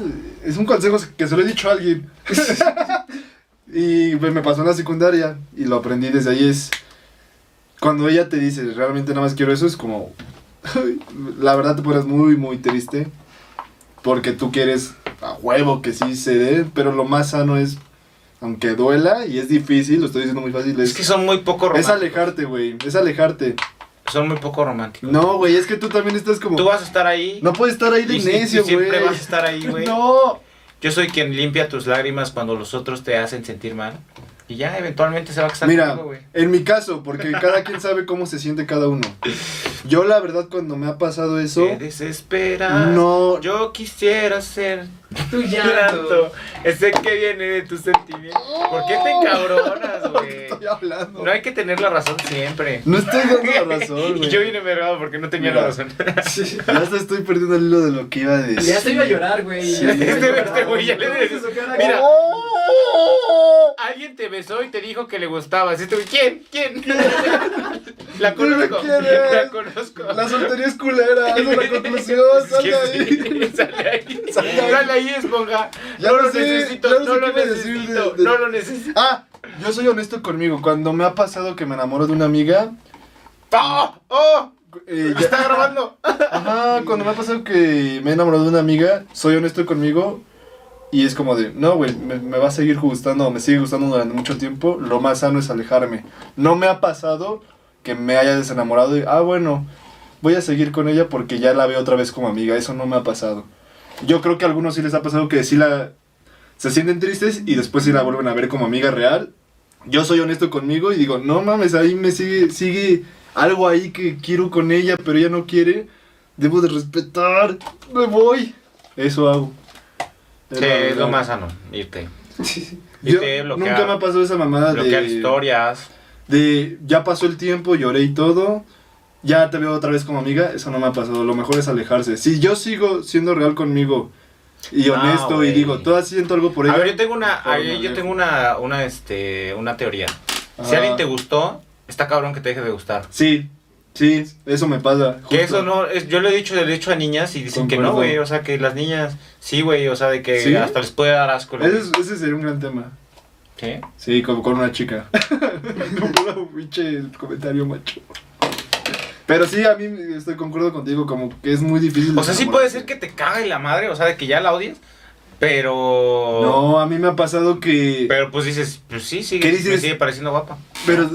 es 0.44 0.56
un 0.56 0.64
consejo 0.66 0.96
que 1.16 1.26
se 1.26 1.36
lo 1.36 1.42
he 1.42 1.46
dicho 1.46 1.68
a 1.68 1.72
alguien. 1.72 2.08
y 3.74 4.16
pues, 4.16 4.32
me 4.32 4.40
pasó 4.40 4.60
en 4.60 4.68
la 4.68 4.74
secundaria 4.74 5.36
y 5.56 5.64
lo 5.64 5.76
aprendí 5.76 6.08
desde 6.08 6.30
ahí 6.30 6.48
es... 6.48 6.70
Cuando 7.80 8.08
ella 8.08 8.28
te 8.28 8.38
dice, 8.38 8.64
realmente 8.74 9.10
nada 9.12 9.22
más 9.26 9.34
quiero 9.34 9.52
eso, 9.52 9.66
es 9.66 9.76
como... 9.76 10.12
la 11.40 11.54
verdad 11.56 11.76
te 11.76 11.82
pones 11.82 12.04
muy, 12.04 12.36
muy 12.36 12.58
triste. 12.58 13.08
Porque 14.02 14.32
tú 14.32 14.52
quieres 14.52 14.94
a 15.20 15.34
huevo 15.34 15.82
que 15.82 15.92
sí 15.92 16.14
se 16.14 16.36
dé, 16.38 16.64
pero 16.72 16.92
lo 16.92 17.04
más 17.04 17.30
sano 17.30 17.56
es... 17.56 17.76
Aunque 18.40 18.74
duela 18.74 19.24
y 19.26 19.38
es 19.38 19.48
difícil, 19.48 20.00
lo 20.00 20.06
estoy 20.06 20.22
diciendo 20.22 20.42
muy 20.42 20.52
fácil, 20.52 20.78
es, 20.78 20.90
Es 20.90 20.96
que 20.96 21.02
son 21.02 21.24
muy 21.24 21.38
poco 21.38 21.64
es 21.66 21.86
románticos. 21.86 21.96
alejarte, 21.96 22.44
güey. 22.44 22.76
Es 22.86 22.94
alejarte. 22.94 23.56
Son 24.12 24.28
muy 24.28 24.36
poco 24.36 24.64
románticos. 24.66 25.10
No, 25.10 25.38
güey, 25.38 25.56
es 25.56 25.66
que 25.66 25.76
tú 25.78 25.88
también 25.88 26.14
estás 26.14 26.38
como... 26.38 26.56
Tú 26.56 26.64
vas 26.64 26.82
a 26.82 26.84
estar 26.84 27.06
ahí. 27.06 27.40
No 27.42 27.54
puedes 27.54 27.74
estar 27.74 27.92
ahí 27.92 28.04
de 28.04 28.16
y, 28.16 28.20
y 28.20 28.24
necio, 28.24 28.62
güey. 28.62 28.76
siempre 28.76 29.02
vas 29.02 29.12
a 29.14 29.20
estar 29.20 29.46
ahí, 29.46 29.66
güey. 29.66 29.86
No. 29.86 30.40
Yo 30.84 30.90
soy 30.90 31.06
quien 31.06 31.34
limpia 31.34 31.70
tus 31.70 31.86
lágrimas 31.86 32.30
cuando 32.30 32.54
los 32.56 32.74
otros 32.74 33.02
te 33.02 33.16
hacen 33.16 33.42
sentir 33.42 33.74
mal. 33.74 33.94
Y 34.46 34.56
ya, 34.56 34.76
eventualmente 34.76 35.32
se 35.32 35.40
va 35.40 35.46
a 35.46 35.50
casar 35.50 35.68
Mira, 35.68 35.94
güey. 35.94 36.20
en 36.34 36.50
mi 36.50 36.64
caso, 36.64 37.02
porque 37.02 37.32
cada 37.32 37.64
quien 37.64 37.80
sabe 37.80 38.04
cómo 38.04 38.26
se 38.26 38.38
siente 38.38 38.66
cada 38.66 38.88
uno. 38.88 39.00
Yo 39.88 40.04
la 40.04 40.20
verdad 40.20 40.48
cuando 40.50 40.76
me 40.76 40.86
ha 40.86 40.98
pasado 40.98 41.40
eso, 41.40 41.64
Te 41.64 41.76
desesperas. 41.78 42.88
no, 42.88 43.40
Yo 43.40 43.72
quisiera 43.72 44.42
ser 44.42 44.86
Tu 45.30 45.40
llanto. 45.42 46.30
Ese 46.62 46.90
que 46.90 47.14
viene 47.14 47.44
de 47.44 47.62
tus 47.62 47.80
sentimientos. 47.80 48.42
¿Por 48.70 48.82
qué 48.86 48.98
te 49.02 49.10
encabronas, 49.12 50.12
güey? 50.12 50.44
estoy 50.44 50.66
hablando. 50.66 51.22
No 51.24 51.30
hay 51.30 51.40
que 51.40 51.52
tener 51.52 51.80
la 51.80 51.88
razón 51.90 52.16
siempre. 52.28 52.82
No 52.84 52.98
estoy 52.98 53.20
dando 53.20 53.50
la 53.70 53.78
razón, 53.78 53.98
Y 54.16 54.18
güey. 54.18 54.30
yo 54.30 54.40
vine 54.40 54.58
envergado 54.58 54.98
porque 54.98 55.16
no 55.18 55.30
tenía 55.30 55.50
Mira. 55.52 55.62
la 55.62 55.68
razón. 55.68 55.88
Ya 56.66 56.78
hasta 56.78 56.96
estoy 56.96 57.22
perdiendo 57.22 57.56
el 57.56 57.62
hilo 57.62 57.80
de 57.80 57.92
lo 57.92 58.08
que 58.10 58.20
iba 58.20 58.34
a 58.34 58.42
decir. 58.42 58.74
Ya 58.74 58.80
se 58.80 58.90
iba 58.92 59.04
a 59.04 59.06
llorar, 59.06 59.42
güey. 59.42 59.62
Sí. 59.62 59.86
Ya 59.86 59.94
se 59.94 60.04
iba 60.04 60.12
a 60.12 60.16
Este- 60.16 60.30
llorar, 60.32 60.66
güey 60.66 60.84
ya 60.86 60.96
le 60.98 61.08
güey. 61.08 61.28
dice- 61.28 61.40
Su 61.40 61.54
cara- 61.54 61.76
Mira. 61.78 62.00
¡Oh! 62.02 62.53
Alguien 63.78 64.16
te 64.16 64.28
besó 64.28 64.62
y 64.62 64.68
te 64.68 64.80
dijo 64.80 65.06
que 65.06 65.18
le 65.18 65.26
gustabas. 65.26 65.80
Y 65.82 65.86
tú, 65.86 65.96
¿quién? 66.08 66.42
¿Quién? 66.50 66.82
La 68.18 68.34
conozco. 68.34 68.78
La 68.84 69.48
conozco. 69.50 70.02
La 70.14 70.28
soltería 70.28 70.66
es 70.66 70.74
culera, 70.74 71.30
esa 71.36 71.50
es 71.50 71.56
la 71.56 71.68
conclusión, 71.82 72.20
sal 72.48 72.62
de 72.62 72.74
ahí. 72.74 73.08
Sí, 73.50 73.56
Sale 73.56 73.90
ahí. 73.90 74.24
Sale 74.32 74.50
ahí. 74.50 74.70
Sale 74.70 74.92
ahí, 74.92 75.08
esponja. 75.08 75.70
Ya 75.98 76.10
no 76.12 76.22
lo 76.22 76.30
sé, 76.32 76.40
necesito, 76.40 76.88
ya 76.90 76.98
no 77.00 77.04
sé 77.04 77.10
no 77.10 77.16
lo 77.16 77.32
necesito, 77.32 78.10
de- 78.12 78.16
de- 78.16 78.22
no 78.24 78.38
lo 78.38 78.48
necesito. 78.48 78.92
Ah, 79.00 79.24
yo 79.62 79.72
soy 79.72 79.88
honesto 79.88 80.22
conmigo. 80.22 80.62
Cuando 80.62 80.92
me 80.92 81.04
ha 81.04 81.14
pasado 81.14 81.56
que 81.56 81.66
me 81.66 81.74
enamoro 81.74 82.06
de 82.06 82.12
una 82.12 82.24
amiga, 82.26 82.70
¡Oh! 83.52 83.94
¡Oh! 84.08 84.52
eh, 84.86 85.12
ya- 85.14 85.20
¡Está 85.20 85.42
grabando! 85.44 85.98
Ajá, 86.02 86.82
cuando 86.86 87.04
me 87.04 87.10
ha 87.10 87.14
pasado 87.14 87.42
que 87.42 88.00
me 88.04 88.10
he 88.10 88.14
enamorado 88.14 88.44
de 88.44 88.50
una 88.50 88.60
amiga, 88.60 89.04
soy 89.12 89.34
honesto 89.36 89.66
conmigo 89.66 90.22
y 90.94 91.04
es 91.04 91.16
como 91.16 91.34
de, 91.34 91.52
no, 91.52 91.74
güey, 91.74 91.92
me, 91.96 92.20
me 92.20 92.38
va 92.38 92.46
a 92.46 92.52
seguir 92.52 92.78
gustando 92.78 93.28
me 93.32 93.40
sigue 93.40 93.58
gustando 93.58 93.88
durante 93.88 94.14
mucho 94.14 94.38
tiempo, 94.38 94.78
lo 94.80 95.00
más 95.00 95.18
sano 95.18 95.40
es 95.40 95.50
alejarme. 95.50 96.04
No 96.36 96.54
me 96.54 96.68
ha 96.68 96.80
pasado 96.80 97.42
que 97.82 97.96
me 97.96 98.16
haya 98.16 98.36
desenamorado 98.36 98.96
y, 98.96 99.02
ah, 99.04 99.18
bueno, 99.18 99.66
voy 100.22 100.36
a 100.36 100.40
seguir 100.40 100.70
con 100.70 100.88
ella 100.88 101.08
porque 101.08 101.40
ya 101.40 101.52
la 101.52 101.66
veo 101.66 101.80
otra 101.80 101.96
vez 101.96 102.12
como 102.12 102.28
amiga, 102.28 102.56
eso 102.56 102.74
no 102.74 102.86
me 102.86 102.94
ha 102.94 103.02
pasado. 103.02 103.44
Yo 104.06 104.20
creo 104.20 104.38
que 104.38 104.44
a 104.44 104.48
algunos 104.48 104.76
sí 104.76 104.82
les 104.82 104.94
ha 104.94 105.02
pasado 105.02 105.28
que 105.28 105.42
sí 105.42 105.56
la... 105.56 105.94
se 106.58 106.70
sienten 106.70 107.00
tristes 107.00 107.42
y 107.44 107.56
después 107.56 107.82
sí 107.82 107.90
la 107.90 108.02
vuelven 108.02 108.28
a 108.28 108.34
ver 108.34 108.46
como 108.46 108.66
amiga 108.66 108.92
real. 108.92 109.32
Yo 109.86 110.04
soy 110.04 110.20
honesto 110.20 110.48
conmigo 110.48 110.92
y 110.92 110.96
digo, 110.96 111.18
no 111.18 111.42
mames, 111.42 111.74
ahí 111.74 111.96
me 111.96 112.12
sigue, 112.12 112.50
sigue 112.50 113.02
algo 113.34 113.66
ahí 113.66 113.90
que 113.90 114.16
quiero 114.16 114.48
con 114.48 114.70
ella, 114.70 114.96
pero 114.96 115.18
ella 115.18 115.28
no 115.28 115.44
quiere. 115.44 115.88
Debo 116.36 116.60
de 116.60 116.68
respetar, 116.68 117.58
me 117.92 118.06
voy. 118.06 118.54
Eso 118.94 119.28
hago. 119.28 119.63
Sí, 120.58 120.64
es 120.64 120.96
lo 120.96 121.08
más 121.08 121.26
sano, 121.26 121.48
irte. 121.72 122.08
Yo- 122.38 123.12
Irte, 123.14 123.42
bloquear. 123.42 123.70
nunca 123.72 123.86
me 123.86 123.92
ha 123.92 123.98
pasado 123.98 124.22
esa 124.22 124.36
mamada 124.36 124.72
Bloquear 124.72 125.02
de, 125.02 125.08
historias. 125.08 125.88
de 126.26 126.78
ya 126.86 127.04
pasó 127.04 127.26
el 127.26 127.36
tiempo, 127.36 127.74
lloré 127.74 128.00
y 128.02 128.14
todo. 128.14 128.64
Ya 129.22 129.48
te 129.50 129.58
veo 129.58 129.72
otra 129.72 129.90
vez 129.90 130.04
como 130.04 130.18
amiga, 130.18 130.52
eso 130.54 130.70
no 130.70 130.78
me 130.78 130.86
ha 130.86 130.92
pasado. 130.92 131.24
Lo 131.24 131.34
mejor 131.34 131.58
es 131.58 131.68
alejarse. 131.68 132.16
Si 132.16 132.40
yo 132.40 132.56
sigo 132.56 133.02
siendo 133.02 133.34
real 133.34 133.54
conmigo 133.54 134.10
y 134.72 134.88
Ah, 134.90 134.94
honesto 135.00 135.44
y 135.44 135.52
digo, 135.52 135.78
todavía 135.80 136.04
siento 136.06 136.34
algo 136.34 136.52
por 136.52 136.66
ella. 136.66 136.74
A 136.74 136.78
ver, 136.78 136.88
yo 136.88 136.96
tengo 136.96 137.14
una, 137.14 137.42
yo 137.80 137.92
tengo 137.94 138.10
una, 138.10 138.58
una, 138.58 138.84
este, 138.84 139.54
una 139.54 139.76
teoría. 139.76 140.06
Si 140.08 140.62
Ajá. 140.62 140.76
alguien 140.76 140.96
te 140.96 141.04
gustó, 141.04 141.62
está 141.88 142.06
cabrón 142.06 142.32
que 142.34 142.40
te 142.40 142.50
deje 142.50 142.60
de 142.62 142.70
gustar. 142.70 143.04
Sí, 143.10 143.48
sí, 143.94 144.24
eso 144.46 144.68
me 144.68 144.78
pasa. 144.80 145.18
Que 145.30 145.42
eso 145.42 145.62
no, 145.62 145.86
es, 145.86 146.08
yo 146.08 146.20
lo 146.20 146.28
he 146.28 146.36
dicho, 146.36 146.54
lo 146.54 146.60
he 146.62 146.66
dicho 146.66 146.92
a 146.92 146.96
niñas 146.96 147.34
y 147.36 147.42
dicen 147.44 147.66
que 147.68 147.78
no, 147.78 147.92
güey, 147.92 148.18
o 148.18 148.26
sea, 148.26 148.42
que 148.42 148.58
las 148.58 148.74
niñas, 148.74 149.16
sí, 149.40 149.62
güey, 149.62 149.88
o 149.88 149.96
sea, 149.96 150.08
de 150.10 150.22
que 150.22 150.40
¿Sí? 150.40 150.54
hasta 150.56 150.80
les 150.80 150.90
puede 150.90 151.12
dar 151.12 151.30
asco. 151.30 151.56
güey. 151.58 151.68
Ese, 151.70 151.78
es- 151.80 151.92
ese 152.00 152.16
sería 152.16 152.34
un 152.34 152.42
gran 152.42 152.60
tema. 152.60 152.92
¿Sí? 153.56 153.76
Sí, 153.96 154.22
como 154.22 154.42
con 154.42 154.54
una 154.58 154.72
chica. 154.72 155.06
Como 156.26 156.42
un 156.42 156.48
pinche 156.54 157.02
comentario 157.18 157.64
macho. 157.64 158.00
Pero 159.26 159.46
sí, 159.46 159.64
a 159.64 159.74
mí 159.76 159.86
estoy 160.14 160.34
concuerdo 160.34 160.72
contigo, 160.72 161.06
como 161.06 161.30
que 161.40 161.52
es 161.52 161.62
muy 161.62 161.80
difícil. 161.80 162.18
O 162.18 162.22
sea, 162.22 162.34
sí 162.34 162.44
puede 162.44 162.68
ser 162.68 162.84
que 162.84 162.96
te 162.96 163.14
cague 163.14 163.46
la 163.46 163.58
madre, 163.58 163.88
o 163.88 163.96
sea, 163.96 164.04
de 164.06 164.16
que 164.16 164.26
ya 164.26 164.40
la 164.40 164.52
odies, 164.52 164.76
pero... 165.38 166.40
No, 166.42 166.78
a 166.78 166.86
mí 166.86 166.98
me 166.98 167.08
ha 167.08 167.16
pasado 167.16 167.58
que... 167.60 168.04
Pero 168.08 168.30
pues 168.30 168.44
dices, 168.44 168.80
pues 168.88 169.04
sí, 169.04 169.22
sigue, 169.22 169.40
¿Qué 169.40 169.52
me 169.52 169.56
dices? 169.58 169.80
sigue 169.80 169.94
pareciendo 169.94 170.30
guapa. 170.30 170.58
Pero 170.84 171.08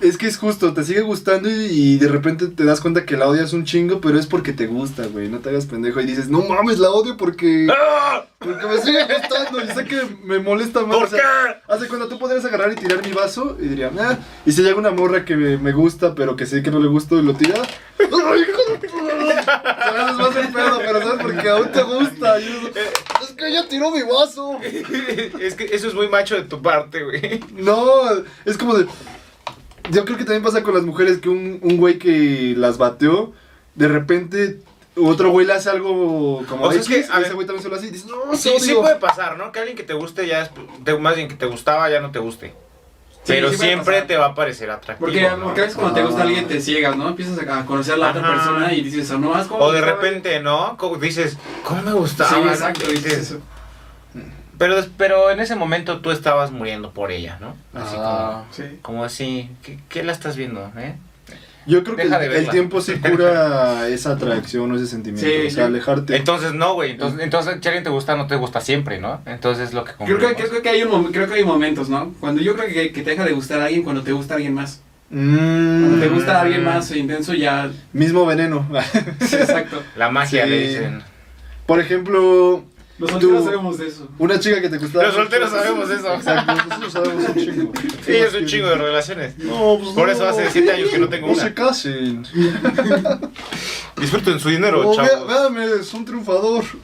es 0.00 0.18
que 0.18 0.26
es 0.26 0.36
justo, 0.36 0.72
te 0.72 0.84
sigue 0.84 1.02
gustando 1.02 1.48
y, 1.48 1.64
y 1.70 1.98
de 1.98 2.08
repente 2.08 2.48
te 2.48 2.64
das 2.64 2.80
cuenta 2.80 3.04
que 3.04 3.16
la 3.16 3.28
odias 3.28 3.52
un 3.52 3.64
chingo, 3.64 4.00
pero 4.00 4.18
es 4.18 4.26
porque 4.26 4.52
te 4.52 4.66
gusta, 4.66 5.06
güey. 5.06 5.28
No 5.28 5.38
te 5.38 5.50
hagas 5.50 5.66
pendejo 5.66 6.00
y 6.00 6.06
dices, 6.06 6.28
no 6.28 6.42
mames, 6.42 6.78
la 6.78 6.90
odio 6.90 7.16
porque, 7.16 7.68
¡Ah! 7.70 8.24
porque 8.38 8.66
me 8.66 8.78
sigue 8.78 9.04
gustando 9.04 9.62
y 9.62 9.68
sé 9.68 9.84
que 9.84 10.02
me 10.24 10.38
molesta 10.38 10.80
más. 10.82 10.96
¿Por 10.96 11.04
o 11.06 11.10
sea, 11.10 11.20
qué? 11.20 11.72
Hace 11.72 11.88
cuando 11.88 12.08
tú 12.08 12.18
podrías 12.18 12.44
agarrar 12.44 12.72
y 12.72 12.76
tirar 12.76 13.02
mi 13.06 13.12
vaso 13.12 13.56
y 13.60 13.68
diría, 13.68 13.90
ah, 13.98 14.18
y 14.44 14.52
si 14.52 14.62
llega 14.62 14.76
una 14.76 14.90
morra 14.90 15.24
que 15.24 15.36
me, 15.36 15.58
me 15.58 15.72
gusta, 15.72 16.14
pero 16.14 16.36
que 16.36 16.46
sé 16.46 16.62
que 16.62 16.70
no 16.70 16.80
le 16.80 16.88
gusta 16.88 17.14
y 17.16 17.22
lo 17.22 17.34
tira, 17.34 17.62
¡ay, 17.98 18.40
hijo 18.42 18.78
de 18.80 18.88
va 19.46 20.28
a 20.28 20.32
ser 20.32 20.52
pedo, 20.52 20.78
pero 20.78 21.02
sabes 21.02 21.22
porque 21.22 21.48
aún 21.48 21.72
te 21.72 21.82
gusta. 21.82 22.40
Y 22.40 22.72
es 23.22 23.32
que 23.36 23.48
ella 23.48 23.68
tiró 23.68 23.90
mi 23.90 24.02
vaso. 24.02 24.58
es 24.62 25.54
que 25.54 25.64
eso 25.64 25.88
es 25.88 25.94
muy 25.94 26.08
macho 26.08 26.34
de 26.34 26.42
tu 26.42 26.60
parte, 26.60 27.02
güey. 27.02 27.40
No, 27.52 28.10
es 28.44 28.56
como 28.56 28.74
de. 28.74 28.86
Yo 29.90 30.04
creo 30.04 30.16
que 30.16 30.24
también 30.24 30.42
pasa 30.42 30.62
con 30.62 30.74
las 30.74 30.84
mujeres 30.84 31.18
que 31.18 31.28
un, 31.28 31.58
un 31.62 31.76
güey 31.76 31.98
que 31.98 32.54
las 32.56 32.78
bateó, 32.78 33.32
de 33.74 33.88
repente 33.88 34.58
otro 34.96 35.30
güey 35.30 35.46
le 35.46 35.52
hace 35.52 35.68
algo 35.70 36.42
como 36.48 36.64
O 36.66 36.72
sea, 36.72 36.80
es 36.80 36.88
que, 36.88 37.04
a 37.10 37.20
ese 37.20 37.34
güey 37.34 37.46
también 37.46 37.62
se 37.62 37.68
lo 37.68 37.76
hace 37.76 37.86
y 37.88 37.90
dices, 37.90 38.06
no, 38.08 38.34
Sí, 38.36 38.50
sí 38.60 38.70
odio". 38.72 38.80
puede 38.82 38.96
pasar, 38.96 39.36
¿no? 39.36 39.50
Que 39.52 39.58
alguien 39.58 39.76
que 39.76 39.82
te 39.82 39.92
guste 39.92 40.26
ya 40.26 40.42
es, 40.42 40.50
de- 40.80 40.98
más 40.98 41.16
bien 41.16 41.28
que 41.28 41.34
te 41.34 41.46
gustaba 41.46 41.90
ya 41.90 42.00
no 42.00 42.10
te 42.12 42.18
guste. 42.18 42.54
Sí, 43.24 43.32
Pero 43.32 43.50
sí 43.50 43.56
siempre 43.56 44.02
te 44.02 44.16
va 44.18 44.26
a 44.26 44.34
parecer 44.34 44.70
atractivo. 44.70 45.06
Porque, 45.06 45.22
¿no? 45.22 45.44
porque 45.44 45.60
a 45.62 45.64
veces 45.64 45.78
cuando 45.78 45.94
te 45.94 46.02
gusta 46.04 46.20
Ah. 46.20 46.24
alguien 46.24 46.46
te 46.46 46.60
ciegas, 46.60 46.94
¿no? 46.96 47.08
Empiezas 47.08 47.38
a 47.48 47.64
conocer 47.66 47.94
a 47.94 47.96
la 47.96 48.10
otra 48.10 48.22
persona 48.30 48.72
y 48.74 48.82
dices, 48.82 49.10
"Oh, 49.10 49.18
no 49.18 49.30
más 49.30 49.46
como 49.46 49.64
O 49.64 49.72
de 49.72 49.80
repente, 49.80 50.40
¿no? 50.40 50.76
Dices, 51.00 51.38
¿cómo 51.64 51.82
me 51.82 51.92
gustaba? 51.94 52.28
Sí, 52.30 52.36
exacto, 52.48 52.86
dices, 52.86 53.12
eso. 53.14 53.38
Pero, 54.58 54.76
pero 54.96 55.30
en 55.30 55.40
ese 55.40 55.56
momento 55.56 56.00
tú 56.00 56.10
estabas 56.10 56.50
muriendo 56.52 56.90
por 56.92 57.10
ella, 57.10 57.38
¿no? 57.40 57.56
Así 57.78 57.96
Ah. 57.98 58.44
Sí. 58.50 58.62
como, 58.62 58.82
como 58.82 59.04
así, 59.04 59.50
¿qué, 59.62 59.78
qué 59.88 60.02
la 60.04 60.12
estás 60.12 60.36
viendo, 60.36 60.70
eh? 60.76 60.94
Yo 61.66 61.82
creo 61.82 61.96
que 61.96 62.04
Deja 62.04 62.22
el, 62.22 62.50
tiempo 62.50 62.82
sí 62.82 62.96
cura 62.96 63.88
esa 63.88 64.12
atracción 64.12 64.70
o 64.70 64.76
ese 64.76 64.86
sentimiento. 64.86 65.26
Sí, 65.26 65.46
o 65.46 65.50
sea, 65.50 65.66
alejarte. 65.66 66.14
Entonces 66.14 66.52
no, 66.52 66.74
güey. 66.74 66.90
Entonces, 66.90 67.20
entonces 67.22 67.56
si 67.62 67.68
alguien 67.68 67.82
te 67.84 67.88
gusta, 67.90 68.16
no 68.16 68.26
te 68.26 68.36
gusta 68.36 68.60
siempre, 68.60 69.00
¿no? 69.00 69.22
Entonces 69.24 69.68
es 69.68 69.74
lo 69.74 69.82
que 69.84 69.92
Creo 69.92 70.18
que, 70.18 70.34
creo, 70.34 70.60
que 70.62 70.68
hay 70.68 70.82
un, 70.82 71.10
creo 71.10 71.26
que 71.26 71.34
hay 71.34 71.44
momentos, 71.44 71.88
¿no? 71.88 72.12
Cuando 72.20 72.42
yo 72.42 72.54
creo 72.54 72.68
que, 72.68 72.92
que 72.92 73.02
te 73.02 73.10
deja 73.10 73.24
de 73.24 73.32
gustar 73.32 73.60
a 73.62 73.64
alguien 73.64 73.82
cuando 73.82 74.02
te 74.02 74.12
gusta 74.12 74.34
alguien 74.34 74.52
más. 74.52 74.82
Mm, 75.08 75.80
Cuando 75.80 76.00
te 76.00 76.08
gusta 76.12 76.40
alguien 76.42 76.64
más 76.64 76.90
intenso 76.90 77.32
ya... 77.34 77.70
Mismo 77.94 78.26
veneno. 78.26 78.68
Sí, 79.20 79.36
exacto. 79.36 79.82
La 79.96 80.10
magia 80.10 80.44
Sí. 80.44 80.50
le 80.50 80.68
dicen. 80.68 81.02
Por 81.66 81.80
ejemplo, 81.80 82.64
Los 82.98 83.10
solteros 83.10 83.44
sabemos 83.44 83.78
de 83.78 83.88
eso. 83.88 84.08
una 84.18 84.38
chica 84.38 84.60
que 84.60 84.68
te 84.68 84.78
gustaba. 84.78 85.04
Los 85.06 85.14
solteros 85.14 85.50
sabemos 85.50 85.90
eso. 85.90 86.14
Exacto, 86.14 86.54
nosotros 86.54 86.92
sabemos 86.92 87.24
un 87.28 87.34
chingo. 87.34 87.72
Sí, 88.06 88.12
es 88.14 88.34
un 88.34 88.46
chingo 88.46 88.68
de 88.68 88.74
relaciones. 88.76 89.36
No, 89.38 89.78
pues 89.80 89.90
Por 89.90 90.06
no. 90.06 90.12
eso 90.12 90.28
hace 90.28 90.48
7 90.50 90.70
años 90.72 90.90
que 90.90 90.98
no 90.98 91.08
tengo 91.08 91.26
No 91.26 91.32
una. 91.32 91.42
se 91.42 91.54
casen. 91.54 92.24
Disfruten 93.96 94.38
su 94.38 94.48
dinero, 94.48 94.88
Oh, 94.90 94.94
chavos. 94.94 95.26
véame, 95.26 95.64
es 95.80 95.92
un 95.94 96.04
triunfador. 96.04 96.64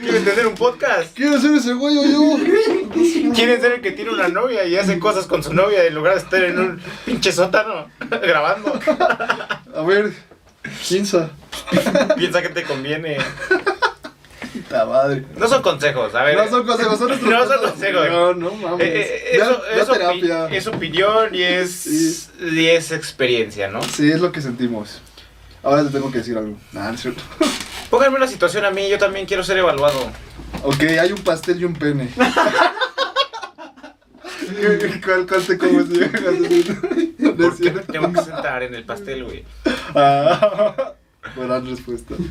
¿Quieren 0.00 0.24
tener 0.24 0.46
un 0.46 0.54
podcast? 0.54 1.14
¿Quieres 1.16 1.40
ser 1.42 1.52
ese 1.54 1.72
güey 1.72 1.96
o 1.98 2.04
yo? 2.04 2.38
¿Quieren 3.34 3.60
ser 3.60 3.72
el 3.72 3.80
que 3.80 3.92
tiene 3.92 4.10
una 4.12 4.28
novia 4.28 4.64
y 4.66 4.76
hace 4.76 4.98
cosas 4.98 5.26
con 5.26 5.42
su 5.42 5.52
novia 5.52 5.84
en 5.84 5.94
lugar 5.94 6.14
de 6.14 6.20
estar 6.20 6.44
en 6.44 6.58
un 6.58 6.80
pinche 7.04 7.32
sótano 7.32 7.86
grabando? 8.22 8.78
A 9.74 9.82
ver, 9.82 10.12
piensa. 10.88 11.30
Piensa 12.16 12.42
que 12.42 12.50
te 12.50 12.62
conviene. 12.64 13.16
Puta 14.68 14.84
madre. 14.86 15.24
No 15.36 15.48
son 15.48 15.62
consejos, 15.62 16.14
a 16.14 16.22
ver. 16.24 16.36
No 16.36 16.48
son 16.48 16.66
consejos, 16.66 16.98
son 16.98 17.08
nuestros 17.08 17.30
No 17.30 17.46
son 17.46 17.70
consejos. 17.70 18.08
No, 18.08 18.34
no 18.34 18.50
mames. 18.54 18.86
Eh, 18.86 19.24
eh, 19.34 19.40
eso, 19.80 19.92
terapia. 19.92 20.48
es 20.48 20.66
opinión 20.66 21.34
y 21.34 21.42
es, 21.42 21.70
Sí. 21.72 22.26
y 22.40 22.66
es 22.66 22.90
experiencia, 22.92 23.68
¿no? 23.68 23.82
Sí, 23.82 24.10
es 24.10 24.20
lo 24.20 24.32
que 24.32 24.40
sentimos. 24.40 25.00
Ahora 25.62 25.82
te 25.84 25.90
tengo 25.90 26.10
que 26.10 26.18
decir 26.18 26.36
algo. 26.38 26.56
Nah, 26.72 26.88
no 26.88 26.94
es 26.94 27.00
cierto. 27.02 27.22
Pónganme 27.90 28.16
una 28.16 28.26
situación 28.28 28.64
a 28.64 28.70
mí, 28.70 28.88
yo 28.88 28.98
también 28.98 29.26
quiero 29.26 29.44
ser 29.44 29.58
evaluado. 29.58 30.10
Ok, 30.62 30.82
hay 31.00 31.12
un 31.12 31.22
pastel 31.22 31.60
y 31.60 31.64
un 31.64 31.74
pene. 31.74 32.08
¿Cuál, 35.04 35.26
cuál 35.26 35.42
te 35.44 35.58
comes? 35.58 35.88
No 35.88 36.00
es 36.04 36.10
¿Por 36.10 37.36
qué 37.36 37.42
me 37.42 37.50
cierto. 37.56 37.92
tengo 37.92 38.12
que 38.12 38.22
sentar 38.22 38.62
en 38.62 38.74
el 38.74 38.84
pastel, 38.84 39.24
güey? 39.24 39.44
Ah, 39.94 40.92
buena 41.36 41.60
respuesta. 41.60 42.14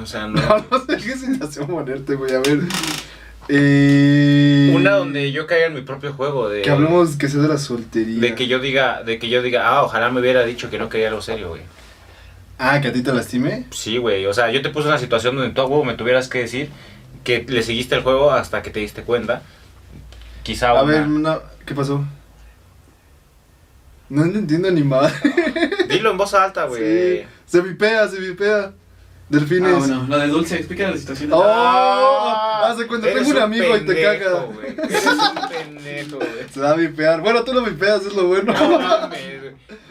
O 0.00 0.06
sea, 0.06 0.26
no. 0.26 0.40
No, 0.40 0.64
no 0.70 0.78
sé 0.86 0.96
qué 0.96 1.14
sensación 1.16 1.66
ponerte, 1.66 2.14
güey. 2.14 2.34
A 2.34 2.40
ver. 2.40 2.60
Eh, 3.48 4.72
Una 4.74 4.92
donde 4.92 5.32
yo 5.32 5.46
caiga 5.46 5.66
en 5.66 5.74
mi 5.74 5.82
propio 5.82 6.14
juego 6.14 6.48
de 6.48 6.62
Que 6.62 6.70
hablemos 6.70 7.16
que 7.16 7.28
sea 7.28 7.40
de 7.42 7.48
la 7.48 7.58
soltería. 7.58 8.18
de 8.20 8.34
que 8.34 8.46
yo 8.46 8.58
diga, 8.58 9.02
de 9.02 9.18
que 9.18 9.28
yo 9.28 9.42
diga, 9.42 9.68
ah, 9.68 9.82
ojalá 9.82 10.08
me 10.10 10.20
hubiera 10.20 10.44
dicho 10.44 10.70
que 10.70 10.78
no 10.78 10.88
quería 10.88 11.08
algo 11.08 11.20
serio, 11.20 11.50
güey. 11.50 11.60
Ah, 12.58 12.80
que 12.80 12.88
a 12.88 12.92
ti 12.94 13.02
te 13.02 13.12
lastime. 13.12 13.66
Sí, 13.70 13.98
güey. 13.98 14.24
O 14.24 14.32
sea, 14.32 14.50
yo 14.50 14.62
te 14.62 14.70
puse 14.70 14.88
una 14.88 14.96
situación 14.98 15.36
donde 15.36 15.52
tú 15.52 15.60
a 15.60 15.66
huevo 15.66 15.84
me 15.84 15.94
tuvieras 15.94 16.28
que 16.28 16.38
decir 16.38 16.70
que 17.24 17.44
le 17.46 17.62
seguiste 17.62 17.94
el 17.94 18.02
juego 18.02 18.30
hasta 18.30 18.62
que 18.62 18.70
te 18.70 18.80
diste 18.80 19.02
cuenta. 19.02 19.42
Quizá 20.42 20.70
A 20.70 20.82
una- 20.84 20.92
ver, 20.92 21.06
no, 21.08 21.42
¿qué 21.66 21.74
pasó? 21.74 22.02
No 24.08 24.24
entiendo 24.24 24.70
ni 24.70 24.82
madre. 24.84 25.12
Dilo 25.88 26.12
en 26.12 26.16
voz 26.18 26.32
alta, 26.34 26.64
güey. 26.68 27.18
Sí. 27.18 27.24
Se 27.46 27.60
vipea, 27.60 28.08
se 28.08 28.18
vipea. 28.20 28.72
Delfines. 29.28 29.72
Ah, 29.74 29.78
bueno, 29.78 30.06
la 30.08 30.18
de 30.18 30.28
Dulce, 30.28 30.56
explica 30.56 30.90
la 30.90 30.96
situación. 30.96 31.32
Oh, 31.32 31.42
Ah, 31.46 32.68
haz 32.68 32.76
de 32.78 32.86
cuenta, 32.86 33.06
tengo 33.12 33.30
un 33.30 33.38
amigo 33.38 33.76
y 33.76 33.80
te 33.86 34.02
caga. 34.02 34.40
güey. 34.40 34.74
Eres 34.76 35.06
un 35.06 35.48
pendejo, 35.48 36.16
güey. 36.16 36.48
Se 36.52 36.60
va 36.60 36.70
a 36.70 36.74
vipear. 36.74 37.20
Bueno, 37.22 37.42
tú 37.42 37.54
lo 37.54 37.62
vipeas, 37.62 38.04
es 38.04 38.14
lo 38.14 38.26
bueno. 38.26 38.52
No 38.52 38.78
mames. 38.78 39.20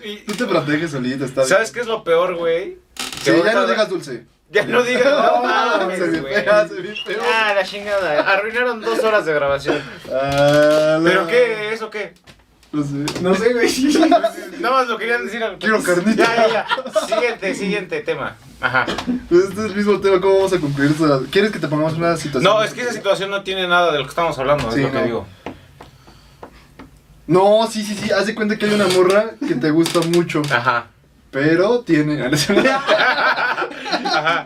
Y- 0.04 0.18
Tú 0.18 0.34
te 0.36 0.45
proteges 0.45 0.91
solito, 0.91 1.26
está 1.26 1.41
bien. 1.41 1.49
¿Sabes 1.49 1.72
qué 1.72 1.80
es 1.80 1.88
lo 1.88 2.04
peor, 2.04 2.36
güey? 2.36 2.78
Sí, 2.97 3.06
Que 3.26 3.32
ya 3.32 3.38
ahorita- 3.38 3.54
no 3.54 3.68
digas 3.68 3.89
dulce. 3.89 4.26
Ya 4.52 4.66
no 4.66 4.84
digas, 4.84 5.06
no 5.06 5.41
mames, 5.43 5.97
se 5.99 6.08
güey. 6.20 6.36
vipea, 6.36 6.68
se 6.68 6.76
vipea. 6.76 7.18
Ah, 7.34 7.54
la 7.56 7.64
chingada. 7.64 8.22
Arruinaron 8.34 8.82
dos 8.82 8.99
horas 9.04 9.26
de 9.26 9.34
grabación. 9.34 9.82
Ah, 10.12 10.99
la- 11.02 11.10
¿Pero 11.10 11.26
qué? 11.28 11.74
¿Eso 11.74 11.89
qué? 11.89 12.14
No 12.72 12.84
sé. 12.84 13.22
No 13.22 13.36
sé, 13.36 13.53
güey. 13.53 13.67
Nada 14.61 14.76
más 14.78 14.88
lo 14.88 14.97
querían 14.97 15.26
decir 15.26 15.43
algo. 15.43 15.59
Quiero 15.59 15.84
carnita. 15.84 16.24
Ya, 16.24 16.47
ya, 16.47 16.53
ya. 16.53 16.65
Siguiente, 17.07 17.53
siguiente 17.55 18.01
tema. 18.01 18.36
Ajá. 18.61 18.86
Pues 19.28 19.43
este 19.45 19.59
es 19.61 19.65
el 19.72 19.76
mismo 19.76 19.99
tema, 19.99 20.22
¿cómo 20.22 20.36
vamos 20.36 20.53
a 20.53 20.59
cumplir? 20.59 20.93
¿Quieres 21.32 21.51
que 21.51 21.59
te 21.59 21.67
pongamos 21.67 21.93
una 21.93 22.15
situación? 22.15 22.43
No, 22.43 22.63
es 22.63 22.74
que 22.74 22.82
esa 22.82 22.93
situación 22.93 23.30
no 23.32 23.43
tiene 23.43 23.67
nada 23.67 23.91
de 23.91 23.97
lo 23.97 24.03
que 24.05 24.09
estamos 24.09 24.38
hablando, 24.39 24.72
Sí, 24.72 24.80
es 24.80 24.86
lo 24.86 24.91
que 24.91 24.97
no. 24.99 25.03
digo. 25.05 25.28
No, 27.28 27.67
sí, 27.69 27.84
sí, 27.84 27.95
sí. 27.95 28.11
Haz 28.11 28.26
de 28.28 28.36
cuenta 28.36 28.57
que 28.57 28.65
hay 28.67 28.74
una 28.74 28.88
morra 28.88 29.32
que 29.47 29.55
te 29.55 29.69
gusta 29.72 29.99
mucho, 30.01 30.41
Ajá. 30.51 30.88
pero 31.32 31.82
tiene. 31.82 32.22
Ajá. 34.05 34.45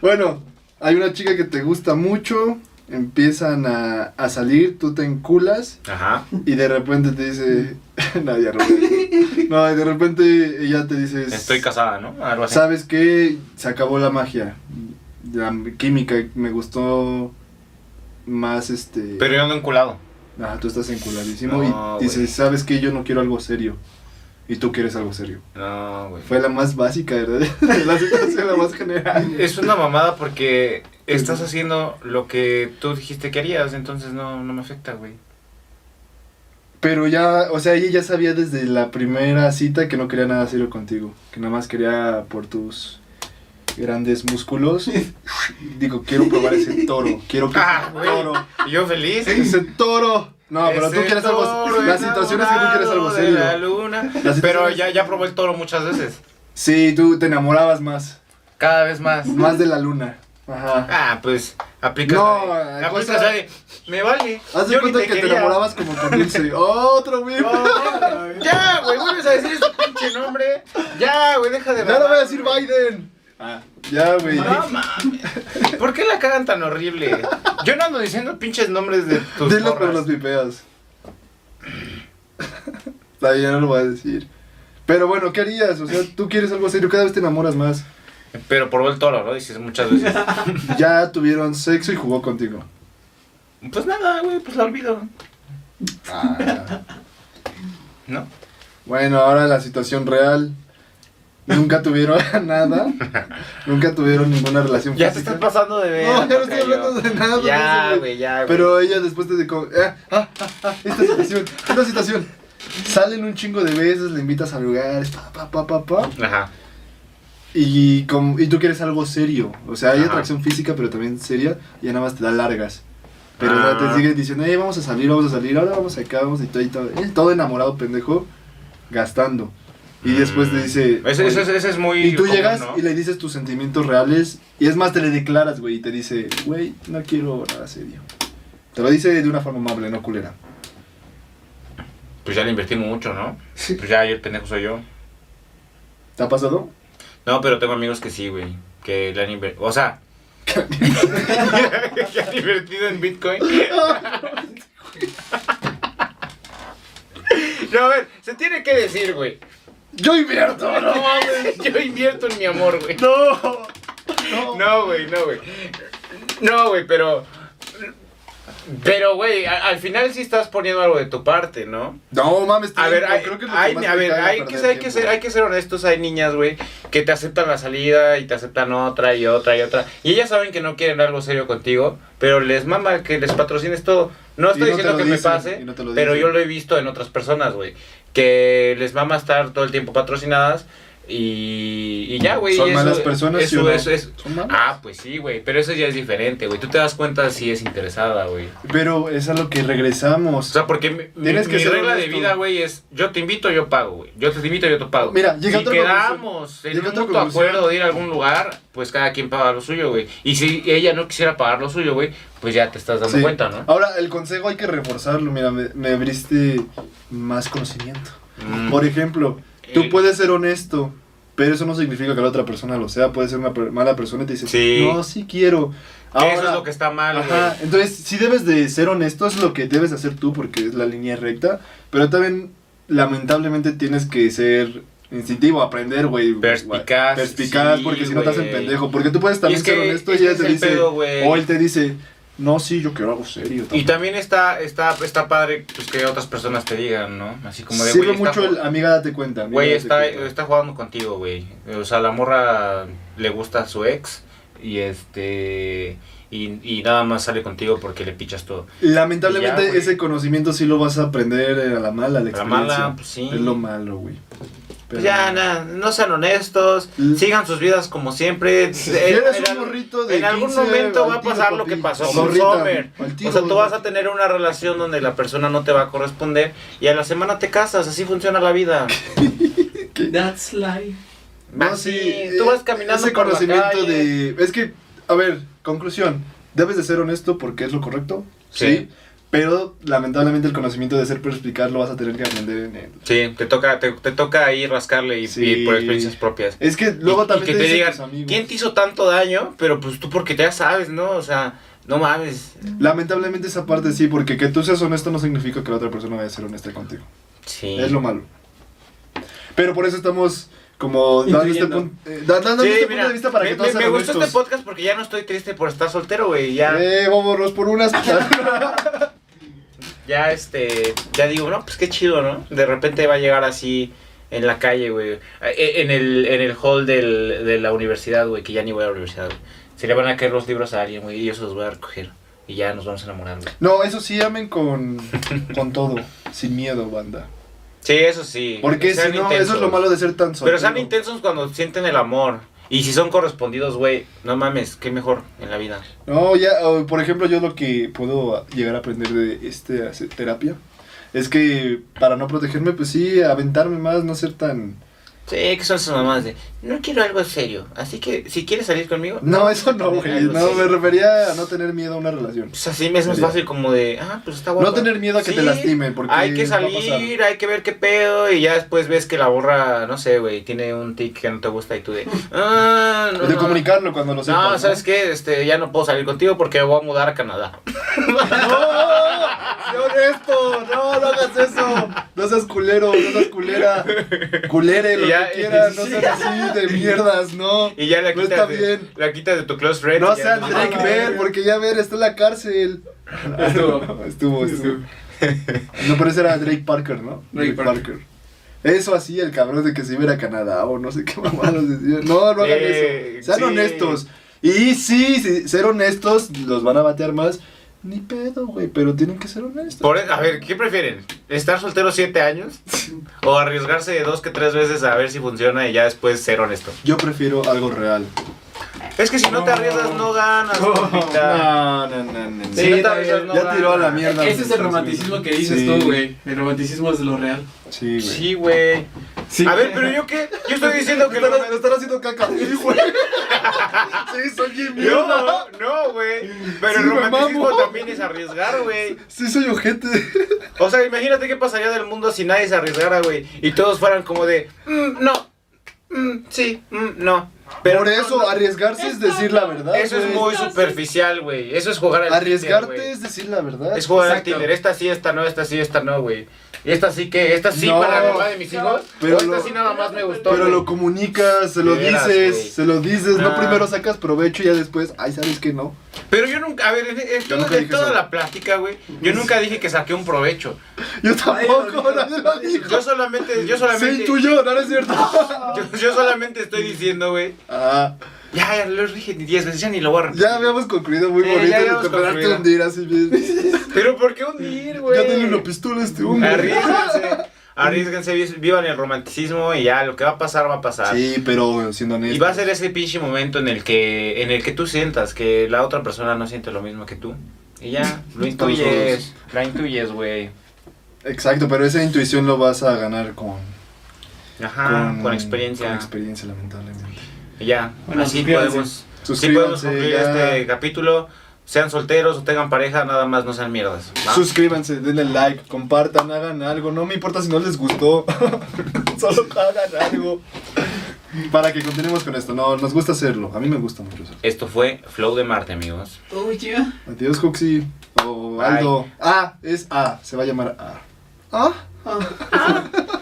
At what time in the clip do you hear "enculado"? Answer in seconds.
19.54-19.96